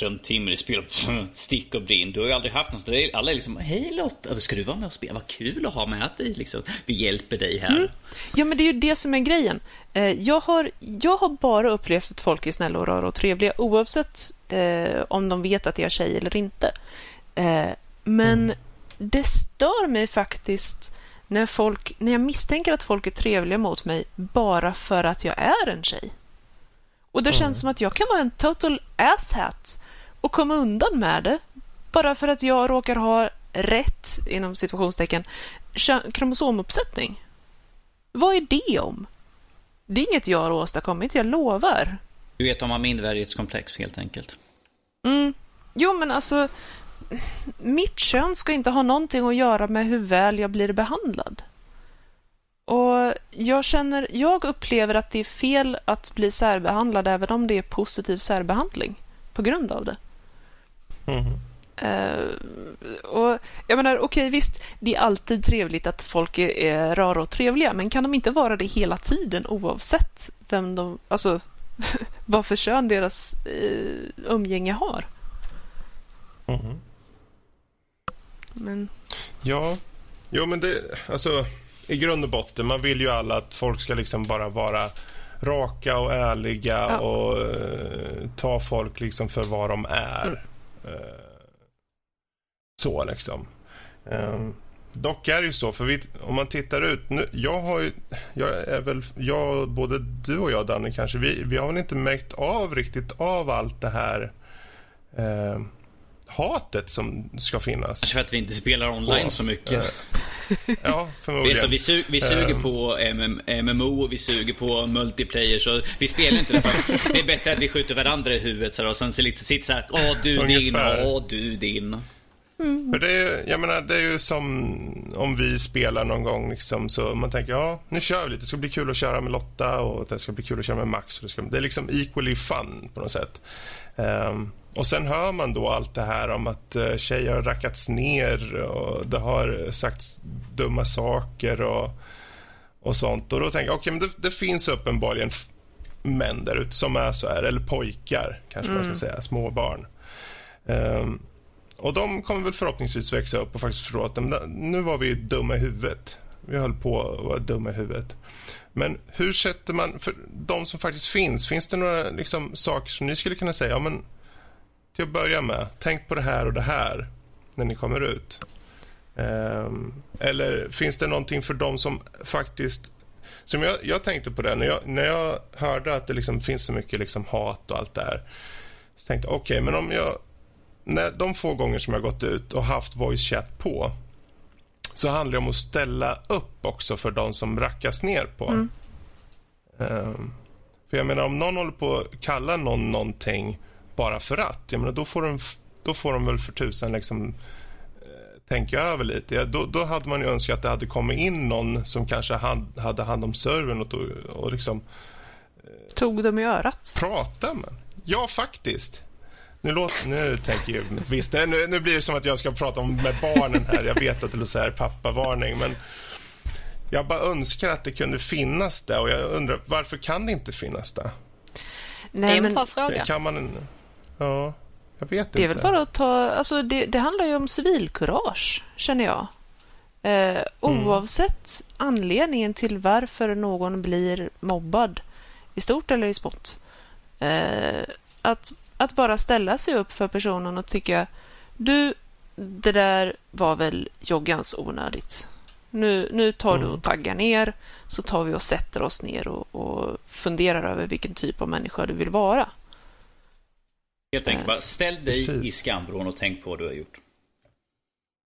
fruntimmer 0.00 0.52
i 0.52 0.56
spel. 0.56 0.84
Stick 1.32 1.74
och 1.74 1.82
brinn. 1.82 2.12
Du 2.12 2.20
har 2.20 2.26
ju 2.26 2.32
aldrig 2.32 2.52
haft 2.52 2.72
något. 2.72 2.88
Alla 3.12 3.30
är 3.30 3.34
liksom, 3.34 3.56
hej 3.56 3.92
Lotta, 3.96 4.40
ska 4.40 4.56
du 4.56 4.62
vara 4.62 4.76
med 4.76 4.86
och 4.86 4.92
spela? 4.92 5.14
Vad 5.14 5.26
kul 5.26 5.66
att 5.66 5.74
ha 5.74 5.86
med 5.86 6.10
dig 6.16 6.34
liksom. 6.34 6.62
Vi 6.86 6.94
hjälper 6.94 7.36
dig 7.36 7.58
här. 7.58 7.76
Mm. 7.76 7.88
Ja, 8.34 8.44
men 8.44 8.58
det 8.58 8.64
är 8.64 8.72
ju 8.72 8.80
det 8.80 8.96
som 8.96 9.14
är 9.14 9.18
grejen. 9.18 9.60
Eh, 9.92 10.04
jag 10.04 10.40
har, 10.40 10.70
jag 10.78 11.16
har 11.16 11.28
bara 11.28 11.70
upplevt 11.70 12.10
att 12.10 12.20
folk 12.20 12.46
är 12.46 12.52
snälla 12.52 12.78
och 12.78 12.86
rara 12.86 13.08
och 13.08 13.14
trevliga 13.14 13.52
oavsett 13.58 14.32
eh, 14.48 15.02
om 15.08 15.28
de 15.28 15.42
vet 15.42 15.66
att 15.66 15.78
jag 15.78 15.86
är 15.86 15.90
tjej 15.90 16.16
eller 16.16 16.36
inte. 16.36 16.72
Eh, 17.34 17.68
men 18.04 18.38
mm. 18.44 18.56
det 18.98 19.24
stör 19.24 19.86
mig 19.86 20.06
faktiskt 20.06 20.94
när, 21.26 21.46
folk, 21.46 21.94
när 21.98 22.12
jag 22.12 22.20
misstänker 22.20 22.72
att 22.72 22.82
folk 22.82 23.06
är 23.06 23.10
trevliga 23.10 23.58
mot 23.58 23.84
mig 23.84 24.04
bara 24.14 24.74
för 24.74 25.04
att 25.04 25.24
jag 25.24 25.38
är 25.38 25.68
en 25.68 25.82
tjej. 25.82 26.12
Och 27.12 27.22
det 27.22 27.30
mm. 27.30 27.38
känns 27.38 27.60
som 27.60 27.68
att 27.68 27.80
jag 27.80 27.94
kan 27.94 28.06
vara 28.10 28.20
en 28.20 28.30
total 28.30 28.80
asshat 28.96 29.79
och 30.20 30.32
komma 30.32 30.54
undan 30.54 30.98
med 30.98 31.24
det 31.24 31.38
bara 31.92 32.14
för 32.14 32.28
att 32.28 32.42
jag 32.42 32.70
råkar 32.70 32.96
ha 32.96 33.30
rätt, 33.52 34.18
inom 34.26 34.56
situationstecken, 34.56 35.24
kromosomuppsättning. 36.12 37.24
Vad 38.12 38.36
är 38.36 38.46
det 38.50 38.78
om? 38.78 39.06
Det 39.86 40.00
är 40.00 40.10
inget 40.10 40.28
jag 40.28 40.38
har 40.38 40.50
åstadkommit, 40.50 41.14
jag 41.14 41.26
lovar. 41.26 41.98
Du 42.36 42.44
vet, 42.44 42.60
de 42.60 42.70
har 42.70 42.78
mindervärdighetskomplex 42.78 43.78
helt 43.78 43.98
enkelt. 43.98 44.38
Mm. 45.06 45.34
Jo, 45.74 45.92
men 45.92 46.10
alltså, 46.10 46.48
mitt 47.58 47.98
kön 47.98 48.36
ska 48.36 48.52
inte 48.52 48.70
ha 48.70 48.82
någonting 48.82 49.28
att 49.28 49.36
göra 49.36 49.68
med 49.68 49.86
hur 49.86 49.98
väl 49.98 50.38
jag 50.38 50.50
blir 50.50 50.72
behandlad. 50.72 51.42
Och 52.64 53.14
jag 53.30 53.64
känner, 53.64 54.08
jag 54.10 54.44
upplever 54.44 54.94
att 54.94 55.10
det 55.10 55.18
är 55.18 55.24
fel 55.24 55.78
att 55.84 56.14
bli 56.14 56.30
särbehandlad 56.30 57.08
även 57.08 57.28
om 57.28 57.46
det 57.46 57.58
är 57.58 57.62
positiv 57.62 58.18
särbehandling 58.18 58.94
på 59.32 59.42
grund 59.42 59.72
av 59.72 59.84
det. 59.84 59.96
Mm. 61.06 61.40
Uh, 61.82 62.34
och 63.04 63.38
jag 63.66 63.76
menar, 63.76 63.96
okej 63.96 64.04
okay, 64.04 64.30
visst, 64.30 64.60
det 64.80 64.94
är 64.94 65.00
alltid 65.00 65.44
trevligt 65.44 65.86
att 65.86 66.02
folk 66.02 66.38
är, 66.38 66.48
är 66.48 66.94
rara 66.94 67.22
och 67.22 67.30
trevliga, 67.30 67.72
men 67.72 67.90
kan 67.90 68.02
de 68.02 68.14
inte 68.14 68.30
vara 68.30 68.56
det 68.56 68.64
hela 68.64 68.96
tiden 68.96 69.46
oavsett 69.46 70.30
vem 70.48 70.74
de, 70.74 70.98
alltså 71.08 71.40
vad 72.26 72.46
för 72.46 72.56
kön 72.56 72.88
deras 72.88 73.34
uh, 73.46 74.08
umgänge 74.16 74.72
har? 74.72 75.06
Mm. 76.46 76.80
Men... 78.52 78.88
Ja, 79.42 79.76
jo 80.30 80.46
men 80.46 80.60
det, 80.60 80.74
alltså 81.08 81.44
i 81.86 81.96
grund 81.96 82.24
och 82.24 82.30
botten, 82.30 82.66
man 82.66 82.82
vill 82.82 83.00
ju 83.00 83.10
alla 83.10 83.36
att 83.36 83.54
folk 83.54 83.80
ska 83.80 83.94
liksom 83.94 84.24
bara 84.24 84.48
vara 84.48 84.88
raka 85.40 85.98
och 85.98 86.14
ärliga 86.14 86.78
ja. 86.78 86.98
och 86.98 87.38
uh, 87.38 88.28
ta 88.36 88.60
folk 88.60 89.00
liksom 89.00 89.28
för 89.28 89.44
vad 89.44 89.70
de 89.70 89.86
är. 89.90 90.26
Mm. 90.26 90.38
Uh, 90.84 90.92
så 92.82 93.04
liksom. 93.04 93.46
Um, 94.04 94.54
dock 94.92 95.28
är 95.28 95.40
det 95.40 95.46
ju 95.46 95.52
så, 95.52 95.72
för 95.72 95.84
vi, 95.84 96.00
om 96.20 96.34
man 96.34 96.46
tittar 96.46 96.82
ut... 96.82 97.10
Nu, 97.10 97.26
jag 97.32 97.60
har 97.60 97.80
ju... 97.80 97.92
Jag 98.34 98.48
är 98.48 98.80
väl... 98.80 99.02
Jag, 99.16 99.68
både 99.68 99.98
du 99.98 100.38
och 100.38 100.50
jag, 100.50 100.66
Danny, 100.66 100.92
kanske, 100.92 101.18
vi, 101.18 101.42
vi 101.44 101.56
har 101.56 101.66
väl 101.66 101.76
inte 101.76 101.94
märkt 101.94 102.32
av 102.32 102.74
riktigt 102.74 103.20
av 103.20 103.50
allt 103.50 103.80
det 103.80 103.90
här 103.90 104.32
uh, 105.18 105.60
hatet 106.26 106.90
som 106.90 107.30
ska 107.38 107.60
finnas. 107.60 108.00
Kanske 108.00 108.14
för 108.14 108.20
att 108.20 108.32
vi 108.32 108.36
inte 108.36 108.54
spelar 108.54 108.90
online 108.90 109.24
på, 109.24 109.30
så 109.30 109.42
mycket. 109.42 109.94
Ja, 110.82 111.08
förmodligen. 111.22 111.56
Så 111.56 111.66
vi, 111.66 111.78
su 111.78 112.02
vi 112.08 112.20
suger 112.20 112.54
um, 112.54 112.62
på 112.62 112.98
MM 112.98 113.40
MMO 113.62 114.02
och 114.02 114.12
vi 114.12 114.16
suger 114.18 114.54
på 114.54 114.86
multiplayer. 114.86 115.58
Så 115.58 115.80
vi 115.98 116.08
spelar 116.08 116.38
inte 116.38 116.52
det 116.52 116.62
för 116.62 117.12
det 117.12 117.20
är 117.20 117.24
bättre 117.24 117.52
att 117.52 117.58
vi 117.58 117.68
skjuter 117.68 117.94
varandra 117.94 118.34
i 118.34 118.38
huvudet 118.38 118.74
så 118.74 118.88
och 118.88 118.96
sen 118.96 119.12
sitter 119.12 119.64
så 119.64 119.72
här. 119.72 119.86
Åh 119.90 120.16
du 120.22 120.46
din, 120.46 120.76
åh 120.76 121.22
du 121.28 121.56
din. 121.56 121.96
Mm. 122.60 122.92
För 122.92 122.98
det 122.98 123.12
är, 123.12 123.50
jag 123.50 123.60
menar, 123.60 123.80
det 123.80 123.96
är 123.96 124.00
ju 124.00 124.18
som 124.18 125.12
om 125.16 125.36
vi 125.36 125.58
spelar 125.58 126.04
någon 126.04 126.22
gång 126.22 126.50
liksom, 126.50 126.88
så 126.88 127.14
man 127.14 127.30
tänker 127.30 127.52
ja, 127.52 127.82
nu 127.88 128.00
kör 128.00 128.24
vi 128.24 128.30
lite. 128.30 128.42
Det 128.42 128.46
ska 128.46 128.56
bli 128.56 128.70
kul 128.70 128.90
att 128.90 128.96
köra 128.96 129.20
med 129.20 129.32
Lotta 129.32 129.80
och 129.80 130.06
det 130.08 130.18
ska 130.18 130.32
bli 130.32 130.44
kul 130.44 130.58
att 130.58 130.64
köra 130.64 130.76
med 130.76 130.88
Max. 130.88 131.18
Det, 131.18 131.28
ska, 131.28 131.42
det 131.42 131.56
är 131.56 131.60
liksom 131.60 131.90
equally 131.92 132.34
fun 132.34 132.90
på 132.94 133.00
något 133.00 133.12
sätt. 133.12 133.40
Um, 133.96 134.52
och 134.76 134.86
sen 134.86 135.06
hör 135.06 135.32
man 135.32 135.54
då 135.54 135.68
allt 135.68 135.94
det 135.94 136.02
här 136.02 136.28
om 136.30 136.46
att 136.46 136.76
uh, 136.76 136.96
tjejer 136.96 137.34
har 137.34 137.42
rackats 137.42 137.88
ner 137.88 138.54
och 138.54 139.06
det 139.06 139.18
har 139.18 139.70
sagts 139.70 140.20
dumma 140.54 140.84
saker 140.84 141.60
och, 141.60 141.90
och 142.82 142.96
sånt. 142.96 143.32
Och 143.32 143.40
då 143.40 143.50
tänker 143.50 143.66
jag, 143.66 143.76
okej, 143.76 143.92
okay, 143.92 144.08
men 144.08 144.08
det, 144.20 144.28
det 144.28 144.34
finns 144.34 144.68
uppenbarligen 144.68 145.30
män 146.02 146.44
där 146.44 146.56
ute 146.56 146.72
som 146.74 146.96
är 146.96 147.12
så 147.12 147.28
här, 147.28 147.42
eller 147.42 147.60
pojkar 147.60 148.42
kanske 148.48 148.72
mm. 148.72 148.86
man 148.86 148.96
ska 148.96 149.06
mm. 149.06 149.14
säga, 149.14 149.22
små 149.22 149.50
barn. 149.50 149.86
Um, 150.66 151.22
och 151.76 151.94
de 151.94 152.22
kommer 152.22 152.40
väl 152.40 152.52
förhoppningsvis 152.52 153.12
växa 153.12 153.38
upp 153.38 153.54
och 153.54 153.60
faktiskt 153.60 153.84
förstå 153.84 154.04
att 154.04 154.18
nu 154.48 154.80
var 154.80 154.98
vi 154.98 155.14
dumma 155.14 155.56
i 155.56 155.58
huvudet. 155.58 156.18
Vi 156.40 156.58
höll 156.58 156.74
på 156.74 157.12
att 157.12 157.24
vara 157.24 157.38
dumma 157.38 157.70
i 157.70 157.72
huvudet. 157.72 158.16
Men 158.72 158.98
hur 159.06 159.32
sätter 159.32 159.72
man, 159.72 159.98
för 159.98 160.14
de 160.46 160.66
som 160.66 160.80
faktiskt 160.80 161.06
finns, 161.06 161.48
finns 161.48 161.68
det 161.68 161.76
några 161.76 162.10
liksom, 162.10 162.50
saker 162.56 162.90
som 162.90 163.06
ni 163.06 163.16
skulle 163.16 163.34
kunna 163.34 163.52
säga, 163.52 163.70
ja 163.70 163.78
men 163.78 164.02
till 164.96 165.04
att 165.04 165.10
börja 165.10 165.42
med, 165.42 165.66
tänk 165.78 166.08
på 166.08 166.14
det 166.14 166.22
här 166.22 166.46
och 166.46 166.52
det 166.52 166.60
här 166.60 167.06
när 167.54 167.64
ni 167.64 167.74
kommer 167.74 168.00
ut. 168.00 168.40
Um, 169.14 170.02
eller 170.20 170.68
finns 170.70 170.98
det 170.98 171.06
någonting 171.06 171.42
för 171.42 171.54
de 171.54 171.78
som 171.78 172.00
faktiskt 172.24 172.92
som 173.44 173.62
jag, 173.62 173.76
jag 173.82 174.02
tänkte 174.04 174.30
på 174.30 174.42
det 174.42 174.56
när 174.56 174.66
jag, 174.66 174.78
när 174.86 175.04
jag 175.04 175.38
hörde 175.56 175.94
att 175.94 176.06
det 176.06 176.14
liksom 176.14 176.40
finns 176.40 176.64
så 176.64 176.72
mycket 176.72 176.98
liksom 176.98 177.24
hat 177.24 177.70
och 177.70 177.78
allt 177.78 177.94
det 177.94 178.02
här. 178.02 178.22
Så 178.96 179.06
tänkte 179.06 179.28
jag, 179.28 179.36
okej, 179.36 179.54
okay, 179.54 179.64
men 179.64 179.74
om 179.74 179.92
jag 179.92 180.18
när 180.84 181.10
de 181.10 181.34
få 181.34 181.54
gånger 181.54 181.78
som 181.78 181.94
jag 181.94 182.02
gått 182.02 182.22
ut 182.22 182.52
och 182.52 182.64
haft 182.64 182.96
voice 182.96 183.20
chat 183.20 183.58
på 183.58 183.92
så 184.94 185.08
handlar 185.08 185.32
det 185.32 185.38
om 185.38 185.48
att 185.48 185.56
ställa 185.56 186.18
upp 186.28 186.64
också 186.64 186.96
för 186.96 187.10
de 187.10 187.32
som 187.32 187.60
rackas 187.60 188.02
ner 188.02 188.26
på. 188.36 188.48
Mm. 188.48 188.68
Um, 189.76 190.32
för 190.90 190.96
jag 190.96 191.06
menar, 191.06 191.24
om 191.24 191.38
någon 191.38 191.56
håller 191.56 191.72
på 191.72 191.96
att 191.96 192.20
kalla 192.20 192.56
någon 192.56 192.90
någonting 192.90 193.58
bara 194.00 194.20
för 194.20 194.38
att, 194.38 194.60
jag 194.70 194.78
menar, 194.78 194.92
då, 194.92 195.04
får 195.04 195.22
de, 195.22 195.38
då 195.82 195.94
får 195.94 196.12
de 196.12 196.26
väl 196.26 196.38
för 196.38 196.52
tusan 196.52 196.92
liksom 196.92 197.34
eh, 198.02 198.42
tänka 198.48 198.80
över 198.80 199.04
lite. 199.04 199.34
Ja, 199.34 199.44
då, 199.44 199.66
då, 199.66 199.84
hade 199.84 200.08
man 200.08 200.20
ju 200.20 200.26
önskat 200.26 200.56
att 200.56 200.62
det 200.62 200.68
hade 200.68 200.86
kommit 200.86 201.18
in 201.18 201.48
någon 201.48 201.84
som 201.84 202.06
kanske 202.06 202.34
hand, 202.34 202.78
hade 202.78 203.02
hand 203.02 203.24
om 203.24 203.34
servern 203.34 203.80
och, 203.80 203.94
och 204.36 204.52
liksom... 204.52 204.80
Eh, 205.64 205.94
Tog 205.94 206.22
dem 206.22 206.38
i 206.38 206.44
örat? 206.44 206.96
Prata 206.98 207.54
med 207.54 207.74
Ja, 208.04 208.26
faktiskt. 208.28 209.02
Nu, 209.60 209.72
låt, 209.72 209.92
nu 210.06 210.36
tänker 210.36 210.72
jag... 210.72 210.84
Visst, 211.10 211.32
nu, 211.32 211.66
nu 211.66 211.80
blir 211.80 211.94
det 211.94 212.02
som 212.02 212.14
att 212.14 212.24
jag 212.24 212.38
ska 212.38 212.52
prata 212.52 212.80
om 212.80 212.96
med 212.96 213.16
barnen 213.22 213.64
här. 213.68 213.84
Jag 213.84 214.00
vet 214.00 214.24
att 214.24 214.32
det 214.32 214.36
låter 214.38 214.50
så 214.52 214.58
här 214.58 214.70
pappavarning, 214.70 215.58
men 215.58 215.76
jag 216.90 217.06
bara 217.06 217.18
önskar 217.18 217.68
att 217.68 217.84
det 217.84 217.92
kunde 217.92 218.18
finnas 218.18 218.82
det 218.82 218.98
och 218.98 219.10
jag 219.10 219.20
undrar 219.20 219.60
varför 219.66 219.96
kan 219.96 220.26
det 220.26 220.32
inte 220.32 220.52
finnas 220.52 220.92
det? 220.92 221.10
Nej, 222.12 222.30
det 222.30 222.36
är 222.36 222.46
en 222.46 222.54
bra 222.54 222.66
fråga. 222.66 223.04
Kan 223.04 223.22
man... 223.22 223.50
Ja, 224.20 224.52
jag 224.98 225.10
vet 225.10 225.26
inte. 225.26 225.38
Det 225.38 225.44
är 225.44 225.48
väl 225.48 225.62
bara 225.62 225.82
att 225.82 225.92
ta... 225.92 226.30
Alltså 226.30 226.62
det, 226.62 226.86
det 226.86 226.98
handlar 226.98 227.24
ju 227.24 227.36
om 227.36 227.48
civilkurage, 227.48 228.64
känner 228.76 229.04
jag. 229.04 229.26
Eh, 230.02 230.44
mm. 230.62 230.86
oavsett 230.86 231.62
mm. 231.78 231.88
anledningen 231.88 232.54
till 232.54 232.78
varför 232.78 233.34
någon 233.34 233.82
blir 233.82 234.30
mobbad, 234.40 235.00
i 235.54 235.60
stort 235.60 235.90
eller 235.90 236.06
i 236.06 236.14
smått. 236.14 236.60
Eh, 237.18 237.82
att 238.22 238.52
att 238.80 238.96
bara 238.96 239.18
ställa 239.18 239.58
sig 239.58 239.74
upp 239.74 239.92
för 239.92 240.08
personen 240.08 240.58
och 240.58 240.66
tycka 240.66 241.06
du, 241.56 241.94
det 242.36 242.72
där 242.72 243.16
var 243.30 243.56
väl 243.56 243.88
joggans 244.00 244.54
onödigt. 244.58 245.28
Nu, 245.70 246.10
nu 246.12 246.32
tar 246.32 246.58
du 246.58 246.64
och 246.64 246.70
mm. 246.70 246.80
taggar 246.80 247.14
ner 247.14 247.52
så 247.88 248.02
tar 248.02 248.24
vi 248.24 248.34
och 248.34 248.42
sätter 248.42 248.82
oss 248.82 249.02
ner 249.02 249.28
och, 249.28 249.54
och 249.54 249.96
funderar 250.06 250.62
över 250.62 250.86
vilken 250.86 251.14
typ 251.14 251.42
av 251.42 251.48
människa 251.48 251.86
du 251.86 251.94
vill 251.94 252.10
vara. 252.10 252.48
Helt 254.12 254.28
enkelt 254.28 254.46
bara 254.46 254.60
ställ 254.60 254.94
dig 254.94 255.04
Precis. 255.04 255.44
i 255.44 255.50
skambron 255.50 256.06
och 256.06 256.16
tänk 256.16 256.44
på 256.44 256.50
vad 256.50 256.58
du 256.58 256.66
har 256.66 256.72
gjort. 256.72 257.00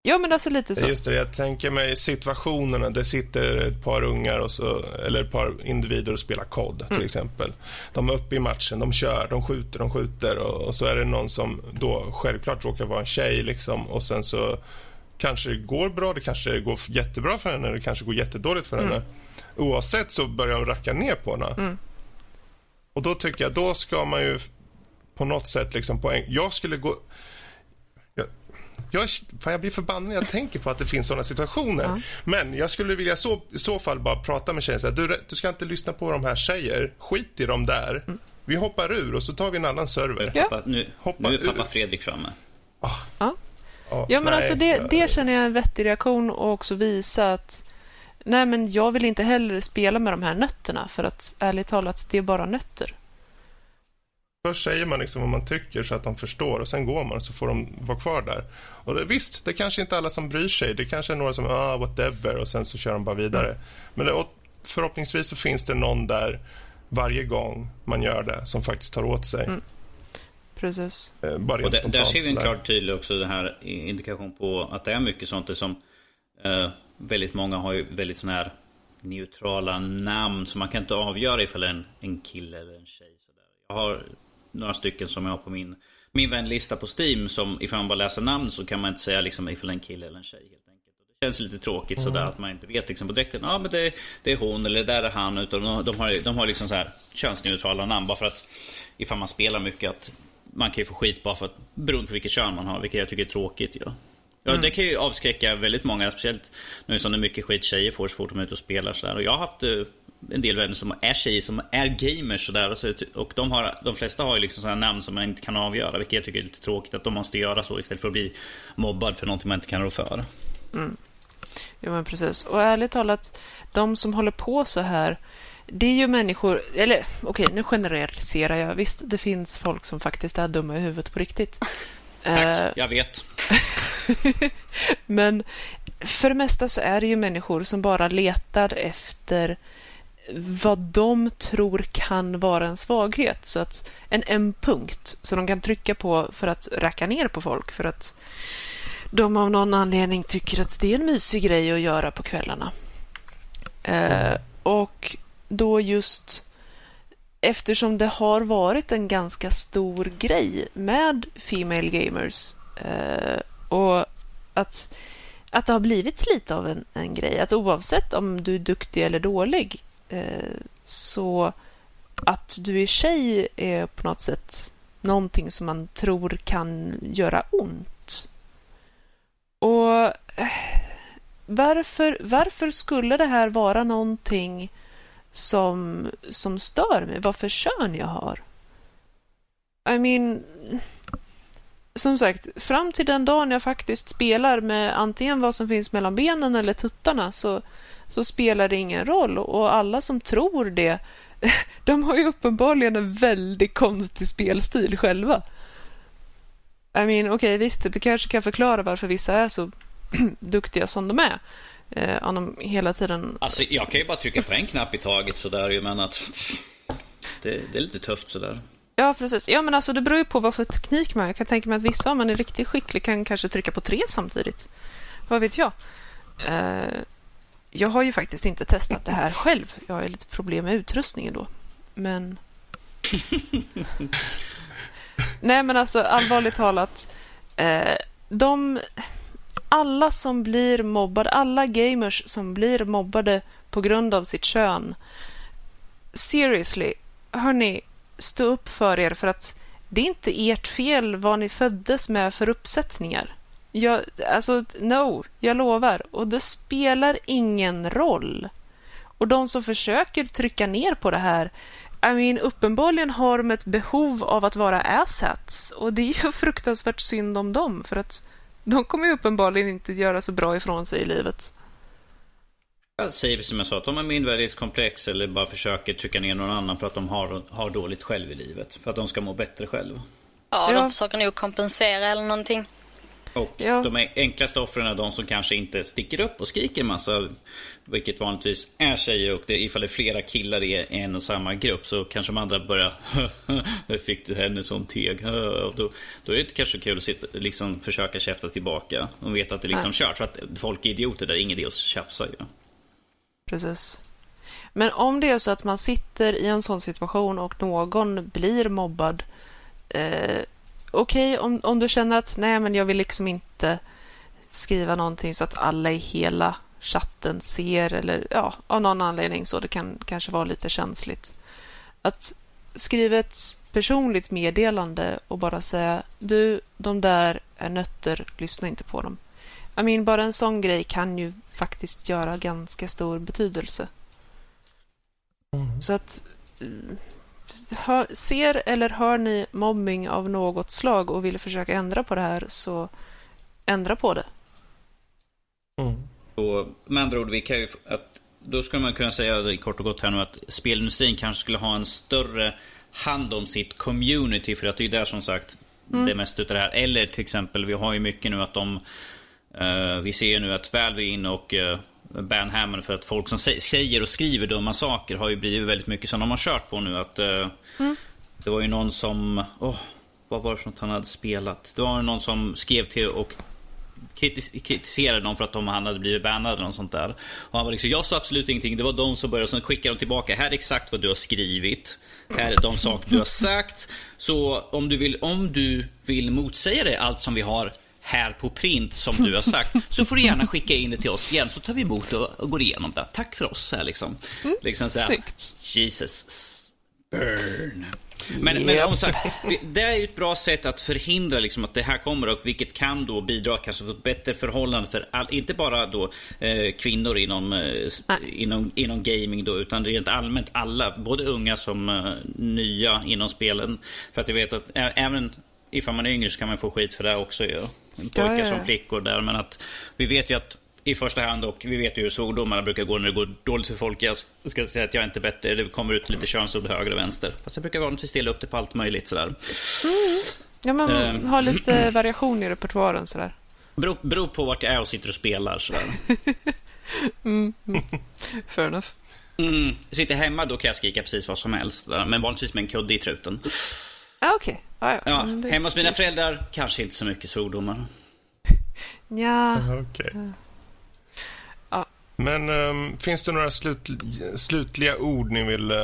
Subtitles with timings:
[0.06, 0.86] Ja, men alltså lite så.
[0.88, 2.90] Just det, jag tänker mig situationerna.
[2.90, 6.96] Det sitter ett par ungar, och så, eller ett par individer och spelar kod till
[6.96, 7.04] mm.
[7.04, 7.52] exempel.
[7.92, 10.96] De är uppe i matchen, de kör, de skjuter, de skjuter och, och, så är
[10.96, 14.58] det någon som då självklart råkar vara en tjej liksom och sen så
[15.18, 18.78] kanske det går bra, det kanske går jättebra för henne, det kanske går jättedåligt för
[18.78, 18.90] mm.
[18.90, 19.02] henne.
[19.56, 21.54] Oavsett så börjar de racka ner på henne.
[21.58, 21.78] Mm.
[22.92, 24.38] Och då tycker jag, då ska man ju
[25.14, 26.24] på något sätt liksom poäng...
[26.28, 26.96] Jag skulle gå
[28.90, 29.08] jag,
[29.40, 31.84] fan, jag blir förbannad när jag tänker på att det finns såna situationer.
[31.84, 32.00] Ja.
[32.24, 35.20] Men jag skulle vilja så, i så fall bara prata med tjejen så här, du,
[35.28, 36.92] du ska inte lyssna på vad de här säger.
[36.98, 38.04] Skit i dem där.
[38.06, 38.18] Mm.
[38.44, 40.32] Vi hoppar ur och så tar vi en annan server.
[40.34, 40.42] Ja.
[40.42, 41.66] Pappa, nu, Hoppa nu är pappa ur.
[41.66, 42.32] Fredrik framme.
[42.80, 43.00] Oh.
[43.18, 43.36] Ja.
[43.90, 46.74] Oh, ja, men nej, alltså det, det känner jag är en vettig reaktion och också
[46.74, 47.64] visa att
[48.24, 52.06] nej, men jag vill inte heller spela med de här nötterna för att ärligt talat,
[52.10, 52.94] det är bara nötter.
[54.48, 57.20] Först säger man liksom vad man tycker så att de förstår och sen går man
[57.20, 58.44] så får de vara kvar där.
[58.56, 60.74] Och det, visst, det kanske inte är alla som bryr sig.
[60.74, 63.46] Det kanske är några som, ah, whatever och sen så kör de bara vidare.
[63.46, 63.58] Mm.
[63.94, 64.24] Men det,
[64.62, 66.40] förhoppningsvis så finns det någon där
[66.88, 69.44] varje gång man gör det som faktiskt tar åt sig.
[69.44, 69.60] Mm.
[70.54, 71.12] Precis.
[71.22, 74.68] Eh, bara och där, där ser vi en klart tydlig också den här indikation på
[74.72, 75.76] att det är mycket sånt som
[76.44, 78.52] eh, väldigt många har ju väldigt såna här
[79.00, 82.86] neutrala namn så man kan inte avgöra ifall det är en, en kille eller en
[82.86, 83.08] tjej.
[83.68, 84.02] Jag har
[84.54, 85.76] några stycken som jag har på min,
[86.12, 87.28] min vänlista på Steam.
[87.28, 89.74] Som ifall man bara läser namn så kan man inte säga liksom ifall det är
[89.74, 90.40] en kille eller en tjej.
[90.40, 90.84] Helt enkelt.
[91.20, 92.12] Det känns lite tråkigt mm.
[92.12, 93.40] sådär att man inte vet liksom på direkten.
[93.42, 95.38] Ja ah, men det, det, är hon eller det där är han.
[95.38, 98.06] Utan de, de har, de har liksom så här könsneutrala namn.
[98.06, 98.48] Bara för att
[98.96, 102.12] ifall man spelar mycket att man kan ju få skit bara för att beroende på
[102.12, 102.80] vilket kön man har.
[102.80, 103.76] Vilket jag tycker är tråkigt.
[103.80, 103.94] Ja.
[104.46, 104.62] Ja, mm.
[104.62, 106.10] det kan ju avskräcka väldigt många.
[106.10, 106.52] Speciellt
[106.86, 108.92] nu som det är mycket skit tjejer får så fort de är ute och spelar.
[108.92, 109.14] Så där.
[109.14, 109.82] Och jag har haft eh,
[110.32, 113.52] en del vänner som är tjejer som är gamers och, där, och, så, och de,
[113.52, 115.98] har, de flesta har ju liksom sådana namn som man inte kan avgöra.
[115.98, 118.32] Vilket jag tycker är lite tråkigt att de måste göra så istället för att bli
[118.74, 120.24] mobbad för någonting man inte kan rå för.
[120.72, 120.96] Mm.
[121.80, 122.42] Ja men precis.
[122.42, 123.38] Och ärligt talat,
[123.72, 125.18] de som håller på så här
[125.66, 128.74] det är ju människor, eller okej okay, nu generaliserar jag.
[128.74, 131.64] Visst, det finns folk som faktiskt är dumma i huvudet på riktigt.
[132.22, 133.24] Tack, uh, jag vet.
[135.06, 135.42] men
[136.00, 139.56] för det mesta så är det ju människor som bara letar efter
[140.32, 143.44] vad de tror kan vara en svaghet.
[143.44, 147.40] Så att en, en punkt som de kan trycka på för att racka ner på
[147.40, 147.72] folk.
[147.72, 148.14] För att
[149.10, 152.72] de av någon anledning tycker att det är en mysig grej att göra på kvällarna.
[153.82, 155.16] Eh, och
[155.48, 156.44] då just
[157.40, 164.06] eftersom det har varit en ganska stor grej med Female Gamers eh, och
[164.54, 164.94] att
[165.50, 167.38] att det har blivit lite av en, en grej.
[167.40, 171.52] Att oavsett om du är duktig eller dålig Eh, så
[172.14, 178.28] att du är tjej är på något sätt någonting som man tror kan göra ont.
[179.58, 180.04] Och
[180.36, 180.48] eh,
[181.46, 184.72] varför, varför skulle det här vara någonting
[185.32, 187.20] som, som stör mig?
[187.20, 188.42] Vad för kön jag har?
[189.88, 190.42] I mean,
[191.94, 196.14] som sagt, fram till den dagen jag faktiskt spelar med antingen vad som finns mellan
[196.14, 197.62] benen eller tuttarna så,
[198.08, 199.38] så spelar det ingen roll.
[199.38, 200.98] Och alla som tror det,
[201.84, 205.42] de har ju uppenbarligen en väldigt konstig spelstil själva.
[206.98, 209.70] I mean, okej, okay, visst, det kanske kan förklara varför vissa är så
[210.40, 211.38] duktiga som de är.
[211.90, 213.38] Eh, om de hela tiden...
[213.40, 216.30] Alltså, jag kan ju bara trycka på en knapp i taget sådär men att
[217.42, 218.60] det, det är lite tufft sådär.
[218.96, 219.48] Ja, precis.
[219.48, 221.28] Ja, men alltså det beror ju på vad för teknik man har.
[221.28, 223.80] Jag kan tänka mig att vissa, om man är riktigt skicklig, kan kanske trycka på
[223.80, 224.68] tre samtidigt.
[225.28, 225.72] Vad vet jag?
[226.48, 227.00] Uh,
[227.76, 229.74] jag har ju faktiskt inte testat det här själv.
[229.86, 231.46] Jag har lite problem med utrustningen då.
[231.94, 232.38] Men...
[235.40, 237.14] Nej, men alltså allvarligt talat.
[237.60, 237.94] Uh,
[238.28, 238.80] de...
[239.68, 244.94] Alla som blir mobbade, alla gamers som blir mobbade på grund av sitt kön.
[246.12, 246.94] Seriously,
[247.30, 247.80] hörni,
[248.18, 249.58] stå upp för er för att
[249.88, 253.34] det är inte ert fel vad ni föddes med för uppsättningar.
[253.76, 256.02] Jag, alltså, no, jag lovar.
[256.10, 258.48] Och det spelar ingen roll.
[259.18, 261.50] Och de som försöker trycka ner på det här,
[262.04, 265.70] I mean, uppenbarligen har de ett behov av att vara asshats.
[265.70, 268.28] Och det är ju fruktansvärt synd om dem, för att
[268.64, 271.52] de kommer ju uppenbarligen inte göra så bra ifrån sig i livet.
[272.96, 276.50] Jag säger som jag sa, att de har mindervärdighetskomplex eller bara försöker trycka ner någon
[276.50, 278.74] annan för att de har, har dåligt själv i livet.
[278.74, 280.00] För att de ska må bättre själv.
[280.50, 282.66] Ja, de försöker nog kompensera eller någonting.
[283.34, 283.82] Och ja.
[283.82, 287.28] de enklaste offren är de som kanske inte sticker upp och skriker massa.
[287.84, 291.54] Vilket vanligtvis är tjejer och det, ifall det är flera killar i en och samma
[291.54, 292.94] grupp så kanske de andra börjar
[293.88, 295.22] Hur fick du henne som teg?
[295.76, 295.90] Då,
[296.24, 299.08] då är det kanske kul att sitta, liksom, försöka käfta tillbaka.
[299.20, 300.06] De vet att det är liksom ja.
[300.06, 302.46] kört för att folk är idioter där, ingen idé att tjafsa ju.
[303.46, 303.98] Precis.
[304.72, 308.68] Men om det är så att man sitter i en sån situation och någon blir
[308.68, 309.22] mobbad.
[309.88, 310.42] Eh,
[310.94, 313.78] Okej, okay, om, om du känner att nej, men jag vill liksom inte
[314.50, 319.60] skriva någonting så att alla i hela chatten ser eller ja, av någon anledning så
[319.60, 321.34] det kan kanske vara lite känsligt.
[322.02, 322.32] Att
[322.74, 329.00] skriva ett personligt meddelande och bara säga du, de där är nötter, lyssna inte på
[329.00, 329.16] dem.
[329.76, 333.88] I mean, bara en sån grej kan ju faktiskt göra ganska stor betydelse.
[335.52, 335.82] Mm.
[335.82, 336.22] Så att
[336.60, 336.66] eh,
[337.70, 342.20] hör, ser eller hör ni mobbing av något slag och vill försöka ändra på det
[342.20, 342.88] här så
[343.66, 344.24] ändra på det.
[345.80, 345.94] Mm.
[346.34, 349.84] Och med andra ord, vi kan ju, att, då skulle man kunna säga kort och
[349.84, 352.54] gott här nu att spelindustrin kanske skulle ha en större
[352.90, 355.58] hand om sitt community för att det är där som sagt
[355.92, 356.06] mm.
[356.06, 356.70] det mesta utav det här.
[356.70, 358.80] Eller till exempel, vi har ju mycket nu att de
[359.60, 361.78] Uh, vi ser nu att Valve är inne och uh,
[362.22, 365.86] ban Hammond för att folk som säger och skriver dumma saker har ju blivit väldigt
[365.86, 366.98] mycket som de har kört på nu.
[366.98, 367.48] Att, uh,
[367.80, 367.96] mm.
[368.44, 369.76] Det var ju någon som, oh,
[370.28, 371.72] vad var det för något han hade spelat?
[371.76, 373.34] Det var någon som skrev till och
[374.14, 377.14] kritis kritiserade dem för att de, han hade blivit bannad eller något sånt där.
[377.36, 378.76] Och han var liksom, jag sa absolut ingenting.
[378.76, 380.34] Det var de som började, sen skickade de tillbaka.
[380.34, 381.98] Här är exakt vad du har skrivit.
[382.36, 383.88] Här är de saker du har sagt.
[384.16, 387.72] Så om du vill, om du vill motsäga det, allt som vi har
[388.06, 391.10] här på print som du har sagt så får du gärna skicka in det till
[391.10, 393.04] oss igen så tar vi emot och, och går igenom det.
[393.12, 394.16] Tack för oss här liksom.
[394.44, 395.22] Mm, liksom så här,
[395.74, 396.60] Jesus.
[397.10, 397.86] Burn.
[398.40, 398.66] Men, yep.
[398.66, 399.26] men om sagt,
[399.62, 402.72] det är ju ett bra sätt att förhindra liksom att det här kommer och vilket
[402.72, 407.16] kan då bidra kanske till ett bättre förhållande för all, inte bara då eh, kvinnor
[407.18, 407.90] inom, eh,
[408.26, 413.78] inom, inom gaming då utan rent allmänt alla, både unga som eh, nya inom spelen.
[414.12, 415.34] För att jag vet att även
[415.70, 417.60] ifall man är yngre så kan man få skit för det också ju.
[417.96, 419.20] Pojkar ja, som flickor där.
[419.20, 419.62] Men att
[419.96, 422.98] vi vet ju att i första hand och vi vet ju hur svordomarna brukar gå
[422.98, 424.02] när det går dåligt för folk.
[424.02, 425.54] Jag ska säga att jag är inte bättre.
[425.54, 427.32] Det kommer ut lite könsord höger och vänster.
[427.44, 429.22] Fast jag brukar vanligtvis dela upp det på allt möjligt sådär.
[429.26, 429.34] Mm.
[430.62, 433.34] Ja, man uh, har lite variation i repertoaren sådär.
[433.74, 435.82] Beror, beror på vart jag är och sitter och spelar sådär.
[437.24, 437.82] mm, mm.
[438.48, 438.86] Fair enough.
[439.36, 439.76] Mm.
[439.90, 441.88] Sitter hemma då kan jag skrika precis vad som helst.
[441.88, 443.40] Men vanligtvis med en kudde i truten.
[444.18, 444.52] Ah, Okej.
[444.52, 444.64] Okay.
[444.84, 445.00] Ah, ja.
[445.06, 445.48] ja.
[445.50, 447.86] Hemma hos mina föräldrar kanske inte så mycket svordomar.
[449.08, 449.56] ja.
[449.56, 450.10] Okej.
[450.10, 450.30] Okay.
[451.70, 451.86] Ja.
[452.16, 453.88] Men um, finns det några slut,
[454.34, 455.78] slutliga ord ni vill uh,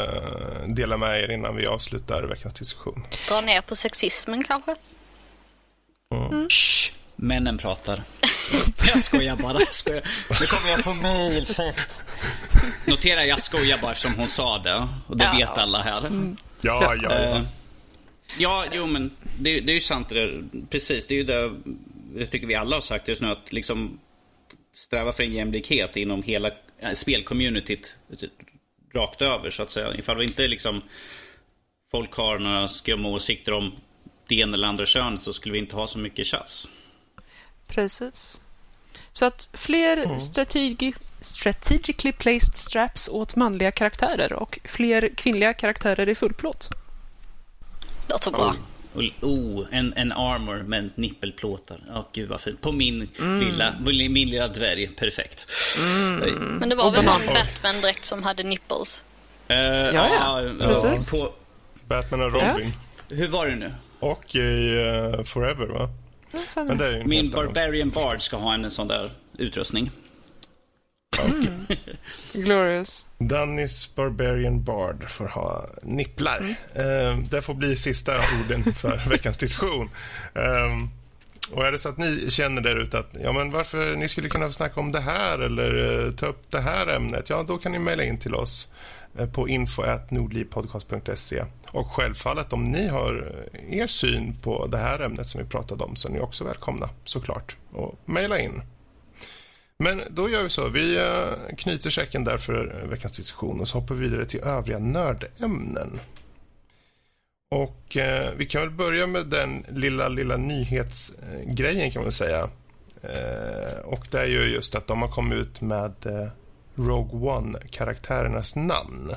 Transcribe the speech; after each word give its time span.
dela 0.68 0.96
med 0.96 1.20
er 1.20 1.30
innan 1.30 1.56
vi 1.56 1.66
avslutar 1.66 2.22
veckans 2.22 2.54
diskussion? 2.54 3.06
Dra 3.28 3.40
ner 3.40 3.60
på 3.60 3.76
sexismen 3.76 4.44
kanske? 4.44 4.74
Mm. 6.14 6.26
Mm. 6.26 6.48
Shh, 6.48 6.92
männen 7.16 7.58
pratar. 7.58 8.02
jag 8.86 9.00
skojar 9.00 9.36
bara. 9.36 9.58
Jag 9.58 9.74
skojar. 9.74 10.02
Nu 10.30 10.46
kommer 10.46 10.70
jag 10.70 10.84
få 10.84 10.94
mejl. 10.94 11.46
Notera, 12.84 13.24
jag 13.24 13.40
skojar 13.40 13.78
bara 13.82 13.92
eftersom 13.92 14.14
hon 14.14 14.28
sa 14.28 14.58
det. 14.58 14.88
Och 15.06 15.16
det 15.16 15.24
ja. 15.24 15.32
vet 15.38 15.58
alla 15.58 15.82
här. 15.82 15.98
Mm. 15.98 16.36
Ja, 16.60 16.94
ja, 17.02 17.10
ja. 17.10 17.38
Uh, 17.38 17.46
Ja, 18.38 18.64
jo 18.72 18.86
men 18.86 19.10
det, 19.38 19.60
det 19.60 19.72
är 19.72 19.74
ju 19.74 19.80
sant 19.80 20.08
det 20.08 20.14
där. 20.14 20.44
Precis, 20.70 21.06
det 21.06 21.14
är 21.14 21.18
ju 21.18 21.24
det, 21.24 21.54
det 22.14 22.26
tycker 22.26 22.46
vi 22.46 22.54
alla 22.54 22.76
har 22.76 22.80
sagt 22.80 23.08
just 23.08 23.22
nu 23.22 23.28
att 23.28 23.52
liksom 23.52 24.00
sträva 24.74 25.12
för 25.12 25.22
en 25.22 25.32
jämlikhet 25.32 25.96
inom 25.96 26.22
hela 26.22 26.50
äh, 26.78 26.92
spelcommunityt 26.92 27.96
rakt 28.94 29.22
över 29.22 29.50
så 29.50 29.62
att 29.62 29.70
säga. 29.70 29.94
Ifall 29.94 30.18
vi 30.18 30.24
inte 30.24 30.48
liksom 30.48 30.82
folk 31.90 32.14
har 32.14 32.38
några 32.38 32.68
skumma 32.68 33.08
åsikter 33.08 33.52
om 33.52 33.72
det 34.28 34.34
ena 34.34 34.54
eller 34.54 34.68
andra 34.68 34.86
könet 34.86 35.20
så 35.20 35.32
skulle 35.32 35.52
vi 35.52 35.58
inte 35.58 35.76
ha 35.76 35.86
så 35.86 35.98
mycket 35.98 36.26
tjafs. 36.26 36.70
Precis. 37.66 38.40
Så 39.12 39.24
att 39.24 39.50
fler 39.52 39.96
mm. 39.96 40.20
strategi 40.20 40.92
strategically 41.20 42.12
placed 42.12 42.54
straps 42.54 43.08
åt 43.08 43.36
manliga 43.36 43.70
karaktärer 43.70 44.32
och 44.32 44.58
fler 44.64 45.10
kvinnliga 45.16 45.54
karaktärer 45.54 46.08
i 46.08 46.14
fullplåt. 46.14 46.68
Låter 48.10 48.30
bra. 48.30 48.54
Oh, 48.94 49.04
oh, 49.20 49.66
en, 49.70 49.92
en 49.96 50.12
armor 50.12 50.62
med 50.62 50.90
nippelplåtar. 50.94 51.80
oh, 51.94 52.04
gud 52.12 52.28
vad 52.28 52.40
fint. 52.40 52.60
På 52.60 52.72
min, 52.72 53.08
mm. 53.18 53.40
lilla, 53.40 53.74
min 53.80 54.30
lilla 54.30 54.48
dvärg. 54.48 54.86
Perfekt. 54.86 55.46
Mm. 55.78 56.56
Men 56.58 56.68
det 56.68 56.74
var 56.74 56.90
väl 56.90 57.04
någon 57.04 57.26
Batman-dräkt 57.26 58.04
som 58.04 58.22
hade 58.22 58.42
nipples? 58.42 59.04
Uh, 59.50 59.56
ja, 59.56 59.92
ja. 59.92 60.42
ja 60.42 60.66
precis. 60.66 61.10
På... 61.10 61.32
Batman 61.88 62.20
och 62.20 62.32
Robin. 62.32 62.72
Ja. 63.08 63.16
Hur 63.16 63.28
var 63.28 63.46
det 63.46 63.56
nu? 63.56 63.74
Och 64.00 64.34
i 64.34 64.38
uh, 64.38 65.22
Forever, 65.22 65.66
va? 65.66 65.88
Min 67.04 67.30
Barbarian 67.30 67.90
Bard 67.90 68.22
ska 68.22 68.36
ha 68.36 68.54
en 68.54 68.70
sån 68.70 68.88
där 68.88 69.10
utrustning. 69.38 69.90
Mm. 71.18 71.66
Glorious. 72.32 73.04
Dannys 73.18 73.94
Barbarian 73.94 74.62
Bard 74.62 75.08
får 75.08 75.26
ha 75.28 75.66
nipplar. 75.82 76.38
Mm. 76.38 76.54
Eh, 76.74 77.18
det 77.30 77.42
får 77.42 77.54
bli 77.54 77.76
sista 77.76 78.12
orden 78.42 78.74
för 78.74 78.96
veckans 79.08 79.38
diskussion. 79.38 79.90
Eh, 80.34 80.76
och 81.52 81.66
är 81.66 81.72
det 81.72 81.78
så 81.78 81.88
att 81.88 81.98
ni 81.98 82.30
känner 82.30 82.62
där 82.62 82.76
ute 82.76 82.98
att 82.98 83.16
ja, 83.22 83.32
men 83.32 83.50
varför 83.50 83.96
ni 83.96 84.08
skulle 84.08 84.28
kunna 84.28 84.52
snacka 84.52 84.80
om 84.80 84.92
det 84.92 85.00
här 85.00 85.38
eller 85.38 86.04
eh, 86.06 86.12
ta 86.12 86.26
upp 86.26 86.50
det 86.50 86.60
här 86.60 86.86
ämnet, 86.86 87.30
ja 87.30 87.42
då 87.42 87.58
kan 87.58 87.72
ni 87.72 87.78
mejla 87.78 88.04
in 88.04 88.18
till 88.18 88.34
oss 88.34 88.68
eh, 89.18 89.28
på 89.28 89.48
info.nordlivpodcast.se. 89.48 91.44
Och 91.70 91.86
självfallet 91.86 92.52
om 92.52 92.64
ni 92.64 92.88
har 92.88 93.34
er 93.70 93.86
syn 93.86 94.36
på 94.42 94.66
det 94.66 94.78
här 94.78 94.98
ämnet 95.00 95.28
som 95.28 95.42
vi 95.42 95.46
pratade 95.48 95.84
om 95.84 95.96
så 95.96 96.08
är 96.08 96.12
ni 96.12 96.20
också 96.20 96.44
välkomna 96.44 96.88
såklart 97.04 97.56
och 97.72 97.98
mejla 98.04 98.38
in. 98.38 98.62
Men 99.82 100.02
då 100.10 100.28
gör 100.30 100.42
vi 100.42 100.48
så. 100.48 100.68
Vi 100.68 100.96
eh, 100.96 101.56
knyter 101.56 101.90
säcken 101.90 102.24
där 102.24 102.38
för 102.38 102.80
eh, 102.82 102.88
veckans 102.88 103.16
diskussion 103.16 103.60
och 103.60 103.68
så 103.68 103.78
hoppar 103.78 103.94
vi 103.94 104.08
vidare 104.08 104.24
till 104.24 104.40
övriga 104.40 104.78
nördämnen. 104.78 106.00
Och 107.50 107.96
eh, 107.96 108.30
vi 108.36 108.46
kan 108.46 108.60
väl 108.60 108.70
börja 108.70 109.06
med 109.06 109.26
den 109.26 109.64
lilla, 109.68 110.08
lilla 110.08 110.36
nyhetsgrejen 110.36 111.90
kan 111.90 112.02
man 112.02 112.12
säga. 112.12 112.48
Eh, 113.02 113.78
och 113.84 114.06
det 114.10 114.20
är 114.20 114.26
ju 114.26 114.40
just 114.40 114.74
att 114.74 114.86
de 114.86 115.02
har 115.02 115.08
kommit 115.08 115.38
ut 115.38 115.60
med 115.60 116.06
eh, 116.06 116.28
Rogue 116.74 117.30
One-karaktärernas 117.30 118.56
namn. 118.56 119.14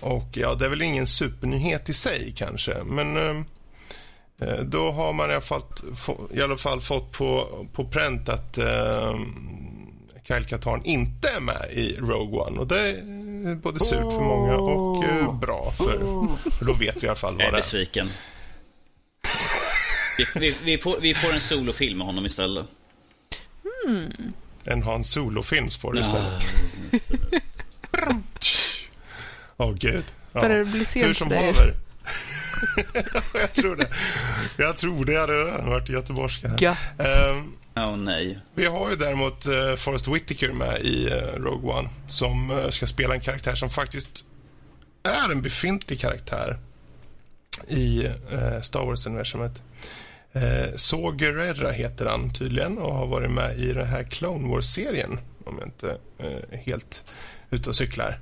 Och 0.00 0.28
ja, 0.32 0.54
det 0.54 0.64
är 0.64 0.70
väl 0.70 0.82
ingen 0.82 1.06
supernyhet 1.06 1.88
i 1.88 1.92
sig 1.92 2.32
kanske, 2.36 2.84
men 2.84 3.16
Eh, 3.16 3.42
då 4.64 4.90
har 4.90 5.12
man 5.12 5.30
i 5.30 5.32
alla 5.32 5.40
fall, 5.40 5.62
i 6.30 6.42
alla 6.42 6.56
fall 6.56 6.80
fått 6.80 7.12
på, 7.12 7.48
på 7.72 7.84
pränt 7.84 8.28
att 8.28 8.58
eh, 8.58 9.18
Kyle 10.28 10.44
Katarn 10.44 10.82
inte 10.84 11.28
är 11.28 11.40
med 11.40 11.70
i 11.72 11.96
Rogue 11.96 12.40
One. 12.40 12.60
Och 12.60 12.66
Det 12.66 12.90
är 12.90 13.54
både 13.54 13.80
surt 13.80 14.12
för 14.12 14.20
många 14.20 14.56
och 14.56 15.04
eh, 15.04 15.38
bra, 15.38 15.72
för, 15.76 15.98
för 16.50 16.64
då 16.64 16.72
vet 16.72 17.02
vi 17.02 17.06
i 17.06 17.08
alla 17.08 17.16
fall 17.16 17.32
vad 17.32 17.38
det 17.38 17.44
är. 17.44 17.46
Jag 17.46 17.54
är 17.54 17.58
besviken. 17.58 18.10
Vi, 20.18 20.26
vi, 20.34 20.56
vi, 20.64 20.78
får, 20.78 20.96
vi 21.00 21.14
får 21.14 21.32
en 21.32 21.40
solofilm 21.40 21.98
med 21.98 22.06
honom 22.06 22.26
istället. 22.26 22.66
Mm. 23.86 24.12
En 24.64 24.82
Han 24.82 25.04
Solo-film 25.04 25.68
får 25.68 25.92
du 25.92 26.00
istället. 26.00 26.42
Åh, 29.56 29.70
oh, 29.70 29.74
gud. 29.74 30.04
Ja. 30.32 30.48
Hur 30.48 31.12
som 31.12 31.30
haver. 31.30 31.74
jag 33.34 33.52
tror 33.52 33.76
det. 33.76 33.88
Jag 34.56 34.76
tror 34.76 35.04
det 35.04 35.20
hade 35.20 35.70
varit 35.70 35.88
göteborgska. 35.88 36.50
Ja. 36.58 36.76
Um, 37.34 37.56
oh, 37.76 37.96
nej. 37.96 38.38
Vi 38.54 38.66
har 38.66 38.90
ju 38.90 38.96
däremot 38.96 39.46
uh, 39.46 39.74
Forrest 39.74 40.08
Whitaker 40.08 40.52
med 40.52 40.80
i 40.80 41.10
uh, 41.10 41.42
Rogue 41.42 41.72
One 41.72 41.88
som 42.08 42.50
uh, 42.50 42.70
ska 42.70 42.86
spela 42.86 43.14
en 43.14 43.20
karaktär 43.20 43.54
som 43.54 43.70
faktiskt 43.70 44.24
är 45.02 45.32
en 45.32 45.42
befintlig 45.42 46.00
karaktär 46.00 46.58
i 47.68 48.06
uh, 48.06 48.60
Star 48.62 48.80
Wars-universumet. 48.80 49.62
Uh, 50.36 50.76
Saw 50.76 51.18
Gerrera 51.18 51.70
heter 51.70 52.06
han 52.06 52.32
tydligen 52.32 52.78
och 52.78 52.94
har 52.94 53.06
varit 53.06 53.30
med 53.30 53.58
i 53.58 53.72
den 53.72 53.86
här 53.86 54.02
Clone 54.02 54.48
Wars-serien 54.48 55.18
om 55.44 55.58
jag 55.58 55.68
inte 55.68 55.98
är 56.18 56.56
helt 56.56 57.04
ute 57.50 57.68
och 57.68 57.76
cyklar. 57.76 58.20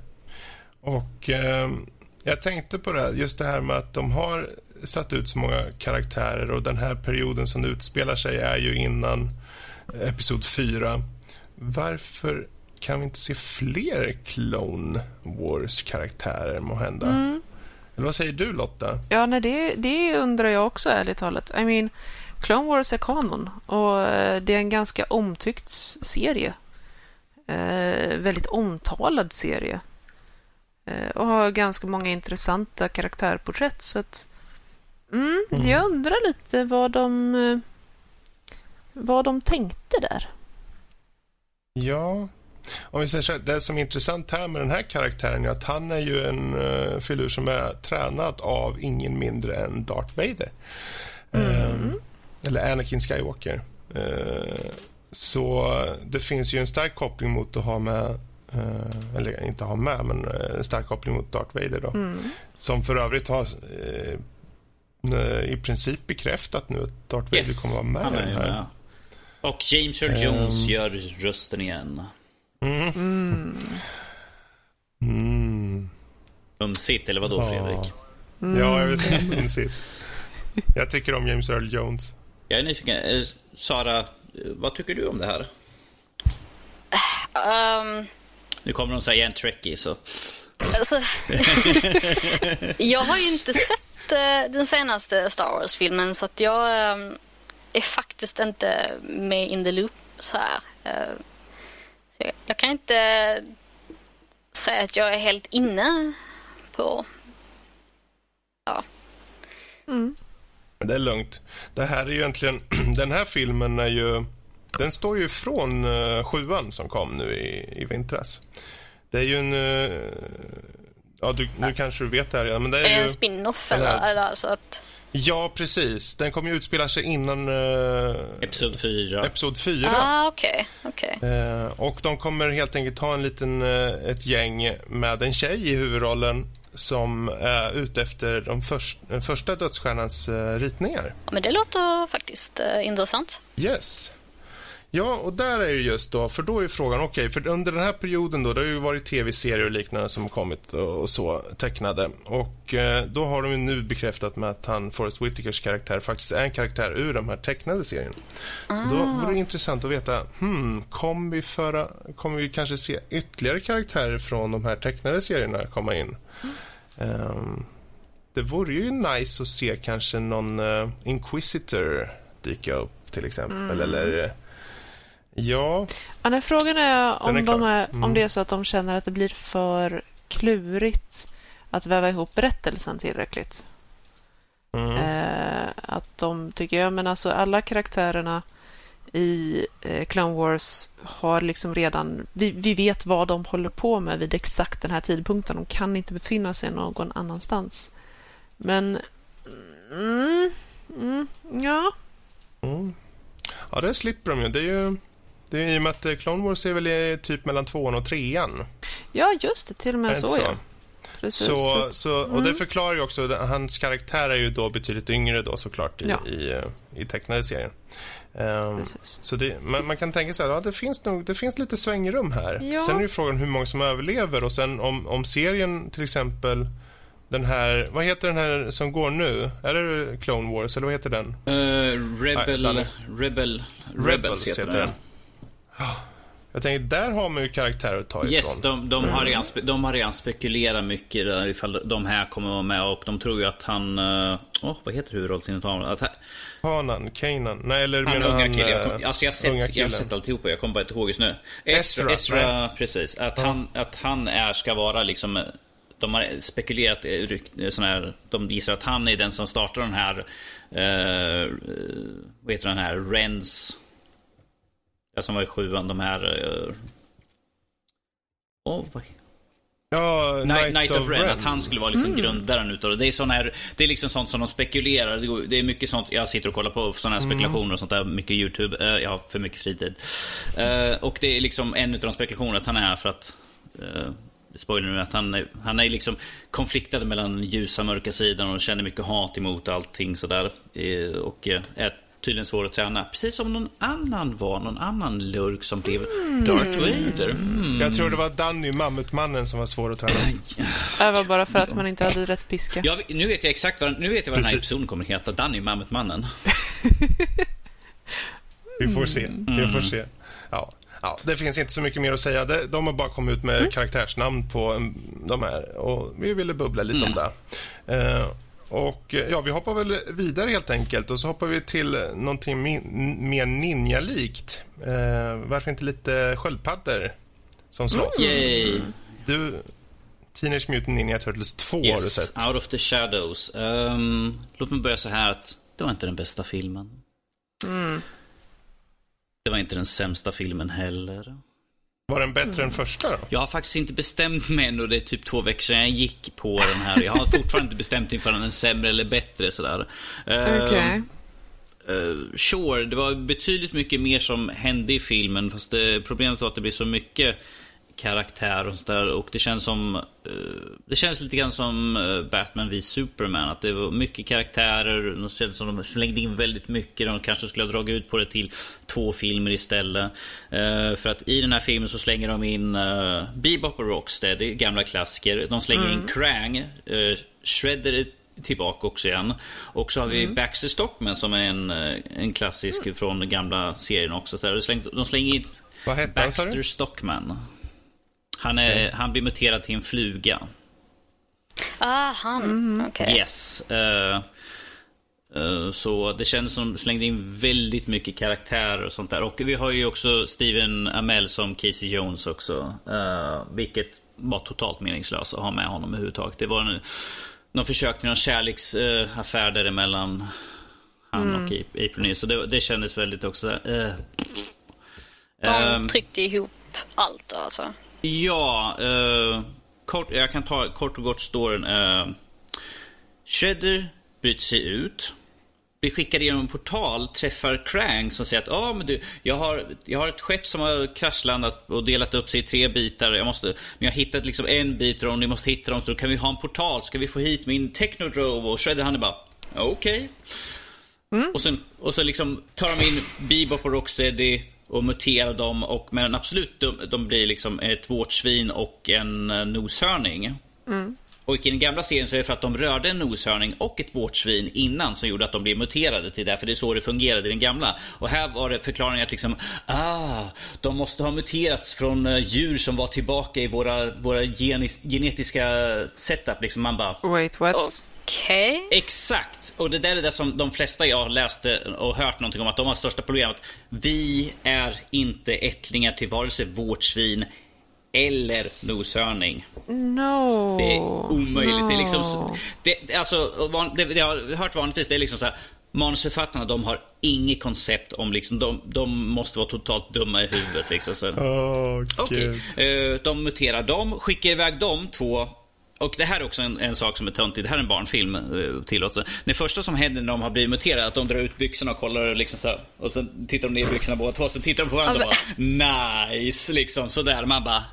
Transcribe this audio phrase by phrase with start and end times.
[0.81, 1.85] Och ehm,
[2.23, 4.49] jag tänkte på det, just det här med att de har
[4.83, 8.75] satt ut så många karaktärer och den här perioden som det utspelar sig är ju
[8.75, 9.29] innan
[10.01, 11.01] Episod 4.
[11.55, 12.47] Varför
[12.79, 17.07] kan vi inte se fler Clone Wars-karaktärer må hända?
[17.07, 17.41] Mm.
[17.95, 18.99] Eller vad säger du Lotta?
[19.09, 21.51] Ja, nej, det, det undrar jag också ärligt talat.
[21.57, 21.89] I mean,
[22.41, 25.69] Clone Wars är kanon och eh, det är en ganska omtyckt
[26.01, 26.53] serie.
[27.47, 29.79] Eh, väldigt omtalad serie.
[30.89, 33.81] Eh, och har ganska många intressanta karaktärporträtt.
[33.81, 34.27] Så att,
[35.11, 35.67] mm, mm.
[35.67, 37.59] Jag undrar lite vad de, eh,
[38.93, 40.29] vad de tänkte där.
[41.73, 42.27] Ja,
[42.81, 45.49] om vi säger så här, det som är intressant här med den här karaktären är
[45.49, 50.17] att han är ju en uh, filur som är tränad av ingen mindre än Darth
[50.17, 50.51] Vader.
[51.31, 51.49] Mm.
[51.49, 51.93] Uh,
[52.47, 53.61] eller Anakin Skywalker.
[53.95, 54.71] Uh,
[55.11, 55.73] så
[56.05, 58.19] det finns ju en stark koppling mot att ha med
[58.55, 60.25] Uh, eller inte ha med, men
[60.57, 61.79] en stark koppling mot Darth Vader.
[61.81, 62.17] Då, mm.
[62.57, 63.47] Som för övrigt har
[65.13, 68.65] uh, i princip bekräftat nu att Darth Vader kommer vara med i den här.
[69.41, 70.89] Och James Earl Jones um, gör
[71.19, 72.01] rösten igen.
[72.61, 72.89] Mm.
[72.89, 73.57] Mm.
[75.01, 75.89] Mm.
[76.59, 77.49] Umsigt, eller vadå ja.
[77.49, 77.93] Fredrik?
[78.41, 78.59] Mm.
[78.59, 79.77] Ja, jag vill säga umsigt.
[80.75, 82.15] Jag tycker om James Earl Jones.
[82.47, 83.25] Jag är nyfiken.
[83.55, 84.05] Sara,
[84.55, 85.45] vad tycker du om det här?
[87.81, 88.05] Um,
[88.69, 89.97] nu kommer de säga en trekkie så.
[90.77, 90.95] Alltså,
[92.77, 97.17] jag har ju inte sett uh, den senaste Star Wars-filmen så att jag um,
[97.73, 100.59] är faktiskt inte med in the loop så här.
[100.85, 101.13] Uh,
[102.17, 103.43] jag, jag kan inte
[104.53, 106.13] säga att jag är helt inne
[106.71, 107.05] på...
[108.65, 108.83] Ja.
[109.87, 110.15] Mm.
[110.77, 111.41] Det är lugnt.
[111.73, 112.61] Det här är ju egentligen...
[112.97, 114.25] Den här filmen är ju
[114.77, 118.41] den står ju från uh, sjuan som kom nu i, i vintras.
[119.11, 119.53] Det är ju en...
[119.53, 120.13] Uh,
[121.21, 123.01] ja, du, nu kanske du vet det här redan, men det är, är ju...
[123.01, 124.09] en spin-off eller?
[124.09, 124.81] eller alltså att...
[125.11, 126.15] Ja, precis.
[126.15, 127.49] Den kommer ju utspela sig innan...
[127.49, 129.25] Uh, episod 4.
[129.25, 129.89] Episod 4.
[129.95, 130.67] Ah, okej.
[130.83, 131.11] Okay.
[131.13, 131.29] okay.
[131.29, 135.69] Uh, och de kommer helt enkelt ha en liten, uh, ett gäng med en tjej
[135.69, 141.13] i huvudrollen som är ute efter de först, den första dödsstjärnans ritningar.
[141.25, 143.41] Ja, men det låter faktiskt intressant.
[143.55, 144.11] Yes.
[144.91, 147.71] Ja, och där är det just då, för då är frågan, okej, okay, för under
[147.71, 151.09] den här perioden då, det har ju varit tv-serier och liknande som har kommit och,
[151.09, 152.09] så tecknade.
[152.25, 156.31] Och eh, då har de ju nu bekräftat med att han, Forrest Whitakers karaktär, faktiskt
[156.31, 158.13] är en karaktär ur de här tecknade serierna.
[158.67, 162.99] Så då vore det intressant att veta, hmm, kommer vi, föra, kommer vi kanske se
[163.09, 166.15] ytterligare karaktärer från de här tecknade serierna komma in?
[166.43, 167.21] Mm.
[167.21, 167.65] Um,
[168.33, 172.11] det vore ju nice att se kanske någon uh, Inquisitor
[172.41, 173.81] dyka upp till exempel, mm.
[173.81, 174.33] eller
[175.39, 175.87] Ja.
[176.23, 178.03] ja nej, frågan är om, är de är, mm.
[178.03, 181.27] om det är så att de känner att det blir för klurigt
[181.69, 183.65] att väva ihop berättelsen tillräckligt.
[184.71, 184.97] Mm.
[184.97, 188.41] Eh, att de tycker, ja men alltså alla karaktärerna
[189.13, 194.19] i eh, Clone Wars har liksom redan, vi, vi vet vad de håller på med
[194.19, 195.55] vid exakt den här tidpunkten.
[195.55, 197.91] De kan inte befinna sig någon annanstans.
[198.57, 198.99] Men,
[199.91, 200.51] mm,
[200.95, 201.91] mm, ja.
[202.61, 202.93] Mm.
[203.71, 204.47] Ja, det slipper de ju.
[204.49, 204.97] Det är ju
[205.49, 208.05] det är I och med att eh, Clone Wars är väl typ mellan tvåan och
[208.05, 208.65] trean.
[209.11, 209.73] Ja, just det.
[209.73, 210.57] Till och med så, så, ja.
[211.19, 211.47] Precis.
[211.47, 212.55] Så, så, och det mm.
[212.55, 216.27] förklarar ju också, hans karaktär är ju då betydligt yngre då såklart i, ja.
[216.27, 217.71] i, eh, i tecknade serien.
[218.33, 221.59] Um, så det, man, man, kan tänka sig att ja, det, finns nog, det finns
[221.59, 222.59] lite svängrum här.
[222.61, 222.81] Ja.
[222.81, 226.67] Sen är ju frågan hur många som överlever och sen om, om serien till exempel
[227.27, 229.49] den här, vad heter den här som går nu?
[229.63, 231.27] Är det Clone Wars eller vad heter den?
[231.27, 232.87] Uh, Rebel, Nej,
[233.19, 234.89] Rebel, Rebels, Rebels heter, heter den.
[236.51, 238.33] Jag tänker, där har man ju karaktärer att ta ifrån.
[238.33, 242.61] Yes, de, de, har, redan, de har redan spekulerat mycket ifall de här kommer vara
[242.61, 243.99] med och de tror ju att han...
[243.99, 245.97] Åh, oh, vad heter huvudrollsinnehavaren?
[246.61, 248.69] Hanan, Kanan, nej eller han unga han, killen.
[248.69, 251.19] Jag, alltså jag har sett, jag har sett alltihopa, jag kommer bara inte ihåg just
[251.19, 251.35] nu.
[251.65, 253.17] Ezra, Ezra, Ezra precis.
[253.17, 253.43] Att, ja.
[253.43, 255.43] han, att han är, ska vara liksom
[255.99, 259.93] de har spekulerat, eh, sån här, de gissar att han är den som startar den
[259.93, 260.17] här,
[260.71, 261.51] eh,
[262.41, 263.77] vad heter den här, Rens
[265.21, 266.23] som var i sjuan, de här...
[266.25, 266.73] Uh...
[268.65, 269.03] Oh, vad...
[269.91, 272.21] Ja, Night, Night, Night of, of Ren, Ren, att han skulle vara liksom mm.
[272.21, 272.95] grundaren utav det.
[272.95, 275.47] Det är, sån här, det är liksom sånt som de spekulerar.
[275.47, 277.31] Det är mycket sånt, jag sitter och kollar på såna här mm.
[277.31, 278.77] spekulationer och sånt där, mycket YouTube.
[278.77, 279.95] Uh, jag har för mycket fritid.
[280.57, 283.37] Uh, och det är liksom en av de spekulationerna att han är här för att
[283.81, 284.11] uh,
[284.55, 286.15] spoiler nu, att han, är, han är liksom
[286.51, 290.51] konfliktad mellan ljusa och mörka sidan och känner mycket hat emot allting sådär.
[291.21, 293.03] Och är tydligen svår att träna.
[293.03, 296.45] Precis som någon annan var, någon annan lurk som blev mm.
[296.45, 297.29] Darth Vader.
[297.29, 297.81] Mm.
[297.81, 300.13] Jag tror det var Danny, mammutmannen, som var svår att träna.
[300.99, 302.81] Det var bara för att man inte hade rätt piska.
[302.83, 305.09] Ja, nu vet jag exakt vad, nu vet jag vad den här episoden kommer att
[305.09, 305.31] heta.
[305.31, 306.25] Danny, mammutmannen.
[308.79, 309.29] Vi får se.
[309.47, 310.05] Vi får se.
[310.49, 310.71] Ja.
[311.01, 312.45] Ja, det finns inte så mycket mer att säga.
[312.45, 313.71] De har bara kommit ut med mm.
[313.71, 314.91] karaktärsnamn på
[315.25, 317.09] de här och vi ville bubbla lite mm.
[317.09, 317.31] om det.
[317.95, 318.25] Uh,
[318.69, 322.61] och eh, ja, vi hoppar väl vidare helt enkelt och så hoppar vi till någonting
[323.29, 324.63] mer ninja-likt.
[324.81, 327.11] Eh, varför inte lite sköldpaddor
[327.69, 328.19] som slåss?
[328.19, 328.93] Mm.
[329.25, 329.61] Du,
[330.33, 332.47] Teenage Mutant Ninja Turtles 2 yes, har du sett.
[332.47, 333.51] Out of the Shadows.
[333.55, 337.01] Um, låt mig börja så här att det var inte den bästa filmen.
[337.65, 338.01] Mm.
[339.43, 341.37] Det var inte den sämsta filmen heller.
[342.09, 342.65] Var den bättre mm.
[342.65, 343.17] än första då?
[343.29, 345.89] Jag har faktiskt inte bestämt mig än och det är typ två veckor sedan jag
[345.89, 347.01] gick på den här.
[347.01, 349.87] Jag har fortfarande inte bestämt mig för den är sämre eller bättre sådär.
[350.25, 350.65] Okej.
[350.65, 351.01] Okay.
[351.89, 355.51] Uh, uh, sure, det var betydligt mycket mer som hände i filmen.
[355.51, 357.35] Fast det, problemet var att det blir så mycket
[358.01, 359.07] karaktär och sådär.
[359.07, 359.95] Och det känns som...
[359.95, 360.01] Eh,
[360.85, 363.49] det känns lite grann som eh, Batman v Superman.
[363.49, 365.01] Att det var mycket karaktärer.
[365.01, 367.07] Det känns som de slängde in väldigt mycket.
[367.07, 368.51] De kanske skulle ha dragit ut på det till
[368.85, 370.11] två filmer istället.
[370.49, 372.77] Eh, för att i den här filmen så slänger de in
[373.35, 375.47] Bebop och Rocksteady, gamla klassiker.
[375.49, 375.93] De slänger mm.
[375.93, 376.63] in Krang.
[377.43, 378.05] Shredder
[378.43, 379.33] tillbaka också igen.
[379.51, 380.35] Och så har vi mm.
[380.35, 382.95] Baxter Stockman som är en, en klassisk mm.
[382.95, 384.37] från gamla serien också.
[384.37, 385.43] de, slänger, de slänger in
[386.15, 387.37] Baxter Stockman.
[388.39, 388.93] Han, är, mm.
[388.93, 390.39] han blir muterad till en fluga.
[391.77, 392.43] Ah, han.
[392.43, 392.85] Mm.
[392.87, 393.03] Okej.
[393.03, 393.17] Okay.
[393.17, 393.63] Yes.
[393.71, 394.21] Uh,
[395.43, 399.21] uh, så det kändes som de slängde in väldigt mycket karaktärer och sånt där.
[399.21, 402.73] Och vi har ju också Steven Amell som Casey Jones också.
[402.87, 406.37] Uh, vilket var totalt meningslöst att ha med honom överhuvudtaget.
[406.37, 406.79] Det var en
[407.51, 410.27] någon försök till någon kärleksaffär uh, däremellan
[411.11, 411.45] han mm.
[411.45, 413.51] och April Så det, det kändes väldigt också...
[413.67, 413.91] Uh,
[415.41, 416.51] De tryckte ihop
[416.95, 417.73] allt alltså?
[418.01, 419.41] Ja, uh,
[419.85, 421.63] kort, jag kan ta kort och gott storyn.
[421.63, 422.07] Uh,
[423.25, 423.89] Shredder
[424.21, 425.13] bryter sig ut.
[425.81, 429.65] Blir skickad genom en portal, träffar Krang som säger att ah, men du, jag, har,
[429.85, 433.13] jag har ett skepp som har kraschlandat och delat upp sig i tre bitar.
[433.13, 435.81] Jag måste, ni har hittat liksom en bit och ni måste hitta dem.
[435.81, 436.81] Så kan vi ha en portal.
[436.81, 438.47] Ska vi få hit min Technodrome?
[438.47, 439.15] Och Shredder han är bara
[439.55, 439.97] okej.
[439.97, 440.07] Okay.
[441.11, 441.31] Mm.
[441.33, 445.63] Och sen, och sen liksom tar de in Bebop och Rocksteady och muterar dem.
[445.63, 450.35] Och, men absolut, de, de blir liksom ett vårtsvin och en uh, noshörning.
[450.67, 450.97] Mm.
[451.25, 453.79] Och i den gamla serien så är det för att de rörde en noshörning och
[453.79, 456.37] ett vårtsvin innan som gjorde att de blev muterade till det.
[456.37, 457.75] För det är så det fungerade i den gamla.
[457.99, 460.23] Och här var det förklaringen att liksom, ah,
[460.61, 465.47] de måste ha muterats från uh, djur som var tillbaka i våra, våra genis, genetiska
[465.95, 466.41] setup.
[466.41, 466.95] Liksom man bara...
[467.03, 467.83] Wait, what?
[468.09, 468.51] Okej.
[468.51, 468.77] Okay.
[468.77, 469.53] Exakt!
[469.57, 472.57] Och det där är det som de flesta jag läste och hört någonting om att
[472.57, 473.43] de har största problemet.
[473.69, 477.25] Vi är inte ättlingar till vare sig vårtsvin
[477.93, 479.45] eller noshörning.
[479.67, 480.57] No.
[480.57, 480.79] Det är
[481.11, 481.55] omöjligt.
[481.55, 481.67] No.
[481.67, 483.31] Det är liksom, det, alltså,
[483.77, 485.35] det, det, jag har hört vanligtvis, det är liksom så här.
[485.71, 490.69] Manusförfattarna de har inget koncept om liksom, de, de måste vara totalt dumma i huvudet.
[490.69, 491.09] Liksom, så.
[491.09, 492.27] Oh, okay.
[492.27, 495.29] uh, de muterar dem, skickar iväg dem två
[495.79, 497.43] och det här är också en, en sak som är töntig.
[497.43, 498.99] Det här är en barnfilm, eh, tillåts.
[499.25, 501.71] Det första som händer när de har blivit muterade är att de drar ut byxorna
[501.71, 504.29] och kollar och liksom så här, Och sen tittar de ner i byxorna båda två.
[504.29, 507.25] Sen tittar de på varandra och bara nice, liksom sådär.
[507.25, 507.63] Man bara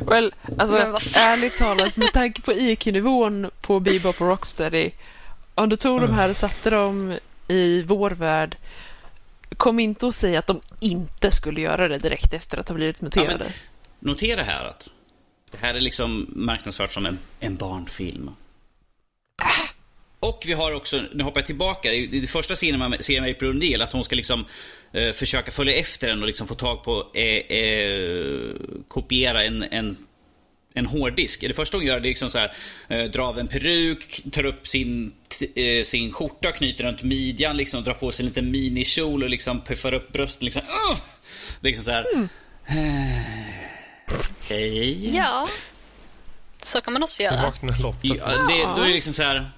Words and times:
Well, 0.00 0.34
alltså 0.58 0.76
ärligt 1.16 1.58
talat, 1.58 1.96
med 1.96 2.12
tanke 2.12 2.42
på 2.42 2.52
IQ-nivån 2.52 3.50
på 3.60 3.80
Bebop 3.80 4.20
och 4.20 4.28
Rocksteady. 4.28 4.90
Om 5.54 5.68
du 5.68 5.76
tog 5.76 6.00
de 6.00 6.14
här 6.14 6.28
och 6.30 6.36
satte 6.36 6.70
dem 6.70 7.18
i 7.48 7.82
vår 7.82 8.10
värld. 8.10 8.56
Kom 9.56 9.78
inte 9.78 10.06
och 10.06 10.14
säga 10.14 10.38
att 10.38 10.46
de 10.46 10.60
inte 10.80 11.30
skulle 11.30 11.60
göra 11.60 11.88
det 11.88 11.98
direkt 11.98 12.32
efter 12.32 12.58
att 12.58 12.68
ha 12.68 12.74
blivit 12.74 13.00
muterade. 13.00 13.44
Ja, 13.44 13.52
notera 13.98 14.42
här 14.42 14.64
att 14.64 14.88
det 15.50 15.58
här 15.58 15.74
är 15.74 15.80
liksom 15.80 16.30
marknadsfört 16.36 16.92
som 16.92 17.06
en, 17.06 17.18
en 17.40 17.56
barnfilm. 17.56 18.30
Och 20.20 20.44
vi 20.46 20.52
har 20.52 20.74
också, 20.74 21.02
nu 21.14 21.22
hoppar 21.22 21.40
jag 21.40 21.46
tillbaka, 21.46 21.92
i 21.92 22.20
det 22.20 22.26
första 22.26 22.54
scenen 22.54 22.78
man 22.78 22.96
ser 23.00 23.20
med 23.20 23.30
April 23.30 23.52
O'Neil 23.52 23.82
att 23.82 23.92
hon 23.92 24.04
ska 24.04 24.16
liksom 24.16 24.44
eh, 24.92 25.12
försöka 25.12 25.50
följa 25.50 25.74
efter 25.74 26.08
den 26.08 26.20
och 26.20 26.26
liksom 26.26 26.46
få 26.46 26.54
tag 26.54 26.84
på, 26.84 27.10
eh, 27.14 27.58
eh, 27.58 28.54
kopiera 28.88 29.44
en, 29.44 29.62
en 29.62 29.96
en 30.74 30.86
hårddisk. 30.86 31.40
Det 31.40 31.54
första 31.54 31.76
hon 31.76 31.86
gör 31.86 32.00
det 32.00 32.06
är 32.06 32.10
liksom 32.10 32.30
så 32.30 32.38
här, 32.38 32.54
eh, 32.88 33.04
dra 33.04 33.24
av 33.24 33.38
en 33.38 33.48
peruk, 33.48 34.22
tar 34.32 34.46
upp 34.46 34.68
sin, 34.68 35.12
eh, 35.54 35.82
sin 35.82 36.12
skjorta, 36.12 36.52
knyter 36.52 36.84
runt 36.84 37.02
midjan, 37.02 37.56
liksom, 37.56 37.84
drar 37.84 37.94
på 37.94 38.12
sig 38.12 38.22
en 38.22 38.28
liten 38.28 38.50
minikjol 38.50 39.22
och 39.22 39.30
liksom 39.30 39.60
puffar 39.60 39.94
upp 39.94 40.12
brösten. 40.12 40.44
Liksom, 40.44 40.62
uh! 40.62 40.98
Det 41.60 41.68
är 41.68 41.70
liksom 41.70 41.84
så 41.84 41.90
här, 41.90 42.06
mm. 42.14 42.28
Hej. 44.48 45.16
Ja. 45.16 45.48
Så 46.62 46.80
kan 46.80 46.92
man 46.92 47.02
också 47.02 47.22
göra. 47.22 47.42
Vaknar 47.42 47.82
Lotta. 47.82 47.98
Ja, 48.02 48.28
det, 48.28 48.64
då 48.76 48.82
är 48.82 48.86
det 48.86 48.94
liksom 48.94 49.12
så 49.12 49.22
här. 49.22 49.50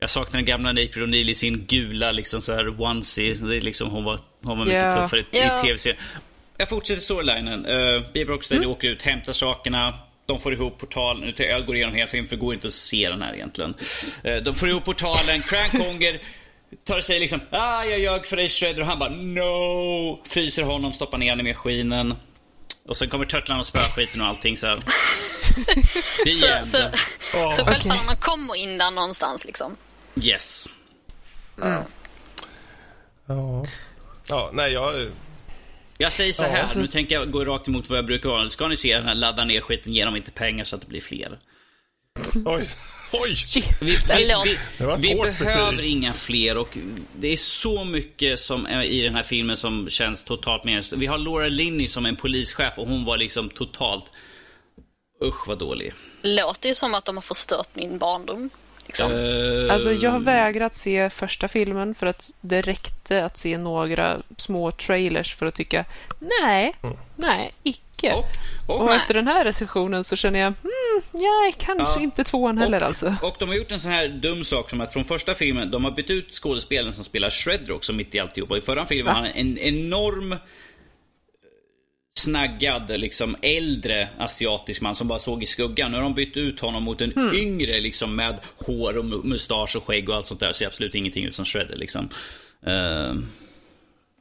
Jag 0.00 0.10
saknar 0.10 0.38
den 0.38 0.44
gamla 0.44 0.72
Napier 0.72 1.06
O'Neill 1.06 1.30
i 1.30 1.34
sin 1.34 1.66
gula 1.66 2.12
liksom 2.12 2.40
så 2.40 2.54
här 2.54 2.82
onesie. 2.82 3.34
Det 3.34 3.56
är 3.56 3.60
liksom, 3.60 3.90
hon 3.90 4.04
var, 4.04 4.20
hon 4.42 4.58
var 4.58 4.64
mycket 4.64 4.82
yeah. 4.82 5.02
tuffare 5.02 5.20
i, 5.20 5.36
yeah. 5.36 5.58
i 5.58 5.62
tv-serien. 5.62 6.00
Jag 6.56 6.68
fortsätter 6.68 7.02
storylinen. 7.02 7.66
Uh, 7.66 8.02
Bieber 8.12 8.32
Rocksteady 8.32 8.58
mm. 8.58 8.70
åker 8.70 8.88
ut, 8.88 9.02
hämtar 9.02 9.32
sakerna. 9.32 9.94
De 10.26 10.40
får 10.40 10.52
ihop 10.52 10.78
portalen. 10.78 11.34
Jag 11.36 11.66
går 11.66 11.76
igenom 11.76 11.94
hela 11.94 12.06
filmen 12.06 12.28
för 12.28 12.36
det 12.36 12.40
går 12.40 12.54
inte 12.54 12.66
att 12.66 12.72
se 12.72 13.08
den 13.08 13.22
här 13.22 13.34
egentligen. 13.34 13.74
Uh, 14.26 14.36
de 14.36 14.54
får 14.54 14.68
ihop 14.68 14.84
portalen. 14.84 15.42
Crank 15.42 15.72
Conger 15.84 16.20
tar 16.84 17.00
sig 17.00 17.20
liksom 17.20 17.40
ah, 17.50 17.84
jag 17.84 18.00
ljög 18.00 18.26
för 18.26 18.36
dig 18.36 18.48
Shredder 18.48 18.80
och 18.80 18.86
han 18.86 18.98
bara 18.98 19.10
no. 19.10 20.20
Fryser 20.24 20.62
honom, 20.62 20.92
stoppar 20.92 21.18
ner 21.18 21.30
honom 21.30 21.46
i 21.46 21.52
maskinen. 21.52 22.14
Och 22.88 22.96
sen 22.96 23.08
kommer 23.08 23.24
turtlarna 23.24 23.60
och 23.60 23.66
spöar 23.66 23.84
skiten 23.84 24.20
och 24.20 24.26
allting 24.26 24.56
så 24.56 24.66
här. 24.66 24.76
Det 26.24 26.30
är 26.30 26.64
så, 26.64 26.70
så, 26.70 26.78
oh, 27.38 27.52
så 27.52 27.64
självfallet 27.64 27.86
okay. 27.86 28.06
man 28.06 28.16
kommer 28.16 28.54
in 28.54 28.78
där 28.78 28.90
någonstans 28.90 29.44
liksom. 29.44 29.76
Yes. 30.22 30.68
Mm. 31.62 31.82
Ja. 33.26 33.66
Ja, 34.28 34.50
nej 34.52 34.72
jag... 34.72 35.10
Jag 36.00 36.12
säger 36.12 36.32
så 36.32 36.44
här, 36.44 36.56
ja, 36.56 36.62
alltså... 36.62 36.78
nu 36.78 36.86
tänker 36.86 37.14
jag 37.14 37.30
gå 37.30 37.44
rakt 37.44 37.68
emot 37.68 37.90
vad 37.90 37.98
jag 37.98 38.06
brukar 38.06 38.28
vara. 38.28 38.48
Ska 38.48 38.68
ni 38.68 38.76
se 38.76 38.94
den 38.94 39.08
här 39.08 39.14
ladda 39.14 39.44
ner 39.44 39.60
skiten, 39.60 39.94
ge 39.94 40.04
dem 40.04 40.16
inte 40.16 40.30
pengar 40.30 40.64
så 40.64 40.76
att 40.76 40.82
det 40.82 40.88
blir 40.88 41.00
fler. 41.00 41.38
Oj. 42.44 42.68
Oj! 43.12 43.36
Vi, 43.54 43.60
vi, 43.80 43.96
vi, 44.44 44.58
vi 44.98 45.14
behöver 45.14 45.72
betyg. 45.72 45.90
inga 45.90 46.12
fler 46.12 46.58
och 46.58 46.78
det 47.16 47.32
är 47.32 47.36
så 47.36 47.84
mycket 47.84 48.40
som 48.40 48.66
är 48.66 48.82
i 48.82 49.00
den 49.00 49.14
här 49.14 49.22
filmen 49.22 49.56
som 49.56 49.88
känns 49.88 50.24
totalt 50.24 50.64
meningslöst. 50.64 51.02
Vi 51.02 51.06
har 51.06 51.18
Laura 51.18 51.48
Linney 51.48 51.86
som 51.86 52.06
en 52.06 52.16
polischef 52.16 52.78
och 52.78 52.88
hon 52.88 53.04
var 53.04 53.16
liksom 53.16 53.48
totalt... 53.48 54.12
Usch 55.24 55.48
vad 55.48 55.58
dålig. 55.58 55.92
Låter 56.22 56.68
ju 56.68 56.74
som 56.74 56.94
att 56.94 57.04
de 57.04 57.16
har 57.16 57.22
förstört 57.22 57.68
min 57.72 57.98
barndom. 57.98 58.50
Liksom. 58.86 59.12
Uh... 59.12 59.72
Alltså 59.72 59.92
jag 59.92 60.10
har 60.10 60.20
vägrat 60.20 60.74
se 60.74 61.10
första 61.10 61.48
filmen 61.48 61.94
för 61.94 62.06
att 62.06 62.30
det 62.40 62.62
räckte 62.62 63.24
att 63.24 63.38
se 63.38 63.58
några 63.58 64.18
små 64.36 64.70
trailers 64.70 65.34
för 65.34 65.46
att 65.46 65.54
tycka 65.54 65.84
nej, 66.42 66.76
mm. 66.82 66.96
nej, 67.16 67.52
icke. 67.62 67.87
Och, 68.02 68.26
och, 68.66 68.80
och 68.80 68.94
efter 68.94 69.14
den 69.14 69.28
här 69.28 69.44
recensionen 69.44 70.04
så 70.04 70.16
känner 70.16 70.38
jag, 70.38 70.46
hmm, 70.46 71.02
nej, 71.12 71.54
kanske 71.58 71.98
ja. 71.98 72.02
inte 72.02 72.24
tvåan 72.24 72.58
heller 72.58 72.80
och, 72.80 72.88
alltså. 72.88 73.14
Och 73.22 73.36
de 73.38 73.48
har 73.48 73.56
gjort 73.56 73.72
en 73.72 73.80
sån 73.80 73.92
här 73.92 74.08
dum 74.08 74.44
sak 74.44 74.70
som 74.70 74.80
att 74.80 74.92
från 74.92 75.04
första 75.04 75.34
filmen, 75.34 75.70
de 75.70 75.84
har 75.84 75.90
bytt 75.90 76.10
ut 76.10 76.32
skådespelaren 76.32 76.92
som 76.92 77.04
spelar 77.04 77.30
Shredder 77.30 77.74
också 77.74 77.92
mitt 77.92 78.14
i 78.14 78.20
alltihopa. 78.20 78.56
I 78.56 78.60
förra 78.60 78.86
filmen 78.86 79.06
var 79.06 79.12
han 79.12 79.26
en 79.26 79.58
enorm 79.58 80.36
snaggad, 82.18 83.00
liksom 83.00 83.36
äldre 83.42 84.08
asiatisk 84.18 84.80
man 84.80 84.94
som 84.94 85.08
bara 85.08 85.18
såg 85.18 85.42
i 85.42 85.46
skuggan. 85.46 85.90
Nu 85.90 85.96
har 85.96 86.04
de 86.04 86.14
bytt 86.14 86.36
ut 86.36 86.60
honom 86.60 86.82
mot 86.82 87.00
en 87.00 87.12
mm. 87.12 87.34
yngre 87.34 87.80
liksom 87.80 88.16
med 88.16 88.38
hår 88.66 88.96
och 88.96 89.04
mustasch 89.04 89.76
och 89.76 89.86
skägg 89.86 90.08
och 90.08 90.16
allt 90.16 90.26
sånt 90.26 90.40
där. 90.40 90.52
Ser 90.52 90.66
absolut 90.66 90.94
ingenting 90.94 91.24
ut 91.24 91.34
som 91.34 91.44
Shredder 91.44 91.76
liksom. 91.76 92.08
Uh, 92.66 93.14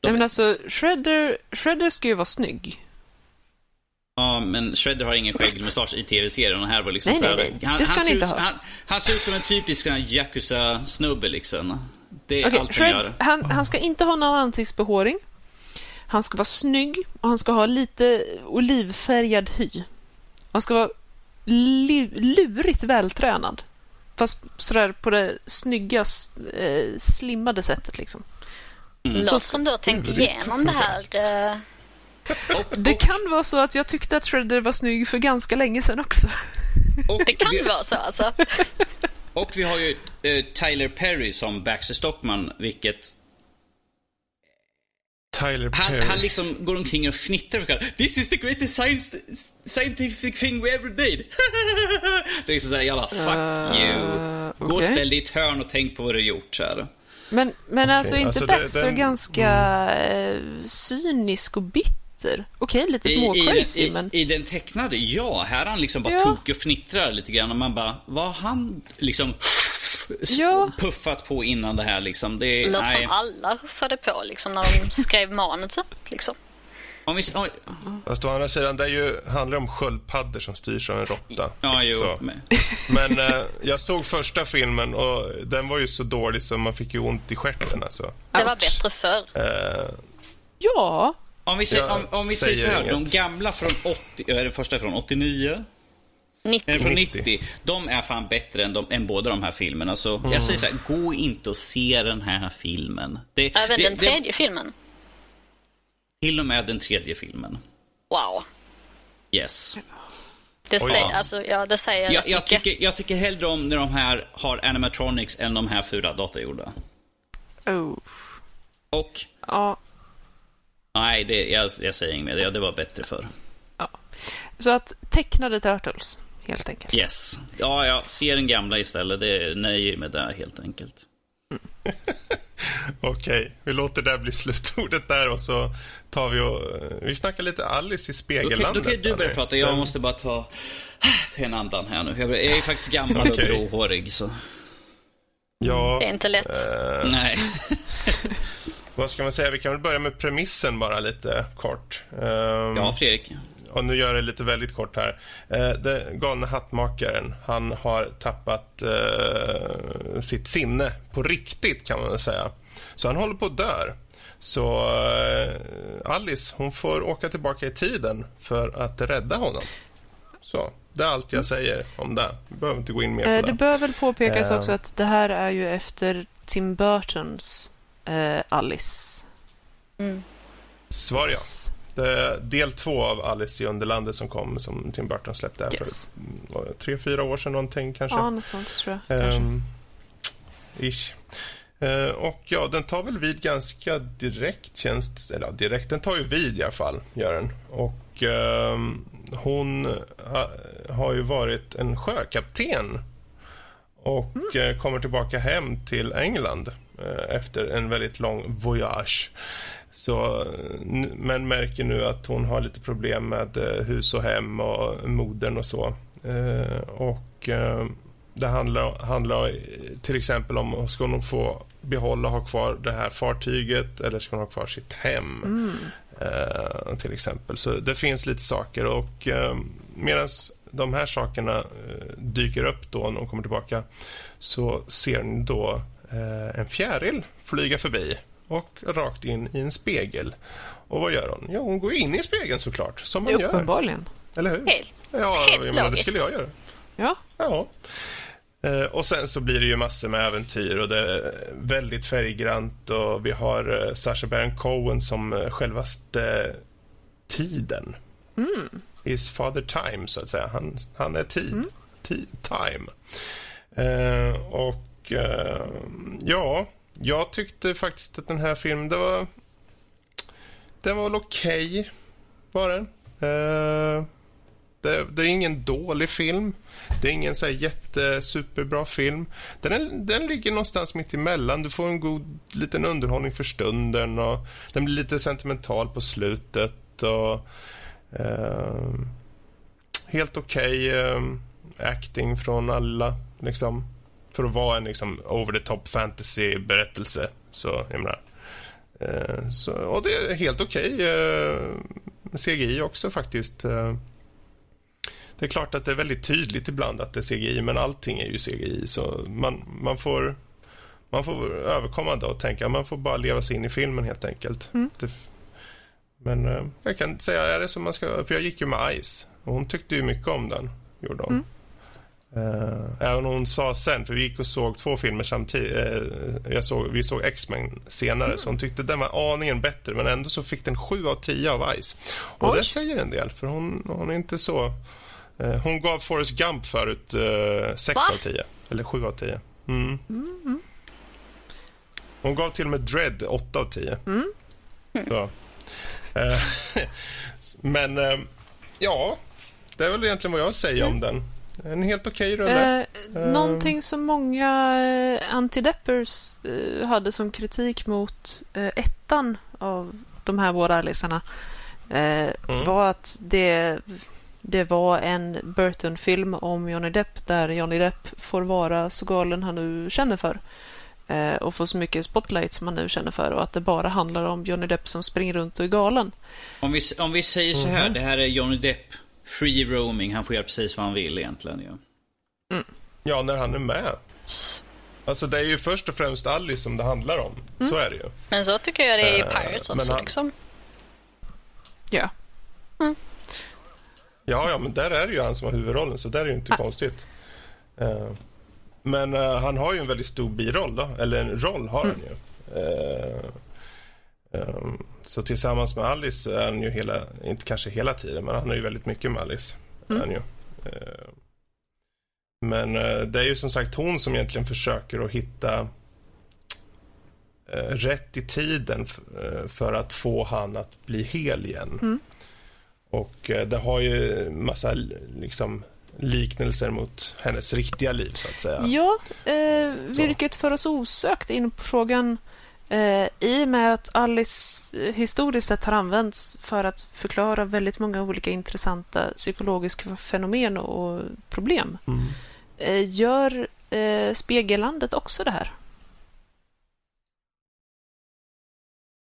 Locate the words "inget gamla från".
92.97-93.69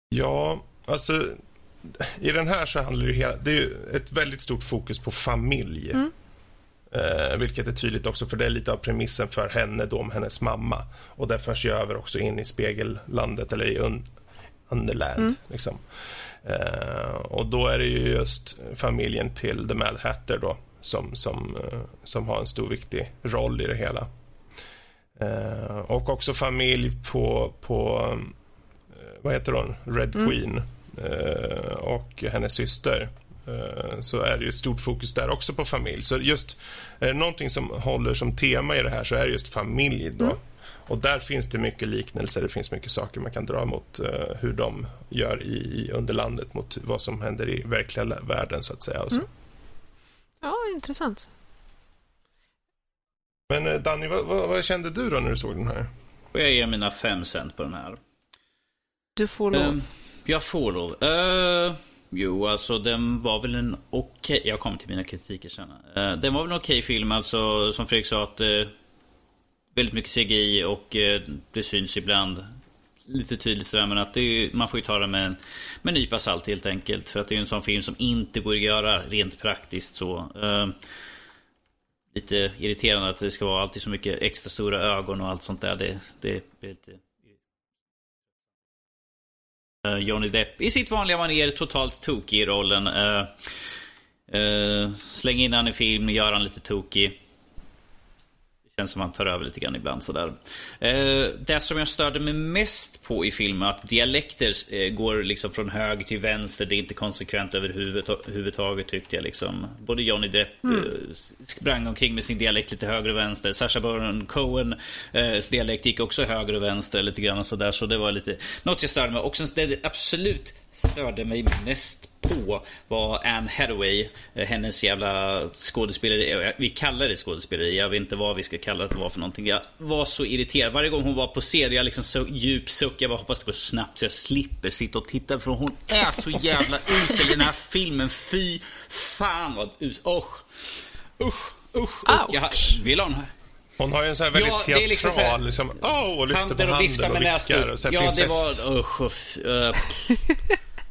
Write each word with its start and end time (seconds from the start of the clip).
Ja, 0.09 0.63
alltså 0.87 1.13
i 2.21 2.31
den 2.31 2.49
här 2.49 2.67
så 2.67 2.83
handlar 2.83 3.07
det 3.07 3.13
ju 3.13 3.19
hela, 3.19 3.37
det 3.37 3.59
är 3.59 3.97
ett 3.97 4.13
väldigt 4.13 4.41
stort 4.41 4.63
fokus 4.63 4.99
på 4.99 5.11
familj. 5.11 5.91
Mm. 5.91 6.13
Eh, 6.95 7.37
vilket 7.39 7.69
är 7.69 7.73
tydligt 7.73 8.07
också 8.07 8.27
för 8.27 8.37
det 8.37 8.47
är 8.47 8.51
lite 8.51 8.73
av 8.73 8.77
premissen 8.77 9.29
för 9.29 9.49
henne 9.49 9.85
då 9.85 9.99
om 9.99 10.11
hennes 10.11 10.41
mamma. 10.41 10.83
Och 10.97 11.29
det 11.29 11.39
förs 11.39 11.65
ju 11.65 11.71
över 11.71 11.97
också 11.97 12.19
in 12.19 12.39
i 12.39 12.45
spegellandet 12.45 13.53
eller 13.53 13.67
i 13.67 13.79
un 13.79 14.05
Underland. 14.69 15.19
Mm. 15.19 15.35
Liksom. 15.49 15.79
Eh, 16.45 17.15
och 17.15 17.47
då 17.47 17.67
är 17.67 17.79
det 17.79 17.87
ju 17.87 18.09
just 18.09 18.59
familjen 18.75 19.31
till 19.35 19.69
The 19.69 19.75
Mad 19.75 19.97
Hatter 20.01 20.39
då 20.39 20.57
som, 20.81 21.15
som, 21.15 21.57
eh, 21.57 21.79
som 22.05 22.29
har 22.29 22.41
en 22.41 22.47
stor 22.47 22.69
viktig 22.69 23.13
roll 23.23 23.61
i 23.61 23.67
det 23.67 23.77
hela. 23.77 24.07
Eh, 25.21 25.79
och 25.79 26.09
också 26.09 26.35
familj 26.35 26.93
på, 27.13 27.55
på 27.61 28.09
eh, 28.91 29.23
vad 29.23 29.33
heter 29.33 29.53
hon, 29.53 29.75
Red 29.95 30.17
mm. 30.17 30.29
Queen 30.29 30.63
eh, 31.05 31.75
och 31.75 32.25
hennes 32.33 32.53
syster 32.53 33.09
så 34.01 34.21
är 34.21 34.39
det 34.39 34.43
ju 34.43 34.49
ett 34.49 34.55
stort 34.55 34.81
fokus 34.81 35.15
där 35.15 35.31
också 35.31 35.53
på 35.53 35.65
familj. 35.65 36.03
Så 36.03 36.19
just 36.19 36.57
är 36.99 37.07
det 37.07 37.13
någonting 37.13 37.51
som 37.51 37.71
håller 37.71 38.15
som 38.15 38.37
tema 38.37 38.77
i 38.77 38.83
det 38.83 38.91
här 38.91 39.05
så 39.05 39.15
är 39.15 39.27
det 39.27 39.33
just 39.33 39.49
familj 39.49 40.11
då. 40.11 40.25
Mm. 40.25 40.37
Och 40.87 40.99
där 40.99 41.19
finns 41.19 41.49
det 41.49 41.59
mycket 41.59 41.89
liknelser, 41.89 42.43
det 42.43 42.49
finns 42.49 42.71
mycket 42.71 42.91
saker 42.91 43.21
man 43.21 43.33
kan 43.33 43.47
dra 43.47 43.65
mot 43.65 44.01
uh, 44.01 44.37
hur 44.41 44.53
de 44.53 44.87
gör 45.09 45.43
i, 45.43 45.57
i 45.57 45.91
underlandet 45.91 46.55
mot 46.55 46.79
vad 46.85 47.01
som 47.01 47.23
händer 47.23 47.49
i 47.49 47.63
verkliga 47.63 48.05
världen 48.05 48.63
så 48.63 48.73
att 48.73 48.83
säga. 48.83 49.03
Och 49.03 49.13
så. 49.13 49.19
Mm. 49.19 49.29
Ja, 50.41 50.55
intressant. 50.75 51.29
Men 53.49 53.67
uh, 53.67 53.81
Danny, 53.81 54.07
vad, 54.07 54.25
vad, 54.25 54.49
vad, 54.49 54.65
kände 54.65 54.91
du 54.91 55.11
då 55.11 55.21
när 55.21 55.31
du 55.31 55.37
såg 55.37 55.57
den 55.57 55.67
här? 55.67 55.87
Jag 56.33 56.53
ger 56.53 56.67
mina 56.67 56.91
fem 56.91 57.25
cent 57.25 57.57
på 57.57 57.63
den 57.63 57.75
här. 57.75 57.97
Du 59.15 59.27
får 59.27 59.51
lov. 59.51 59.63
Um, 59.63 59.83
jag 60.25 60.43
får 60.43 60.73
lov. 60.73 61.05
Uh... 61.05 61.75
Jo, 62.11 62.47
alltså 62.47 62.79
den 62.79 63.23
var 63.23 63.43
väl 63.43 63.55
en 63.55 63.77
okej... 63.91 64.39
Okay, 64.39 64.51
jag 64.51 64.61
kommer 64.61 64.77
till 64.77 64.89
mina 64.89 65.05
kritiker 65.05 65.49
sen. 65.49 65.69
Uh, 65.97 66.13
den 66.13 66.35
var 66.35 66.43
väl 66.43 66.51
en 66.51 66.57
okej 66.57 66.79
okay 66.79 66.83
film, 66.83 67.13
alltså 67.13 67.73
som 67.73 67.87
Fredrik 67.87 68.07
sa 68.07 68.23
att 68.23 68.41
uh, 68.41 68.67
väldigt 69.75 69.95
mycket 69.95 70.11
CGI 70.11 70.65
och 70.65 70.97
uh, 70.97 71.21
det 71.53 71.63
syns 71.63 71.97
ibland 71.97 72.45
lite 73.07 73.37
tydligt 73.37 73.67
sådär 73.67 73.87
men 73.87 73.99
att 73.99 74.17
är, 74.17 74.51
man 74.53 74.69
får 74.69 74.79
ju 74.79 74.85
ta 74.85 74.99
det 74.99 75.07
med 75.07 75.27
en, 75.27 75.37
med 75.83 75.95
en 75.95 76.01
nypa 76.01 76.19
salt 76.19 76.47
helt 76.47 76.67
enkelt. 76.67 77.11
För 77.11 77.21
att 77.21 77.29
det 77.29 77.35
är 77.35 77.39
en 77.39 77.47
sån 77.47 77.63
film 77.63 77.83
som 77.83 77.95
inte 77.99 78.41
går 78.41 78.53
att 78.53 78.61
göra 78.61 79.03
rent 79.03 79.39
praktiskt 79.43 79.97
så. 79.97 80.31
lite 82.15 82.53
irriterande 82.59 83.09
att 83.09 83.21
det 83.21 83.31
ska 83.31 83.47
vara 83.47 83.63
alltid 83.63 83.83
så 83.83 83.91
mycket 83.91 84.23
extra 84.23 84.51
stora 84.51 84.79
ögon 84.81 85.21
och 85.21 85.29
allt 85.29 85.43
sånt 85.43 85.61
där. 85.61 85.77
Det, 85.77 85.99
det 86.21 86.61
blir 86.61 86.71
lite 86.71 86.93
Eh, 89.85 89.99
Johnny 89.99 90.29
Depp 90.29 90.61
i 90.61 90.71
sitt 90.71 90.91
vanliga 90.91 91.19
manér 91.19 91.51
totalt 91.51 92.01
tokig 92.01 92.41
i 92.41 92.47
rollen. 92.47 92.87
Uh, 92.87 93.25
uh, 94.41 94.91
släng 95.11 95.39
in 95.39 95.53
han 95.53 95.69
i 95.69 95.73
film, 95.73 96.09
gör 96.09 96.33
han 96.33 96.45
lite 96.45 96.61
tokig. 96.61 97.21
Känns 98.79 98.91
som 98.91 99.03
att 99.03 99.07
han 99.07 99.13
tar 99.13 99.27
över 99.27 99.45
lite 99.45 99.61
grann 99.61 99.77
ibland 99.77 100.03
sådär. 100.03 100.27
Uh, 100.27 101.29
det 101.47 101.61
som 101.61 101.79
jag 101.79 101.89
störde 101.89 102.21
mig 102.21 102.33
mest 102.33 103.03
på 103.05 103.25
i 103.25 103.31
filmen 103.31 103.69
att 103.69 103.89
dialekter 103.89 104.91
går 104.91 105.23
liksom 105.23 105.51
från 105.51 105.71
höger 105.71 106.05
till 106.05 106.19
vänster. 106.19 106.67
Det 106.67 106.75
är 106.75 106.79
inte 106.79 106.95
konsekvent 106.95 107.55
överhuvudtaget 107.55 108.87
tyckte 108.87 109.17
jag 109.17 109.23
liksom. 109.23 109.67
Både 109.81 110.03
Johnny 110.03 110.29
Depp 110.29 110.65
mm. 110.65 110.85
sprang 111.41 111.87
omkring 111.87 112.15
med 112.15 112.25
sin 112.25 112.39
dialekt 112.39 112.71
lite 112.71 112.87
höger 112.87 113.11
och 113.11 113.17
vänster. 113.17 113.53
Sasha 113.53 113.81
Baron 113.81 114.27
Cohen 114.27 114.75
dialekt 115.51 115.87
gick 115.87 116.01
också 116.01 116.25
höger 116.25 116.55
och 116.55 116.63
vänster 116.63 117.03
lite 117.03 117.21
grann 117.21 117.39
och 117.39 117.47
sådär. 117.47 117.73
Så 117.73 117.87
det 117.87 117.99
var 117.99 118.13
lite 118.13 118.37
något 118.63 118.83
jag 118.83 118.91
störde 118.91 119.13
mig. 119.13 119.23
Och 119.23 119.37
sen 119.37 119.47
det 119.55 119.87
absolut 119.87 120.55
störde 120.75 121.25
mig 121.25 121.45
mest 121.65 122.09
på 122.21 122.63
var 122.89 123.25
Anne 123.25 123.51
Hathaway. 123.51 124.09
Eh, 124.35 124.49
hennes 124.49 124.85
jävla 124.85 125.43
skådespeleri. 125.59 126.53
Vi 126.59 126.71
kallar 126.71 127.09
det 127.09 127.17
skådespeleri. 127.17 127.79
Jag 127.79 127.89
vet 127.89 128.01
inte 128.01 128.17
vad 128.17 128.37
vi 128.37 128.43
ska 128.43 128.59
kalla 128.59 128.87
det 128.87 128.97
var 128.97 129.09
för 129.09 129.21
någonting. 129.21 129.47
Jag 129.47 129.61
var 129.79 130.05
så 130.05 130.25
irriterad. 130.25 130.73
Varje 130.73 130.91
gång 130.91 131.03
hon 131.03 131.15
var 131.15 131.27
på 131.27 131.41
scen, 131.41 131.73
jag 131.73 131.85
liksom 131.85 132.05
så 132.05 132.27
djup 132.29 132.71
suck. 132.71 132.95
Jag 132.99 133.11
bara 133.11 133.19
hoppas 133.19 133.39
det 133.39 133.47
går 133.47 133.53
snabbt 133.53 133.99
så 133.99 134.05
jag 134.05 134.13
slipper 134.13 134.71
sitta 134.71 134.99
och 134.99 135.09
titta. 135.09 135.41
För 135.41 135.51
hon 135.51 135.77
är 135.87 136.11
så 136.11 136.31
jävla 136.31 136.79
usel 136.89 137.27
i 137.27 137.31
den 137.31 137.41
här 137.41 137.55
filmen. 137.71 138.11
Fy 138.11 138.61
fan 138.89 139.55
vad 139.55 139.71
usel. 139.79 140.03
Usch. 140.07 140.45
Usch. 141.21 141.53
Usch. 141.77 142.05
usch. 142.09 142.29
Jag 142.31 142.51
vill 142.85 143.01
ha 143.01 143.09
hon 143.77 143.93
har 143.93 144.03
ju 144.03 144.09
en 144.09 144.17
sån 144.17 144.25
här 144.25 144.33
väldigt 144.33 144.53
ja, 144.53 144.59
teatral, 144.59 144.89
liksom, 144.89 145.11
så 145.11 145.21
här, 145.21 145.39
liksom, 145.39 145.71
oh, 145.83 146.19
och 146.19 146.29
lyfter 146.29 146.55
på 146.55 146.63
handen 146.63 146.71
och, 146.71 146.77
och 146.77 146.83
vickar. 146.83 147.11
Och 147.11 147.79
ja, 147.93 148.11
det 148.17 148.27
var, 148.27 148.79
usch, 148.79 149.01
usch, 149.01 149.39
uh, 149.47 149.77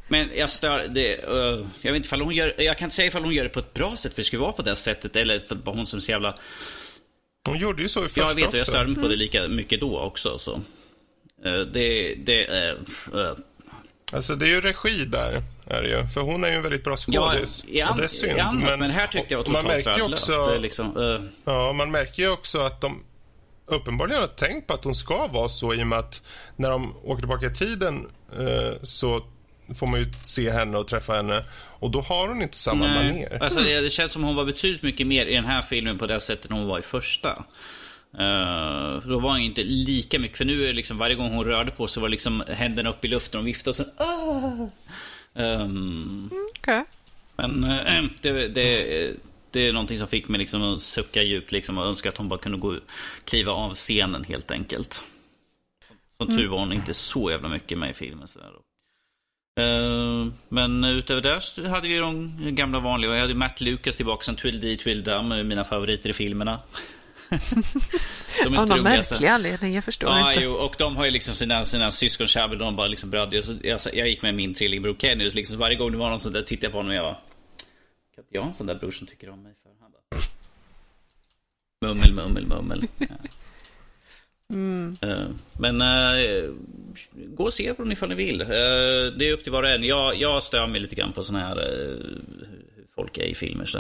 Men 0.08 0.30
jag 0.36 0.50
stör, 0.50 0.88
det, 0.88 1.18
uh, 1.28 1.66
jag 1.82 1.92
vet 1.92 1.96
inte 1.96 2.08
ifall 2.08 2.22
hon 2.22 2.36
gör, 2.36 2.54
jag 2.58 2.78
kan 2.78 2.86
inte 2.86 2.96
säga 2.96 3.08
ifall 3.08 3.24
hon 3.24 3.34
gör 3.34 3.44
det 3.44 3.50
på 3.50 3.60
ett 3.60 3.74
bra 3.74 3.96
sätt, 3.96 4.14
för 4.14 4.22
det 4.22 4.26
ska 4.26 4.40
vara 4.40 4.52
på 4.52 4.62
det 4.62 4.76
sättet, 4.76 5.16
eller 5.16 5.42
var 5.64 5.74
hon 5.74 5.86
som 5.86 6.02
så 6.02 6.12
jävla... 6.12 6.38
Hon 7.46 7.58
gjorde 7.58 7.82
ju 7.82 7.90
så 7.90 8.06
i 8.06 8.08
första 8.08 8.22
Jag 8.22 8.36
vet, 8.36 8.46
också. 8.46 8.58
jag 8.58 8.68
störde 8.68 8.90
mig 8.90 9.02
på 9.02 9.08
det 9.08 9.16
lika 9.16 9.48
mycket 9.48 9.80
då 9.80 10.00
också, 10.00 10.38
så. 10.38 10.62
Uh, 11.46 11.62
det, 11.62 12.16
det, 12.16 12.48
uh, 13.14 13.34
Alltså 14.12 14.36
det 14.36 14.46
är 14.46 14.50
ju 14.50 14.62
regi 14.62 15.06
där, 15.06 15.44
är 15.68 15.82
det 15.82 15.90
ju. 15.90 16.08
För 16.08 16.22
hon 16.22 16.44
är 16.44 16.48
ju 16.48 16.56
en 16.56 16.62
väldigt 16.62 16.84
bra 16.84 16.98
skådis. 16.98 17.64
Ja, 17.68 17.92
och 17.92 17.98
det 17.98 18.04
är 18.04 18.08
synd. 18.08 18.34
Ja, 18.38 18.52
men, 18.52 18.80
men 18.80 18.92
här 18.92 19.08
tyckte 19.08 19.34
jag 19.34 19.38
var 19.38 19.46
totalt 19.46 19.66
man 19.66 19.78
värdelöst. 19.78 20.30
också, 20.30 20.58
liksom, 20.60 20.98
uh. 20.98 21.22
Ja, 21.46 21.74
man 21.74 21.92
märker 21.92 22.24
ju 22.24 22.30
också 22.30 22.60
att 22.60 22.82
de 22.82 23.04
uppenbarligen 23.66 24.22
har 24.22 24.28
tänkt 24.28 24.68
på 24.68 24.74
att 24.74 24.84
hon 24.84 24.96
ska 24.96 25.28
vara 25.28 25.50
så 25.50 25.74
i 25.74 25.84
och 25.84 25.88
med 25.88 26.00
att 26.00 26.22
när 26.56 26.70
de 26.70 26.96
åker 27.04 27.22
tillbaka 27.22 27.46
i 27.46 27.54
tiden 27.54 28.08
uh, 28.40 28.74
så 28.84 29.22
får 29.76 29.88
man 29.88 30.00
ju 30.00 30.06
se 30.24 30.52
henne 30.52 30.78
och 30.78 30.88
träffa 30.88 31.14
henne 31.14 31.44
och 31.80 31.92
då 31.92 32.02
har 32.02 32.28
hon 32.28 32.42
inte 32.42 32.58
samma 32.58 32.88
Nej. 32.88 32.96
manér. 32.96 33.44
Alltså, 33.44 33.60
det, 33.60 33.82
det 33.82 33.90
känns 33.90 34.12
som 34.12 34.24
hon 34.24 34.36
var 34.36 34.46
betydligt 34.46 34.84
mycket 34.84 35.08
mer 35.08 35.26
i 35.26 35.36
den 35.36 35.46
här 35.46 35.62
filmen 35.62 35.98
på 35.98 36.08
det 36.08 36.20
sättet 36.20 36.52
hon 36.52 36.68
var 36.68 36.80
i 36.80 36.82
första. 36.82 37.44
Uh, 38.20 39.08
då 39.08 39.20
var 39.20 39.30
hon 39.30 39.40
inte 39.40 39.64
lika 39.64 40.20
mycket, 40.20 40.38
för 40.38 40.46
nu 40.46 40.64
är 40.64 40.68
det 40.68 40.74
liksom 40.74 40.98
varje 40.98 41.16
gång 41.16 41.32
hon 41.32 41.46
rörde 41.46 41.72
på 41.72 41.88
sig 41.88 42.02
var 42.02 42.10
liksom 42.10 42.44
händerna 42.48 42.90
upp 42.90 43.06
i 43.06 43.08
luften 43.08 43.40
och 43.40 43.48
viftade 43.48 43.70
och 43.70 43.76
sen 43.76 43.92
ah! 43.98 44.70
Um, 45.34 46.30
Okay. 46.64 46.84
Men 47.36 47.64
uh, 47.64 48.10
det, 48.22 48.48
det, 48.48 49.16
det 49.52 49.68
är 49.68 49.74
någonting 49.74 49.98
som 49.98 50.08
fick 50.08 50.28
mig 50.28 50.40
liksom 50.40 50.64
att 50.64 50.82
sucka 50.82 51.24
djupt 51.24 51.52
liksom, 51.52 51.78
och 51.78 51.86
önska 51.86 52.10
att 52.10 52.18
hon 52.18 52.30
bara 52.30 52.40
kunde 52.40 52.58
gå, 52.58 52.78
kliva 53.26 53.52
av 53.52 53.76
scenen 53.76 54.24
helt 54.24 54.52
enkelt. 54.52 55.06
Som 56.18 56.28
tur 56.28 56.48
var 56.48 56.60
hon 56.60 56.74
inte 56.74 56.94
så 56.94 57.32
jävla 57.32 57.50
mycket 57.50 57.78
med 57.78 57.90
i 57.90 57.94
filmen. 57.94 58.28
Så 58.28 58.40
uh, 58.40 60.28
men 60.50 60.84
utöver 60.84 61.22
det 61.22 61.70
hade 61.70 61.88
vi 61.88 61.98
de 61.98 62.32
gamla 62.56 62.80
vanliga. 62.80 63.14
Jag 63.14 63.22
hade 63.22 63.36
Matt 63.36 63.62
Lucas 63.62 63.96
tillbaka 63.96 64.24
som 64.24 64.36
Tweedledee 64.36 64.78
Tweedledum, 64.78 65.48
mina 65.48 65.64
favoriter 65.64 66.10
i 66.10 66.14
filmerna. 66.14 66.60
De 67.30 68.54
är 68.54 68.60
Av 68.60 68.68
någon 68.68 68.84
märklig 68.84 69.28
anledning, 69.28 69.76
jag 69.76 69.84
förstår 69.84 70.10
ja, 70.10 70.32
inte. 70.32 70.44
Jo, 70.44 70.52
och 70.52 70.76
de 70.78 70.96
har 70.96 71.06
ju 71.06 71.12
liksom 71.12 71.36
sina, 71.36 71.64
sina 71.64 71.92
syskon 71.92 72.28
de 72.58 72.76
bara 72.76 72.88
liksom 72.88 73.10
bröder. 73.10 73.42
Så 73.42 73.54
jag, 73.64 73.80
jag 73.94 74.10
gick 74.10 74.22
med 74.22 74.36
min 74.36 74.54
trillingbror 74.54 74.96
Kenny, 75.00 75.30
så 75.30 75.36
liksom 75.36 75.58
varje 75.58 75.76
gång 75.76 75.92
det 75.92 75.98
var 75.98 76.10
någon 76.10 76.20
sån 76.20 76.34
där 76.34 76.42
tittade 76.42 76.66
jag 76.66 76.72
på 76.72 76.78
honom 76.78 76.90
och 76.90 76.96
jag 76.96 77.04
bara 77.04 77.18
Kan 78.16 78.24
inte 78.24 78.36
jag 78.36 78.42
ha 78.42 78.48
en 78.48 78.54
sån 78.54 78.68
där 78.68 78.76
bror 78.76 78.92
som 78.92 79.08
tycker 79.08 79.30
om 79.30 79.44
mig? 79.44 79.54
För? 79.64 79.70
Han 79.82 79.92
bara, 79.92 81.94
mummel, 81.94 82.14
mummel, 82.14 82.46
mummel. 82.46 82.88
Ja. 83.00 83.08
Mm. 84.50 84.98
Uh, 85.04 85.28
men 85.54 85.82
uh, 85.82 86.54
gå 87.14 87.44
och 87.44 87.54
se 87.54 87.74
på 87.74 87.82
dem 87.82 87.92
ifall 87.92 88.10
ni 88.10 88.16
vill. 88.16 88.42
Uh, 88.42 88.48
det 89.18 89.30
är 89.30 89.34
upp 89.34 89.44
till 89.44 89.52
var 89.52 89.64
och 89.64 89.70
en. 89.70 89.84
Jag, 89.84 90.16
jag 90.16 90.44
stör 90.44 90.68
mig 90.68 90.82
lite 90.82 90.96
grann 90.96 91.14
på 91.14 91.24
såna 91.24 91.40
här 91.40 91.56
hur 92.76 92.86
folk 92.96 93.18
är 93.18 93.24
i 93.24 93.36
filmer. 93.36 93.66
Så 93.66 93.78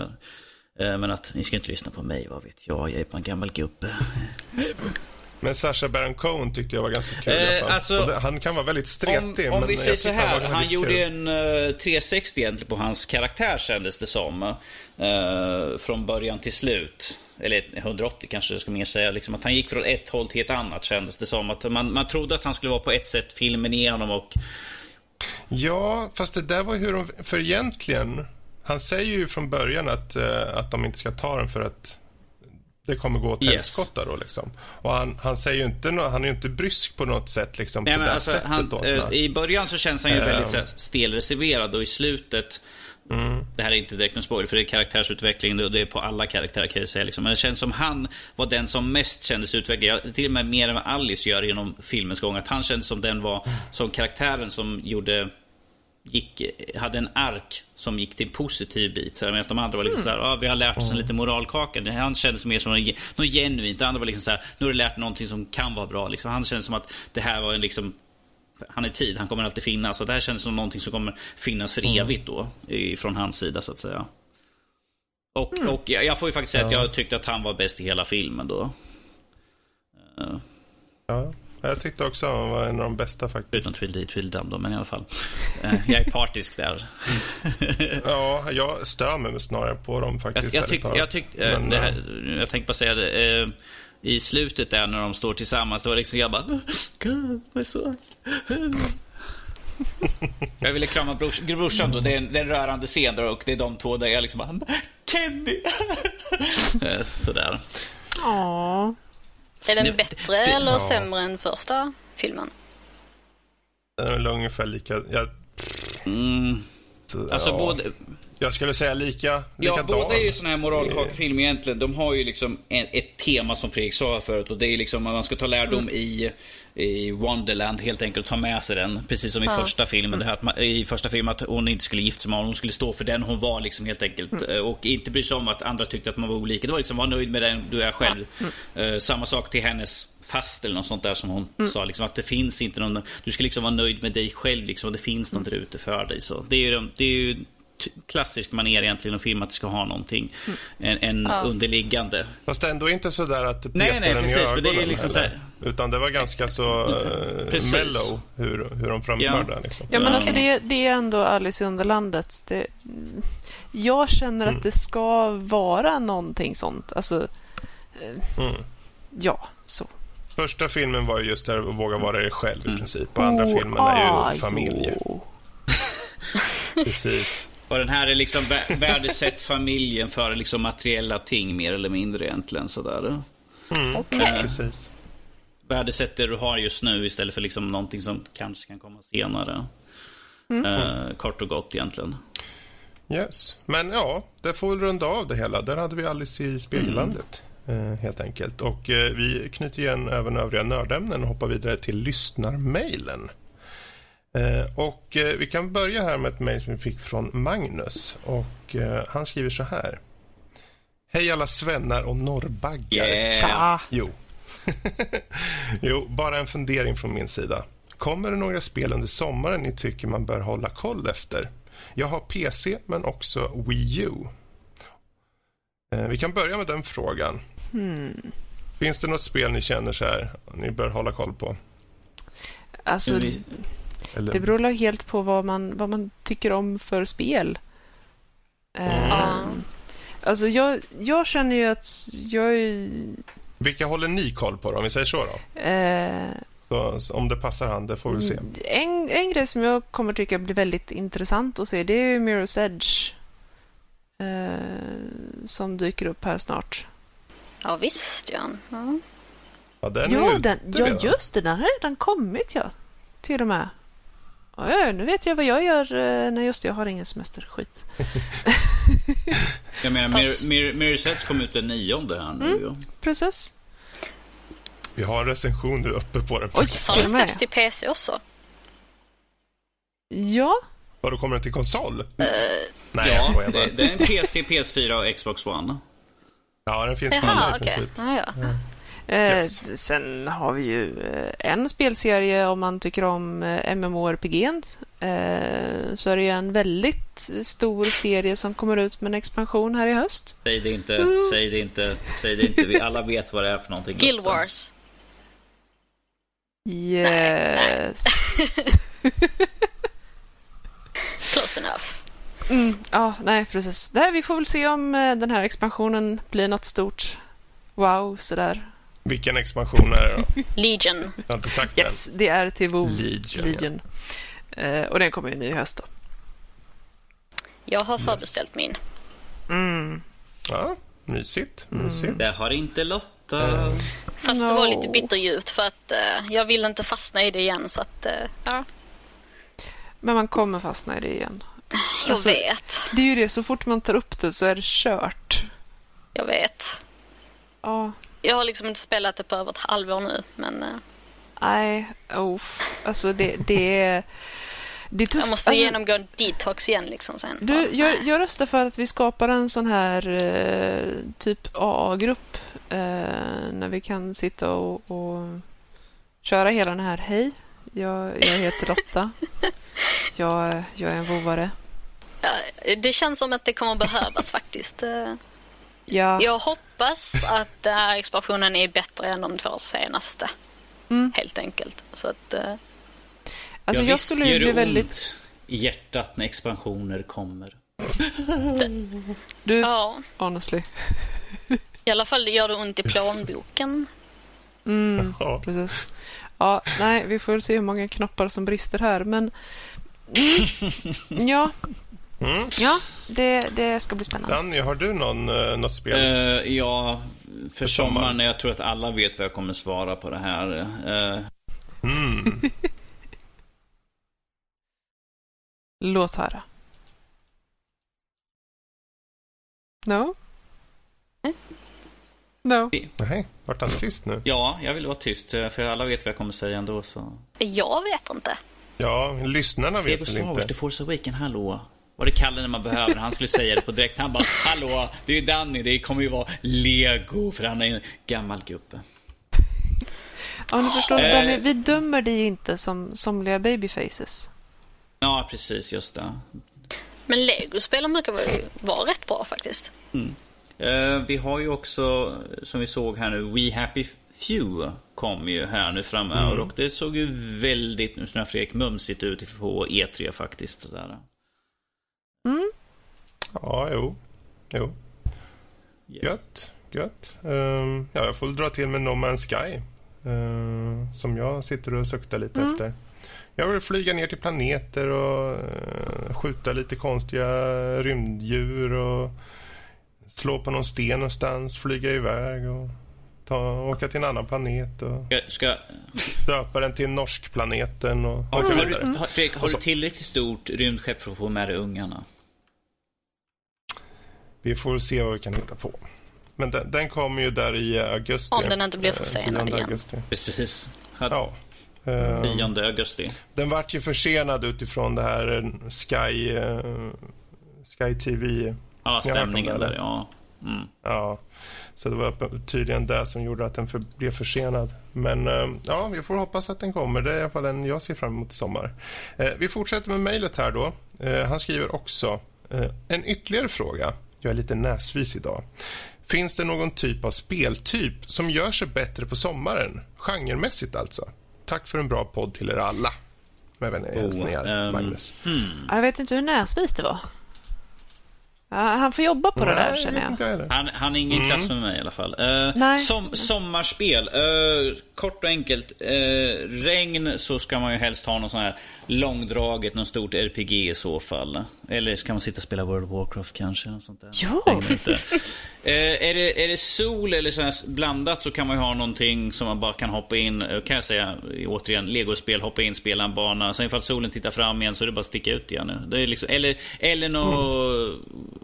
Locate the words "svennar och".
211.47-212.15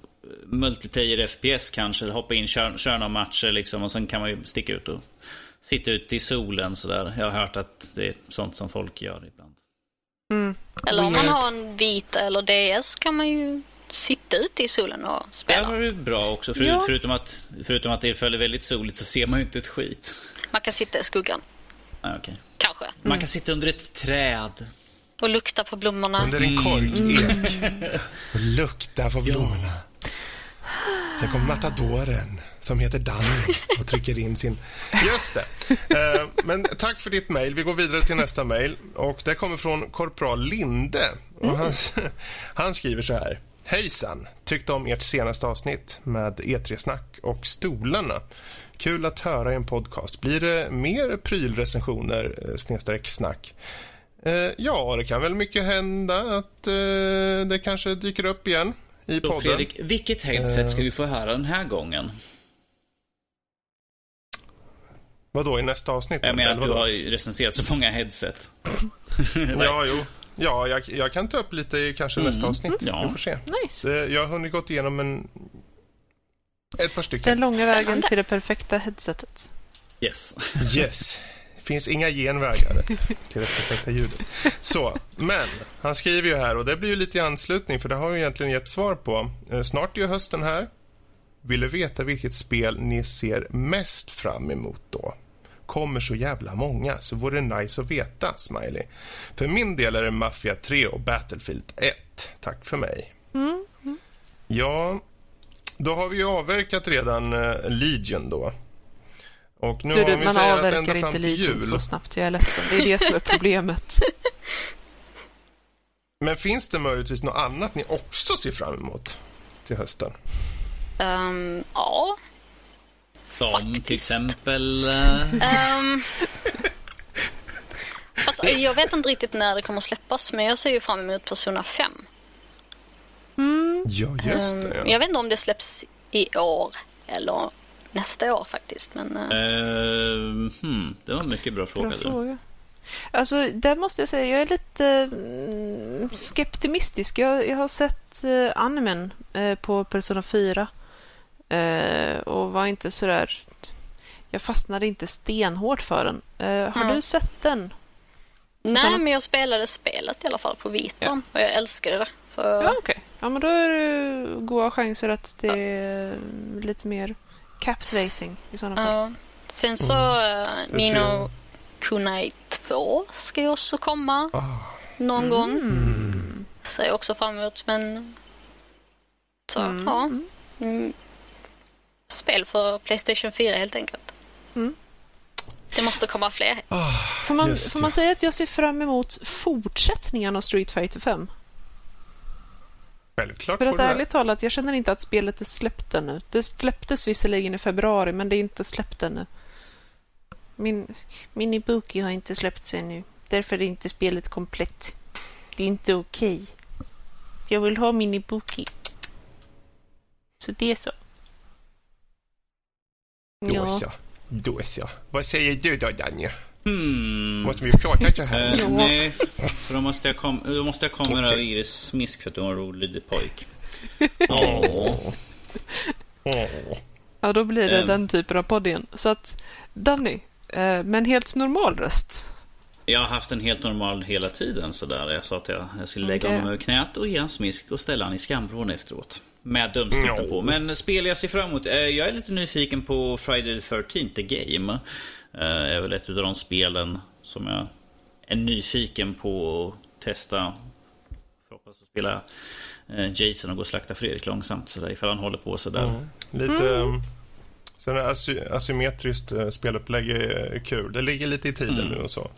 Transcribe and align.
multiplayer 0.51 1.27
FPS 1.27 1.69
kanske. 1.69 2.05
Hoppa 2.05 2.33
in, 2.33 2.47
köra 2.47 2.77
kör 2.77 2.91
några 2.91 3.09
matcher 3.09 3.51
liksom 3.51 3.83
och 3.83 3.91
sen 3.91 4.07
kan 4.07 4.21
man 4.21 4.29
ju 4.29 4.43
sticka 4.43 4.73
ut 4.73 4.87
och 4.87 5.01
sitta 5.61 5.91
ute 5.91 6.15
i 6.15 6.19
solen 6.19 6.75
sådär. 6.75 7.13
Jag 7.17 7.31
har 7.31 7.39
hört 7.39 7.55
att 7.57 7.91
det 7.95 8.07
är 8.07 8.13
sånt 8.27 8.55
som 8.55 8.69
folk 8.69 9.01
gör 9.01 9.23
ibland. 9.27 9.53
Mm. 10.33 10.55
Eller 10.87 11.03
om 11.03 11.13
man 11.13 11.35
har 11.35 11.47
en 11.47 11.77
Vita 11.77 12.19
eller 12.19 12.41
DS 12.41 12.95
kan 12.95 13.15
man 13.15 13.29
ju 13.29 13.61
sitta 13.89 14.37
ute 14.37 14.63
i 14.63 14.67
solen 14.67 15.05
och 15.05 15.23
spela. 15.31 15.61
Det 15.61 15.67
var 15.67 15.81
ju 15.81 15.91
bra 15.91 16.31
också. 16.31 16.53
För, 16.53 16.63
ja. 16.63 16.83
förutom, 16.85 17.11
att, 17.11 17.49
förutom 17.63 17.91
att 17.91 18.01
det 18.01 18.21
är 18.21 18.37
väldigt 18.37 18.63
soligt 18.63 18.97
så 18.97 19.05
ser 19.05 19.27
man 19.27 19.39
ju 19.39 19.45
inte 19.45 19.57
ett 19.57 19.67
skit. 19.67 20.21
Man 20.51 20.61
kan 20.61 20.73
sitta 20.73 20.99
i 20.99 21.03
skuggan. 21.03 21.41
Ah, 22.01 22.17
okay. 22.17 22.35
Kanske. 22.57 22.85
Mm. 22.85 22.95
Man 23.03 23.19
kan 23.19 23.27
sitta 23.27 23.51
under 23.51 23.67
ett 23.67 23.93
träd. 23.93 24.51
Och 25.21 25.29
lukta 25.29 25.63
på 25.63 25.75
blommorna. 25.75 26.23
Under 26.23 26.41
en 26.41 26.57
korkek. 26.57 26.99
Mm. 26.99 27.99
och 28.33 28.39
lukta 28.39 29.09
på 29.09 29.21
blommorna. 29.21 29.67
Ja. 29.67 29.88
Sen 31.19 31.31
kommer 31.31 31.45
matadoren 31.45 32.41
som 32.59 32.79
heter 32.79 32.99
Danny 32.99 33.55
och 33.79 33.87
trycker 33.87 34.19
in 34.19 34.35
sin... 34.35 34.57
Just 35.05 35.33
det. 35.33 35.45
Eh, 35.69 36.27
men 36.43 36.63
tack 36.77 36.99
för 36.99 37.09
ditt 37.09 37.29
mejl. 37.29 37.53
Vi 37.53 37.63
går 37.63 37.73
vidare 37.73 38.01
till 38.01 38.15
nästa 38.15 38.43
mejl. 38.43 38.77
Det 39.23 39.35
kommer 39.35 39.57
från 39.57 39.89
Korpral 39.89 40.43
Linde. 40.43 41.03
Och 41.39 41.57
han, 41.57 41.71
han 42.53 42.73
skriver 42.73 43.01
så 43.01 43.13
här. 43.13 43.39
Hejsan! 43.63 44.27
Tyckte 44.45 44.73
om 44.73 44.87
ert 44.87 45.01
senaste 45.01 45.47
avsnitt 45.47 45.99
med 46.03 46.39
E3-snack 46.39 47.19
och 47.23 47.45
stolarna. 47.45 48.21
Kul 48.77 49.05
att 49.05 49.19
höra 49.19 49.53
i 49.53 49.55
en 49.55 49.65
podcast. 49.65 50.21
Blir 50.21 50.39
det 50.39 50.71
mer 50.71 51.17
prylrecensioner 51.17 52.49
eh, 52.49 52.55
snedstreck 52.55 53.07
snack? 53.07 53.53
Eh, 54.23 54.51
ja, 54.57 54.95
det 54.97 55.03
kan 55.03 55.21
väl 55.21 55.35
mycket 55.35 55.63
hända 55.63 56.19
att 56.19 56.67
eh, 56.67 57.47
det 57.49 57.61
kanske 57.63 57.95
dyker 57.95 58.25
upp 58.25 58.47
igen 58.47 58.73
i 59.09 59.21
podden. 59.21 59.41
Fredrik, 59.41 59.75
vilket 59.79 60.21
headset 60.21 60.71
ska 60.71 60.81
vi 60.81 60.91
få 60.91 61.05
höra 61.05 61.31
den 61.31 61.45
här 61.45 61.63
gången? 61.63 62.11
Vad 65.31 65.45
då 65.45 65.59
i 65.59 65.61
nästa 65.61 65.91
avsnitt? 65.91 66.19
Jag 66.23 66.35
menar 66.35 66.51
att 66.51 66.61
du 66.61 66.71
har 66.71 66.87
recenserat 66.87 67.55
så 67.55 67.63
många 67.69 67.89
headset. 67.89 68.51
ja, 69.59 69.85
jo. 69.85 70.05
Ja, 70.35 70.67
jag, 70.67 70.89
jag, 70.89 71.13
kan 71.13 71.27
ta 71.27 71.37
upp 71.37 71.53
lite 71.53 71.77
i 71.77 71.93
kanske 71.93 72.19
mm. 72.19 72.29
nästa 72.29 72.47
avsnitt. 72.47 72.73
Ja. 72.79 73.03
Vi 73.03 73.11
får 73.11 73.17
se. 73.17 73.37
Nice. 73.63 73.89
Jag 73.89 74.21
har 74.21 74.27
hunnit 74.27 74.51
gått 74.51 74.69
igenom 74.69 74.99
en... 74.99 75.27
ett 76.77 76.95
par 76.95 77.01
stycken. 77.01 77.31
Den 77.31 77.39
långa 77.39 77.65
vägen 77.65 78.01
till 78.01 78.17
det 78.17 78.23
perfekta 78.23 78.77
headsetet. 78.77 79.51
Yes. 80.01 80.35
yes 80.77 81.19
finns 81.69 81.87
inga 81.87 82.09
genvägar 82.09 82.81
till 83.29 83.41
det 83.41 83.47
perfekta 83.47 83.91
ljudet. 83.91 84.21
Så, 84.61 84.97
men 85.15 85.47
han 85.81 85.95
skriver 85.95 86.29
ju 86.29 86.35
här 86.35 86.57
och 86.57 86.65
det 86.65 86.77
blir 86.77 86.89
ju 86.89 86.95
lite 86.95 87.17
i 87.17 87.21
anslutning 87.21 87.79
för 87.79 87.89
det 87.89 87.95
har 87.95 88.09
vi 88.09 88.19
egentligen 88.19 88.51
gett 88.51 88.67
svar 88.67 88.95
på. 88.95 89.31
Eh, 89.51 89.61
snart 89.61 89.97
är 89.97 90.01
ju 90.01 90.07
hösten 90.07 90.43
här. 90.43 90.67
Vill 91.41 91.59
du 91.59 91.67
veta 91.67 92.03
vilket 92.03 92.33
spel 92.33 92.79
ni 92.79 93.03
ser 93.03 93.47
mest 93.49 94.11
fram 94.11 94.51
emot 94.51 94.81
då? 94.89 95.13
Kommer 95.65 95.99
så 95.99 96.15
jävla 96.15 96.55
många 96.55 96.97
så 96.97 97.15
vore 97.15 97.41
det 97.41 97.55
nice 97.55 97.81
att 97.81 97.91
veta, 97.91 98.33
Smiley. 98.37 98.83
För 99.35 99.47
min 99.47 99.75
del 99.75 99.95
är 99.95 100.03
det 100.03 100.11
Mafia 100.11 100.55
3 100.55 100.87
och 100.87 100.99
Battlefield 100.99 101.63
1. 101.75 102.29
Tack 102.39 102.65
för 102.65 102.77
mig. 102.77 103.13
Mm. 103.33 103.65
Mm. 103.83 103.97
Ja, 104.47 104.99
då 105.77 105.95
har 105.95 106.09
vi 106.09 106.17
ju 106.17 106.25
avverkat 106.25 106.87
redan 106.87 107.33
uh, 107.33 107.69
Legion 107.69 108.29
då. 108.29 108.53
Och 109.59 109.85
nu 109.85 109.93
du, 109.95 110.03
har 110.03 110.17
vi 110.17 110.23
man 110.25 110.33
säger 110.33 110.67
att 110.67 110.73
ända 110.73 110.95
fram 110.95 111.11
till 111.11 111.25
jul. 111.25 111.61
så 111.61 111.79
snabbt, 111.79 112.17
jag 112.17 112.27
är 112.27 112.31
ledsen. 112.31 112.63
Det 112.69 112.75
är 112.75 112.85
det 112.85 112.99
som 112.99 113.15
är 113.15 113.19
problemet. 113.19 113.99
Men 116.25 116.37
finns 116.37 116.69
det 116.69 116.79
möjligtvis 116.79 117.23
något 117.23 117.35
annat 117.35 117.75
ni 117.75 117.83
också 117.87 118.37
ser 118.37 118.51
fram 118.51 118.73
emot 118.73 119.17
till 119.63 119.77
hösten? 119.77 120.13
Um, 120.99 121.63
ja. 121.73 122.17
Som 123.37 123.51
Faktiskt. 123.51 123.85
till 123.85 123.95
exempel? 123.95 124.85
Um, 124.85 126.03
alltså, 128.27 128.47
jag 128.47 128.73
vet 128.73 128.93
inte 128.93 129.09
riktigt 129.09 129.33
när 129.33 129.55
det 129.55 129.61
kommer 129.61 129.81
släppas, 129.81 130.33
men 130.33 130.45
jag 130.45 130.57
ser 130.57 130.69
ju 130.69 130.79
fram 130.79 130.99
emot 130.99 131.25
Persona 131.25 131.63
5. 131.63 132.05
Mm. 133.37 133.83
Ja, 133.87 134.17
just 134.25 134.53
det. 134.53 134.77
Ja. 134.77 134.91
Jag 134.91 134.99
vet 134.99 135.07
inte 135.07 135.19
om 135.19 135.29
det 135.29 135.37
släpps 135.37 135.85
i 136.11 136.37
år 136.37 136.75
eller 137.07 137.49
nästa 137.91 138.35
år 138.35 138.43
faktiskt. 138.43 138.95
Men, 138.95 139.17
uh, 139.17 140.51
hmm, 140.61 140.95
det 141.05 141.13
var 141.13 141.23
en 141.23 141.29
mycket 141.29 141.53
bra 141.53 141.65
fråga. 141.65 141.89
Bra 141.89 141.97
fråga. 141.97 142.37
Alltså, 143.11 143.49
där 143.53 143.75
måste 143.75 144.01
jag 144.01 144.09
säga, 144.09 144.25
jag 144.25 144.41
är 144.41 144.45
lite 144.45 144.85
mm, 144.85 146.09
skeptimistisk. 146.09 147.17
Jag, 147.17 147.47
jag 147.47 147.57
har 147.57 147.67
sett 147.67 148.21
uh, 148.25 148.51
animen 148.55 149.13
uh, 149.37 149.55
på 149.55 149.83
Persona 149.83 150.21
4 150.21 150.67
uh, 151.53 152.19
och 152.19 152.51
var 152.51 152.65
inte 152.65 152.91
sådär... 152.91 153.43
Jag 154.31 154.41
fastnade 154.41 154.87
inte 154.87 155.07
stenhårt 155.07 155.81
för 155.81 156.05
den. 156.05 156.21
Uh, 156.47 156.69
har 156.69 156.81
mm. 156.81 156.95
du 156.95 157.01
sett 157.01 157.41
den? 157.41 157.73
Nej, 158.61 158.97
men 158.97 159.13
jag 159.13 159.23
spelade 159.23 159.67
spelet 159.67 160.23
i 160.23 160.27
alla 160.27 160.37
fall 160.37 160.55
på 160.55 160.69
Vitan 160.69 161.21
ja. 161.25 161.39
och 161.39 161.45
jag 161.45 161.53
älskade 161.53 161.97
det. 161.97 162.07
Så... 162.29 162.41
Ja, 162.41 162.59
okej. 162.59 162.77
Okay. 162.77 162.95
Ja, 163.19 163.29
men 163.29 163.41
då 163.41 163.47
är 163.47 163.69
det 163.69 164.27
goda 164.41 164.71
chanser 164.71 165.09
att 165.09 165.35
det 165.39 165.59
är 165.59 166.17
lite 166.61 166.87
mer 166.87 167.15
Caps 167.59 167.93
Racing 167.93 168.37
i 168.51 168.57
sådana 168.57 168.75
fall. 168.75 168.93
Ja. 168.93 169.11
Sen 169.47 169.77
så 169.77 169.93
mm. 169.93 170.39
uh, 170.39 170.75
Nino 170.75 171.29
Kunai 171.79 172.31
2 172.49 173.05
ska 173.11 173.41
ju 173.41 173.49
också 173.49 173.77
komma 173.77 174.29
ah. 174.33 174.41
någon 174.97 175.23
mm. 175.23 175.29
gång. 175.29 175.51
Mm. 175.51 176.45
Ser 176.61 176.85
jag 176.85 176.95
också 176.95 177.15
fram 177.15 177.37
emot 177.37 177.63
men 177.67 178.15
så 179.51 179.59
mm. 179.59 179.87
ja. 179.87 180.09
Mm. 180.65 180.93
Spel 182.07 182.45
för 182.45 182.79
Playstation 182.79 183.31
4 183.31 183.57
helt 183.57 183.75
enkelt. 183.75 184.13
Mm. 184.55 184.75
Det 185.75 185.81
måste 185.81 186.07
komma 186.07 186.29
fler. 186.29 186.61
Oh, 186.69 187.23
får, 187.27 187.35
man, 187.35 187.55
får 187.55 187.79
man 187.79 187.91
säga 187.91 188.11
att 188.11 188.23
jag 188.23 188.33
ser 188.33 188.45
fram 188.45 188.81
emot 188.81 189.17
fortsättningen 189.27 190.35
av 190.35 190.41
Street 190.41 190.71
Fighter 190.71 190.99
5? 190.99 191.27
Självklart 193.19 193.57
För 193.57 193.73
att 193.73 193.79
ärligt 193.79 194.09
talat, 194.09 194.43
jag 194.43 194.51
känner 194.51 194.73
inte 194.73 194.91
att 194.91 195.01
spelet 195.01 195.41
är 195.41 195.45
släppt 195.45 195.93
ännu. 195.93 196.21
Det 196.29 196.43
släpptes 196.43 197.07
visserligen 197.07 197.55
i 197.55 197.57
februari, 197.57 198.11
men 198.11 198.29
det 198.29 198.35
är 198.35 198.39
inte 198.39 198.63
släppt 198.63 199.03
ännu. 199.03 199.25
Min, 200.55 200.95
min 201.33 201.53
Ibuki 201.53 201.99
har 201.99 202.09
inte 202.09 202.35
släppts 202.35 202.73
ännu. 202.73 203.03
Därför 203.27 203.55
är 203.55 203.61
inte 203.61 203.89
spelet 203.89 204.29
komplett. 204.29 204.95
Det 205.57 205.63
är 205.63 205.67
inte 205.67 205.93
okej. 205.93 206.33
Okay. 206.33 206.45
Jag 207.47 207.61
vill 207.61 207.77
ha 207.77 207.91
min 207.91 208.13
Ibuki. 208.13 208.65
Så 210.45 210.51
det 210.51 210.71
är 210.71 210.75
så. 210.75 210.91
Då 213.45 213.65
så. 213.67 213.91
Då 214.27 214.59
så. 214.63 214.89
Vad 215.09 215.25
säger 215.25 215.55
du 215.55 215.77
då, 215.77 215.87
Danja? 215.89 216.31
Hmm. 216.65 217.41
Måste 217.41 217.65
vi 217.65 217.71
prata 217.71 218.11
så 218.11 218.23
här? 218.23 218.63
Uh, 218.63 218.69
nej, 218.69 219.11
för 219.37 219.73
då 219.73 219.81
måste 219.81 220.07
jag, 220.07 220.17
kom, 220.17 220.41
då 220.45 220.63
måste 220.63 220.85
jag 220.85 220.91
komma 220.91 221.11
okay. 221.11 221.33
över 221.33 221.41
Iris 221.41 221.73
smisk 221.73 222.21
för 222.21 222.29
att 222.29 222.35
du 222.35 222.41
har 222.41 222.51
en 222.51 222.57
rolig 222.57 223.07
pojk. 223.07 223.47
Oh. 224.29 225.13
Ja, 227.21 227.33
då 227.33 227.43
blir 227.43 227.69
det 227.69 227.81
um. 227.81 227.87
den 227.87 228.07
typen 228.07 228.37
av 228.37 228.43
podd 228.43 228.67
igen. 228.67 228.85
Så 228.93 229.09
att, 229.09 229.43
Danny, 229.73 230.13
uh, 230.13 230.19
med 230.59 230.95
en 230.95 231.05
helt 231.05 231.35
normal 231.35 231.75
röst. 231.75 232.25
Jag 232.85 232.99
har 232.99 233.07
haft 233.07 233.31
en 233.31 233.39
helt 233.39 233.63
normal 233.63 234.03
hela 234.03 234.29
tiden 234.29 234.73
sådär. 234.73 235.11
Jag 235.11 235.25
sa 235.25 235.37
att 235.37 235.49
jag, 235.49 235.67
jag 235.79 235.89
skulle 235.89 236.07
lägga 236.07 236.29
honom 236.29 236.47
över 236.47 236.57
knät 236.57 236.97
och 236.97 237.07
ge 237.07 237.17
en 237.17 237.29
smisk 237.29 237.71
och 237.71 237.79
ställa 237.79 238.05
honom 238.05 238.15
i 238.15 238.17
skamvrån 238.17 238.69
efteråt. 238.69 239.21
Med 239.41 239.71
dumstiften 239.73 240.25
no. 240.25 240.27
på. 240.27 240.41
Men 240.41 240.75
spel 240.75 241.05
jag 241.05 241.17
ser 241.17 241.27
fram 241.27 241.49
emot. 241.49 241.65
Eh, 241.65 241.73
jag 241.73 242.07
är 242.07 242.13
lite 242.13 242.31
nyfiken 242.31 242.81
på 242.81 243.17
Friday 243.17 243.61
the 243.61 243.75
13th 243.75 244.13
The 244.13 244.23
Game. 244.23 244.79
Det 245.31 245.37
eh, 245.39 245.75
är 245.75 245.81
väl 245.81 245.93
ett 245.93 246.09
av 246.09 246.15
de 246.15 246.35
spelen 246.35 246.99
som 247.21 247.47
jag 247.47 247.67
är 248.27 248.35
nyfiken 248.35 249.13
på 249.13 249.67
att 249.67 250.03
testa. 250.03 250.53
Förhoppningsvis 251.47 251.83
att 251.83 251.89
spela 251.89 252.21
eh, 252.87 253.11
Jason 253.21 253.49
och 253.49 253.55
gå 253.55 253.61
och 253.61 253.67
slakta 253.67 253.95
Fredrik 253.95 254.25
långsamt 254.25 254.69
sådär 254.69 254.89
ifall 254.91 255.09
han 255.09 255.17
håller 255.17 255.37
på 255.37 255.57
sådär. 255.57 255.83
Mm. 255.83 256.09
Lite... 256.31 256.75
Mm. 256.75 257.01
Sen 257.77 257.97
asy 257.97 258.39
asymmetriskt 258.39 259.33
spelupplägg 259.51 260.09
är 260.09 260.59
kul. 260.65 260.91
Det 260.91 261.01
ligger 261.01 261.27
lite 261.27 261.49
i 261.49 261.53
tiden 261.53 261.79
mm. 261.79 261.87
nu 261.87 261.95
och 261.95 262.11
så. 262.11 262.31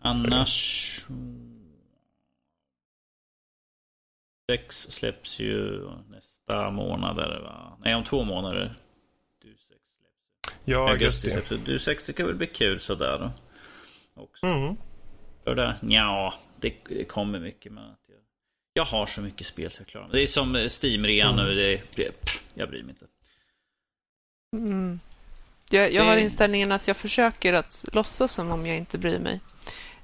Annars... 0.00 1.04
Sex 4.50 4.90
släpps 4.90 5.40
ju 5.40 5.88
nästa 6.10 6.70
månad. 6.70 7.16
Va? 7.16 7.78
Nej, 7.84 7.94
om 7.94 8.04
två 8.04 8.24
månader. 8.24 8.76
Ja, 10.64 10.90
augusti. 10.90 11.30
Släpps. 11.30 11.52
Du 11.64 11.78
sex, 11.78 12.04
det 12.06 12.12
kan 12.12 12.26
väl 12.26 12.34
bli 12.34 12.46
kul 12.46 12.80
sådär. 12.80 13.30
Också. 14.14 14.46
Mm. 14.46 14.76
För 15.44 15.54
det, 15.54 15.78
ja, 15.82 16.34
det, 16.60 16.74
det 16.88 17.04
kommer 17.04 17.40
mycket. 17.40 17.72
Men 17.72 17.84
jag, 17.84 18.16
jag 18.72 18.84
har 18.84 19.06
så 19.06 19.20
mycket 19.20 19.46
spel 19.46 19.70
så 19.70 19.80
jag 19.80 19.86
klarar 19.86 20.08
Det 20.12 20.22
är 20.22 20.26
som 20.26 20.56
Steam-rean 20.56 21.34
mm. 21.34 21.46
nu. 21.46 21.54
Det, 21.54 21.96
det, 21.96 22.20
pff, 22.20 22.42
jag 22.54 22.68
bryr 22.68 22.82
mig 22.82 22.90
inte. 22.90 23.06
Mm. 24.56 25.00
Jag, 25.70 25.92
jag 25.92 26.04
har 26.04 26.16
inställningen 26.16 26.72
att 26.72 26.88
jag 26.88 26.96
försöker 26.96 27.52
att 27.52 27.84
låtsas 27.92 28.32
som 28.32 28.50
om 28.50 28.66
jag 28.66 28.76
inte 28.76 28.98
bryr 28.98 29.18
mig. 29.18 29.40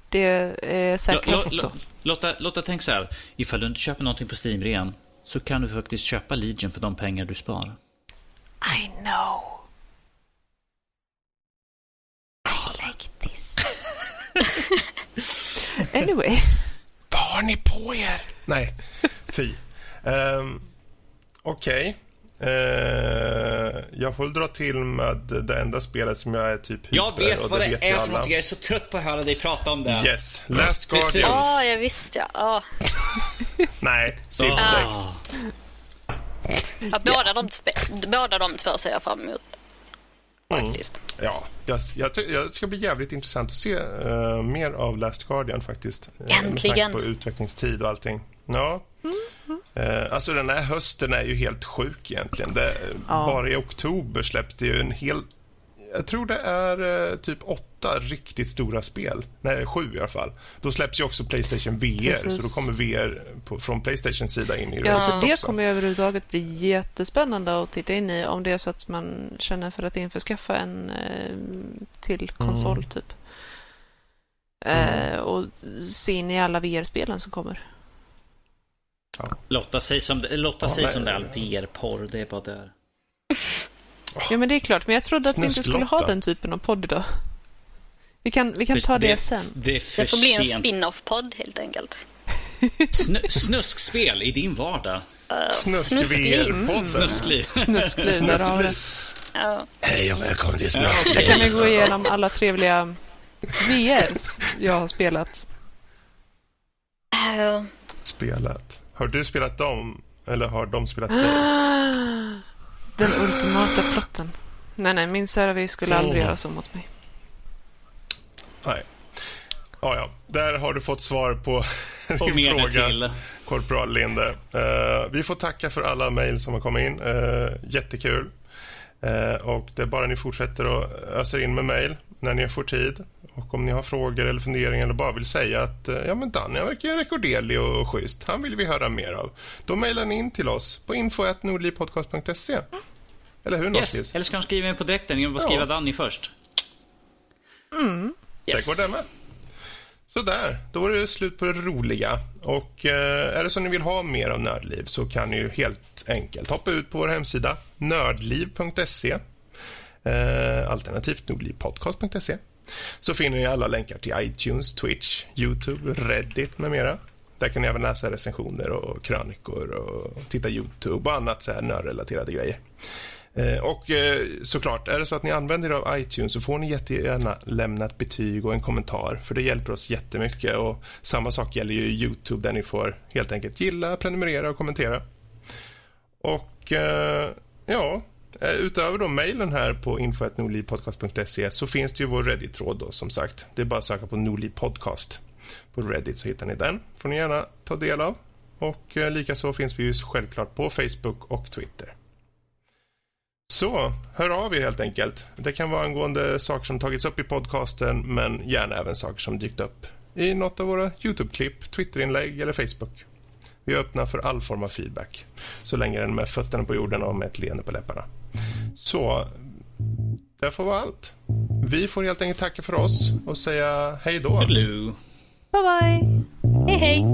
Det 0.09 0.19
är 0.61 0.97
säkrast 0.97 1.53
så. 1.53 1.71
Lotta, 2.03 2.35
Lotta, 2.39 2.61
tänk 2.61 2.81
så 2.81 2.91
här. 2.91 3.09
Ifall 3.35 3.59
du 3.59 3.67
inte 3.67 3.79
köper 3.79 4.03
någonting 4.03 4.27
på 4.27 4.35
Steam 4.45 4.63
rean 4.63 4.93
så 5.23 5.39
kan 5.39 5.61
du 5.61 5.69
faktiskt 5.69 6.03
köpa 6.03 6.35
Legion 6.35 6.71
för 6.71 6.81
de 6.81 6.95
pengar 6.95 7.25
du 7.25 7.33
sparar. 7.33 7.75
I 8.83 8.87
know. 9.01 9.59
I 12.47 12.87
like 12.87 13.09
this. 13.19 13.55
Anyway. 15.93 16.41
Vad 17.09 17.21
har 17.21 17.41
ni 17.41 17.55
på 17.55 17.95
er? 17.95 18.21
Nej, 18.45 18.73
fy. 19.27 19.49
Um, 20.03 20.61
Okej. 21.41 21.79
Okay. 21.79 21.93
Uh, 22.43 23.83
jag 23.93 24.15
får 24.15 24.27
dra 24.27 24.47
till 24.47 24.75
med 24.75 25.17
det 25.17 25.59
enda 25.61 25.81
spelet 25.81 26.17
som 26.17 26.33
jag 26.33 26.51
är 26.51 26.57
typ 26.57 26.85
hyper, 26.85 26.95
Jag 26.95 27.17
vet 27.17 27.49
vad 27.49 27.59
det, 27.59 27.67
det 27.67 27.89
är 27.89 28.01
för 28.01 28.11
något. 28.11 28.29
Jag 28.29 28.37
är 28.37 28.41
så 28.41 28.55
trött 28.55 28.89
på 28.89 28.97
att 28.97 29.03
höra 29.03 29.21
dig 29.21 29.35
prata 29.35 29.71
om 29.71 29.83
det. 29.83 30.01
Yes. 30.05 30.41
Last 30.47 30.89
Guardians. 30.89 31.13
Ja, 31.15 31.63
jag 31.63 31.77
visste 31.77 32.25
ja. 32.33 32.63
Oh. 33.59 33.65
Nej, 33.79 34.19
Civ 34.29 34.49
6. 34.49 34.55
Oh. 34.73 35.13
Ja, 36.79 36.99
båda, 37.05 37.33
de, 37.33 37.49
båda 38.07 38.37
de 38.37 38.57
två 38.57 38.77
ser 38.77 38.89
jag 38.89 39.03
fram 39.03 39.21
emot. 39.21 39.41
Faktiskt. 40.53 41.01
Mm. 41.17 41.25
Ja, 41.25 41.43
jag, 41.65 41.79
jag, 41.95 42.11
jag, 42.29 42.53
ska 42.53 42.67
bli 42.67 42.77
jävligt 42.77 43.11
intressant 43.11 43.49
att 43.49 43.55
se 43.55 43.75
uh, 43.75 44.41
mer 44.41 44.71
av 44.71 44.97
Last 44.97 45.27
Guardian 45.27 45.61
faktiskt. 45.61 46.09
Äntligen. 46.43 46.91
Med 46.91 47.01
på 47.01 47.07
utvecklingstid 47.07 47.81
och 47.81 47.89
allting. 47.89 48.21
Ja. 48.45 48.83
Mm. 49.03 49.61
Uh, 49.77 50.13
alltså 50.13 50.33
den 50.33 50.49
här 50.49 50.63
hösten 50.63 51.13
är 51.13 51.23
ju 51.23 51.35
helt 51.35 51.65
sjuk 51.65 52.11
egentligen. 52.11 52.53
Det, 52.53 52.73
ja. 53.07 53.25
Bara 53.25 53.49
i 53.49 53.55
oktober 53.55 54.21
släpps 54.21 54.55
det 54.55 54.65
ju 54.65 54.79
en 54.79 54.91
hel... 54.91 55.21
Jag 55.93 56.07
tror 56.07 56.25
det 56.25 56.37
är 56.37 56.81
uh, 56.81 57.17
typ 57.17 57.37
åtta 57.41 57.99
riktigt 57.99 58.47
stora 58.47 58.81
spel. 58.81 59.25
Nej, 59.41 59.65
sju 59.65 59.95
i 59.95 59.99
alla 59.99 60.07
fall. 60.07 60.31
Då 60.61 60.71
släpps 60.71 60.99
ju 60.99 61.03
också 61.03 61.23
Playstation 61.23 61.79
VR, 61.79 62.11
Precis. 62.11 62.35
så 62.35 62.41
då 62.41 62.49
kommer 62.49 62.71
VR 62.71 63.23
på, 63.45 63.59
från 63.59 63.81
Playstations 63.81 64.33
sida 64.33 64.57
in 64.57 64.73
i 64.73 64.81
ja, 64.85 64.95
racet 64.95 65.21
det 65.21 65.41
kommer 65.41 65.63
överhuvudtaget 65.63 66.29
bli 66.29 66.55
jättespännande 66.67 67.61
att 67.61 67.71
titta 67.71 67.93
in 67.93 68.09
i 68.09 68.25
om 68.25 68.43
det 68.43 68.51
är 68.51 68.57
så 68.57 68.69
att 68.69 68.87
man 68.87 69.33
känner 69.39 69.71
för 69.71 69.83
att 69.83 69.97
införskaffa 69.97 70.57
en 70.57 70.89
eh, 70.89 71.35
till 72.01 72.31
konsol, 72.37 72.77
mm. 72.77 72.89
typ. 72.89 73.13
Mm. 74.65 75.19
och 75.19 75.45
se 75.91 76.11
in 76.11 76.31
i 76.31 76.39
alla 76.39 76.59
VR-spelen 76.59 77.19
som 77.19 77.31
kommer. 77.31 77.67
Ja. 79.19 79.37
Lotta 79.47 79.79
säger 79.79 80.01
som, 80.01 80.25
Lotta 80.31 80.65
ja, 80.65 80.69
säger 80.69 80.87
som 80.87 81.03
det 81.03 81.11
är 81.11 81.15
all 81.15 81.23
VR-porr, 81.23 82.07
det 82.11 82.19
är 82.19 82.25
bara 82.25 82.41
där. 82.41 82.71
Ja, 84.29 84.37
men 84.37 84.49
det 84.49 84.55
är 84.55 84.59
klart. 84.59 84.87
Men 84.87 84.93
jag 84.93 85.03
trodde 85.03 85.29
att 85.29 85.37
vi 85.37 85.45
inte 85.45 85.63
skulle 85.63 85.85
ha 85.85 86.07
den 86.07 86.21
typen 86.21 86.53
av 86.53 86.57
podd 86.57 86.83
idag. 86.83 87.03
Vi 88.23 88.31
kan, 88.31 88.57
vi 88.57 88.65
kan 88.65 88.81
ta 88.81 88.99
det, 88.99 89.07
det 89.07 89.17
sen. 89.17 89.45
Det, 89.53 89.71
det 89.71 90.05
får 90.05 90.17
bli 90.17 90.35
en 90.35 90.59
spin-off-podd 90.59 91.35
helt 91.37 91.59
enkelt. 91.59 92.05
Sn 92.91 93.17
snuskspel 93.29 94.23
i 94.23 94.31
din 94.31 94.55
vardag. 94.55 95.01
Uh, 95.31 95.49
Snuskliv. 95.51 96.67
Snuskliv. 96.85 97.45
Snuskliv, 97.65 98.21
där 98.27 98.39
har 98.39 98.63
det. 98.63 98.73
Ja. 99.33 99.65
Hej 99.81 100.13
och 100.13 100.21
välkommen 100.21 100.59
till 100.59 100.71
Snuskliv. 100.71 101.15
Då 101.15 101.21
kan 101.21 101.39
vi 101.39 101.49
gå 101.49 101.67
igenom 101.67 102.05
alla 102.09 102.29
trevliga 102.29 102.95
VRs 103.41 104.37
jag 104.59 104.73
har 104.73 104.87
spelat. 104.87 105.45
Uh. 107.37 107.63
Spelat? 108.03 108.81
Har 108.93 109.07
du 109.07 109.25
spelat 109.25 109.57
dem? 109.57 110.01
Eller 110.27 110.47
har 110.47 110.65
de 110.65 110.87
spelat 110.87 111.09
dig? 111.09 111.25
Den 112.99 113.11
ultimata 113.11 113.81
plotten. 113.93 114.31
Nej, 114.75 114.93
nej, 114.93 115.07
min 115.07 115.27
Seravi 115.27 115.67
skulle 115.67 115.95
aldrig 115.95 116.23
göra 116.23 116.35
så 116.35 116.49
mot 116.49 116.73
mig. 116.73 116.89
Nej. 118.65 118.83
Ja, 119.81 119.95
ja. 119.95 120.09
Där 120.27 120.57
har 120.57 120.73
du 120.73 120.81
fått 120.81 121.01
svar 121.01 121.33
på 121.33 121.63
din 122.07 122.57
fråga, 122.57 122.87
till. 122.87 123.09
Korpral 123.45 123.93
Linde. 123.93 124.29
Uh, 124.29 125.11
vi 125.11 125.23
får 125.23 125.35
tacka 125.35 125.69
för 125.69 125.81
alla 125.81 126.09
mejl 126.09 126.39
som 126.39 126.53
har 126.53 126.61
kommit 126.61 126.85
in. 126.85 127.01
Uh, 127.01 127.49
jättekul. 127.69 128.29
Uh, 129.05 129.47
och 129.47 129.69
det 129.75 129.81
är 129.81 129.85
bara 129.85 130.07
ni 130.07 130.15
fortsätter 130.15 130.83
att 130.83 130.91
ösa 131.03 131.41
in 131.41 131.55
med 131.55 131.65
mejl 131.65 131.95
när 132.19 132.33
ni 132.33 132.49
får 132.49 132.63
tid. 132.63 133.05
Och 133.39 133.53
om 133.53 133.65
ni 133.65 133.71
har 133.71 133.83
frågor 133.83 134.25
eller 134.25 134.39
funderingar 134.39 134.83
eller 134.83 134.93
bara 134.93 135.11
vill 135.11 135.25
säga 135.25 135.61
att 135.61 135.87
eh, 135.87 135.97
ja, 136.07 136.15
men 136.15 136.29
Danny 136.29 136.59
verkar 136.59 136.97
rekorderlig 136.97 137.61
och 137.61 137.87
schysst. 137.87 138.23
Han 138.23 138.41
vill 138.41 138.55
vi 138.55 138.65
höra 138.65 138.89
mer 138.89 139.13
av. 139.13 139.31
Då 139.65 139.75
mejlar 139.75 140.05
ni 140.05 140.15
in 140.15 140.31
till 140.31 140.49
oss 140.49 140.77
på 140.85 140.95
info.nordlivpodcast.se. 140.95 142.57
Eller 143.43 143.57
hur, 143.57 143.75
Yes, 143.75 144.15
eller 144.15 144.23
ska 144.23 144.37
de 144.37 144.43
skriva 144.43 144.69
in 144.69 144.75
på 144.75 144.83
direkten 144.83 145.19
genom 145.19 145.35
att 145.35 145.41
skriva 145.41 145.61
ja. 145.61 145.65
Danny 145.65 145.93
först? 145.93 146.31
Mm. 147.71 148.13
Yes. 148.45 148.65
Det 148.65 148.71
går 148.71 148.87
det 148.87 148.91
med. 148.91 149.03
Sådär, 150.07 150.57
då 150.73 150.85
är 150.85 150.89
det 150.89 151.07
slut 151.07 151.37
på 151.37 151.45
det 151.45 151.53
roliga. 151.53 152.19
Och 152.43 152.85
eh, 152.85 153.37
är 153.39 153.43
det 153.43 153.49
så 153.49 153.59
ni 153.59 153.69
vill 153.69 153.81
ha 153.81 154.03
mer 154.03 154.29
av 154.29 154.39
Nördliv 154.39 154.83
så 154.85 155.05
kan 155.05 155.29
ni 155.29 155.37
ju 155.37 155.49
helt 155.49 156.05
enkelt 156.07 156.49
hoppa 156.49 156.71
ut 156.71 156.89
på 156.89 156.97
vår 156.97 157.07
hemsida 157.07 157.57
nördliv.se 157.77 159.11
eh, 160.03 160.71
alternativt 160.71 161.29
nordlivpodcast.se 161.29 162.37
så 162.99 163.13
finner 163.13 163.37
ni 163.37 163.45
alla 163.45 163.67
länkar 163.67 163.97
till 163.97 164.13
iTunes, 164.17 164.73
Twitch, 164.73 165.25
Youtube, 165.35 165.93
Reddit 165.93 166.57
med 166.57 166.71
mera. 166.71 166.97
Där 167.37 167.49
kan 167.49 167.61
ni 167.61 167.67
även 167.67 167.81
läsa 167.81 168.11
recensioner 168.11 168.69
och 168.69 169.03
krönikor 169.03 169.69
och 169.69 170.21
titta 170.29 170.49
Youtube 170.49 171.09
och 171.09 171.15
annat 171.15 171.43
så 171.43 171.51
här 171.51 171.61
nördrelaterade 171.61 172.31
grejer. 172.31 172.59
Eh, 173.33 173.57
och 173.59 173.91
eh, 173.91 174.25
såklart, 174.43 174.87
är 174.87 174.99
det 174.99 175.05
så 175.05 175.15
att 175.15 175.23
ni 175.23 175.31
använder 175.31 175.69
er 175.69 175.73
av 175.73 175.99
iTunes 175.99 176.33
så 176.33 176.41
får 176.41 176.59
ni 176.59 176.71
jättegärna 176.71 177.37
lämna 177.43 177.85
ett 177.85 177.97
betyg 177.97 178.45
och 178.45 178.53
en 178.53 178.61
kommentar 178.61 179.21
för 179.23 179.35
det 179.35 179.41
hjälper 179.41 179.73
oss 179.73 179.89
jättemycket 179.89 180.57
och 180.57 180.83
samma 181.01 181.31
sak 181.31 181.55
gäller 181.55 181.73
ju 181.73 181.81
Youtube 181.81 182.47
där 182.47 182.53
ni 182.53 182.63
får 182.63 182.97
helt 183.13 183.31
enkelt 183.31 183.61
gilla, 183.61 183.95
prenumerera 183.95 184.49
och 184.49 184.57
kommentera. 184.57 185.01
Och 186.21 186.71
eh, 186.71 187.29
ja, 187.65 188.01
Eh, 188.41 188.51
utöver 188.51 188.97
då 188.97 189.07
mejlen 189.07 189.51
här 189.51 189.73
på 189.73 189.99
info.nolipodcast.se 189.99 191.51
så 191.51 191.67
finns 191.67 191.93
det 191.93 192.03
ju 192.03 192.09
vår 192.09 192.23
Reddit-tråd 192.23 192.79
då 192.79 192.91
som 192.91 193.09
sagt. 193.09 193.45
Det 193.55 193.61
är 193.61 193.65
bara 193.65 193.79
att 193.79 193.85
söka 193.85 194.07
på 194.07 194.17
Nordliv 194.17 194.49
Podcast 194.55 195.19
på 195.73 195.81
Reddit 195.81 196.17
så 196.17 196.27
hittar 196.27 196.45
ni 196.45 196.55
den. 196.55 196.79
får 196.97 197.09
ni 197.09 197.15
gärna 197.15 197.45
ta 197.63 197.75
del 197.75 198.01
av. 198.01 198.15
Och 198.59 198.97
eh, 198.97 199.11
likaså 199.11 199.53
finns 199.53 199.79
vi 199.79 199.83
ju 199.83 199.93
självklart 199.93 200.55
på 200.55 200.69
Facebook 200.69 201.25
och 201.31 201.51
Twitter. 201.51 201.93
Så, 203.53 203.93
hör 204.15 204.29
av 204.29 204.55
er 204.55 204.61
helt 204.61 204.79
enkelt. 204.79 205.25
Det 205.35 205.51
kan 205.51 205.71
vara 205.71 205.83
angående 205.83 206.39
saker 206.39 206.65
som 206.65 206.79
tagits 206.79 207.05
upp 207.05 207.19
i 207.19 207.23
podcasten 207.23 208.15
men 208.15 208.49
gärna 208.49 208.75
även 208.75 208.95
saker 208.95 209.19
som 209.19 209.39
dykt 209.39 209.59
upp 209.59 209.87
i 210.15 210.33
något 210.33 210.59
av 210.59 210.67
våra 210.67 210.91
YouTube-klipp, 211.01 211.71
Twitter-inlägg 211.71 212.39
eller 212.39 212.53
Facebook. 212.53 213.05
Vi 213.65 213.73
är 213.73 213.77
öppna 213.77 214.07
för 214.07 214.19
all 214.19 214.41
form 214.41 214.63
av 214.63 214.67
feedback 214.67 215.25
så 215.63 215.77
länge 215.77 215.99
den 215.99 216.09
är 216.09 216.13
med 216.13 216.29
fötterna 216.29 216.63
på 216.63 216.75
jorden 216.75 217.03
och 217.03 217.15
med 217.15 217.27
ett 217.27 217.39
leende 217.39 217.63
på 217.63 217.71
läpparna. 217.71 218.03
Så 218.75 219.25
det 220.39 220.51
får 220.51 220.63
vara 220.63 220.79
allt. 220.79 221.13
Vi 221.63 221.87
får 221.87 222.03
helt 222.03 222.21
enkelt 222.21 222.39
tacka 222.39 222.61
för 222.61 222.73
oss 222.73 223.11
och 223.27 223.37
säga 223.37 223.97
hej 224.03 224.19
då. 224.19 224.35
Hello. 224.35 224.93
Bye 225.51 225.61
bye. 225.61 226.23
Hej 226.67 226.77
hej. 226.77 227.05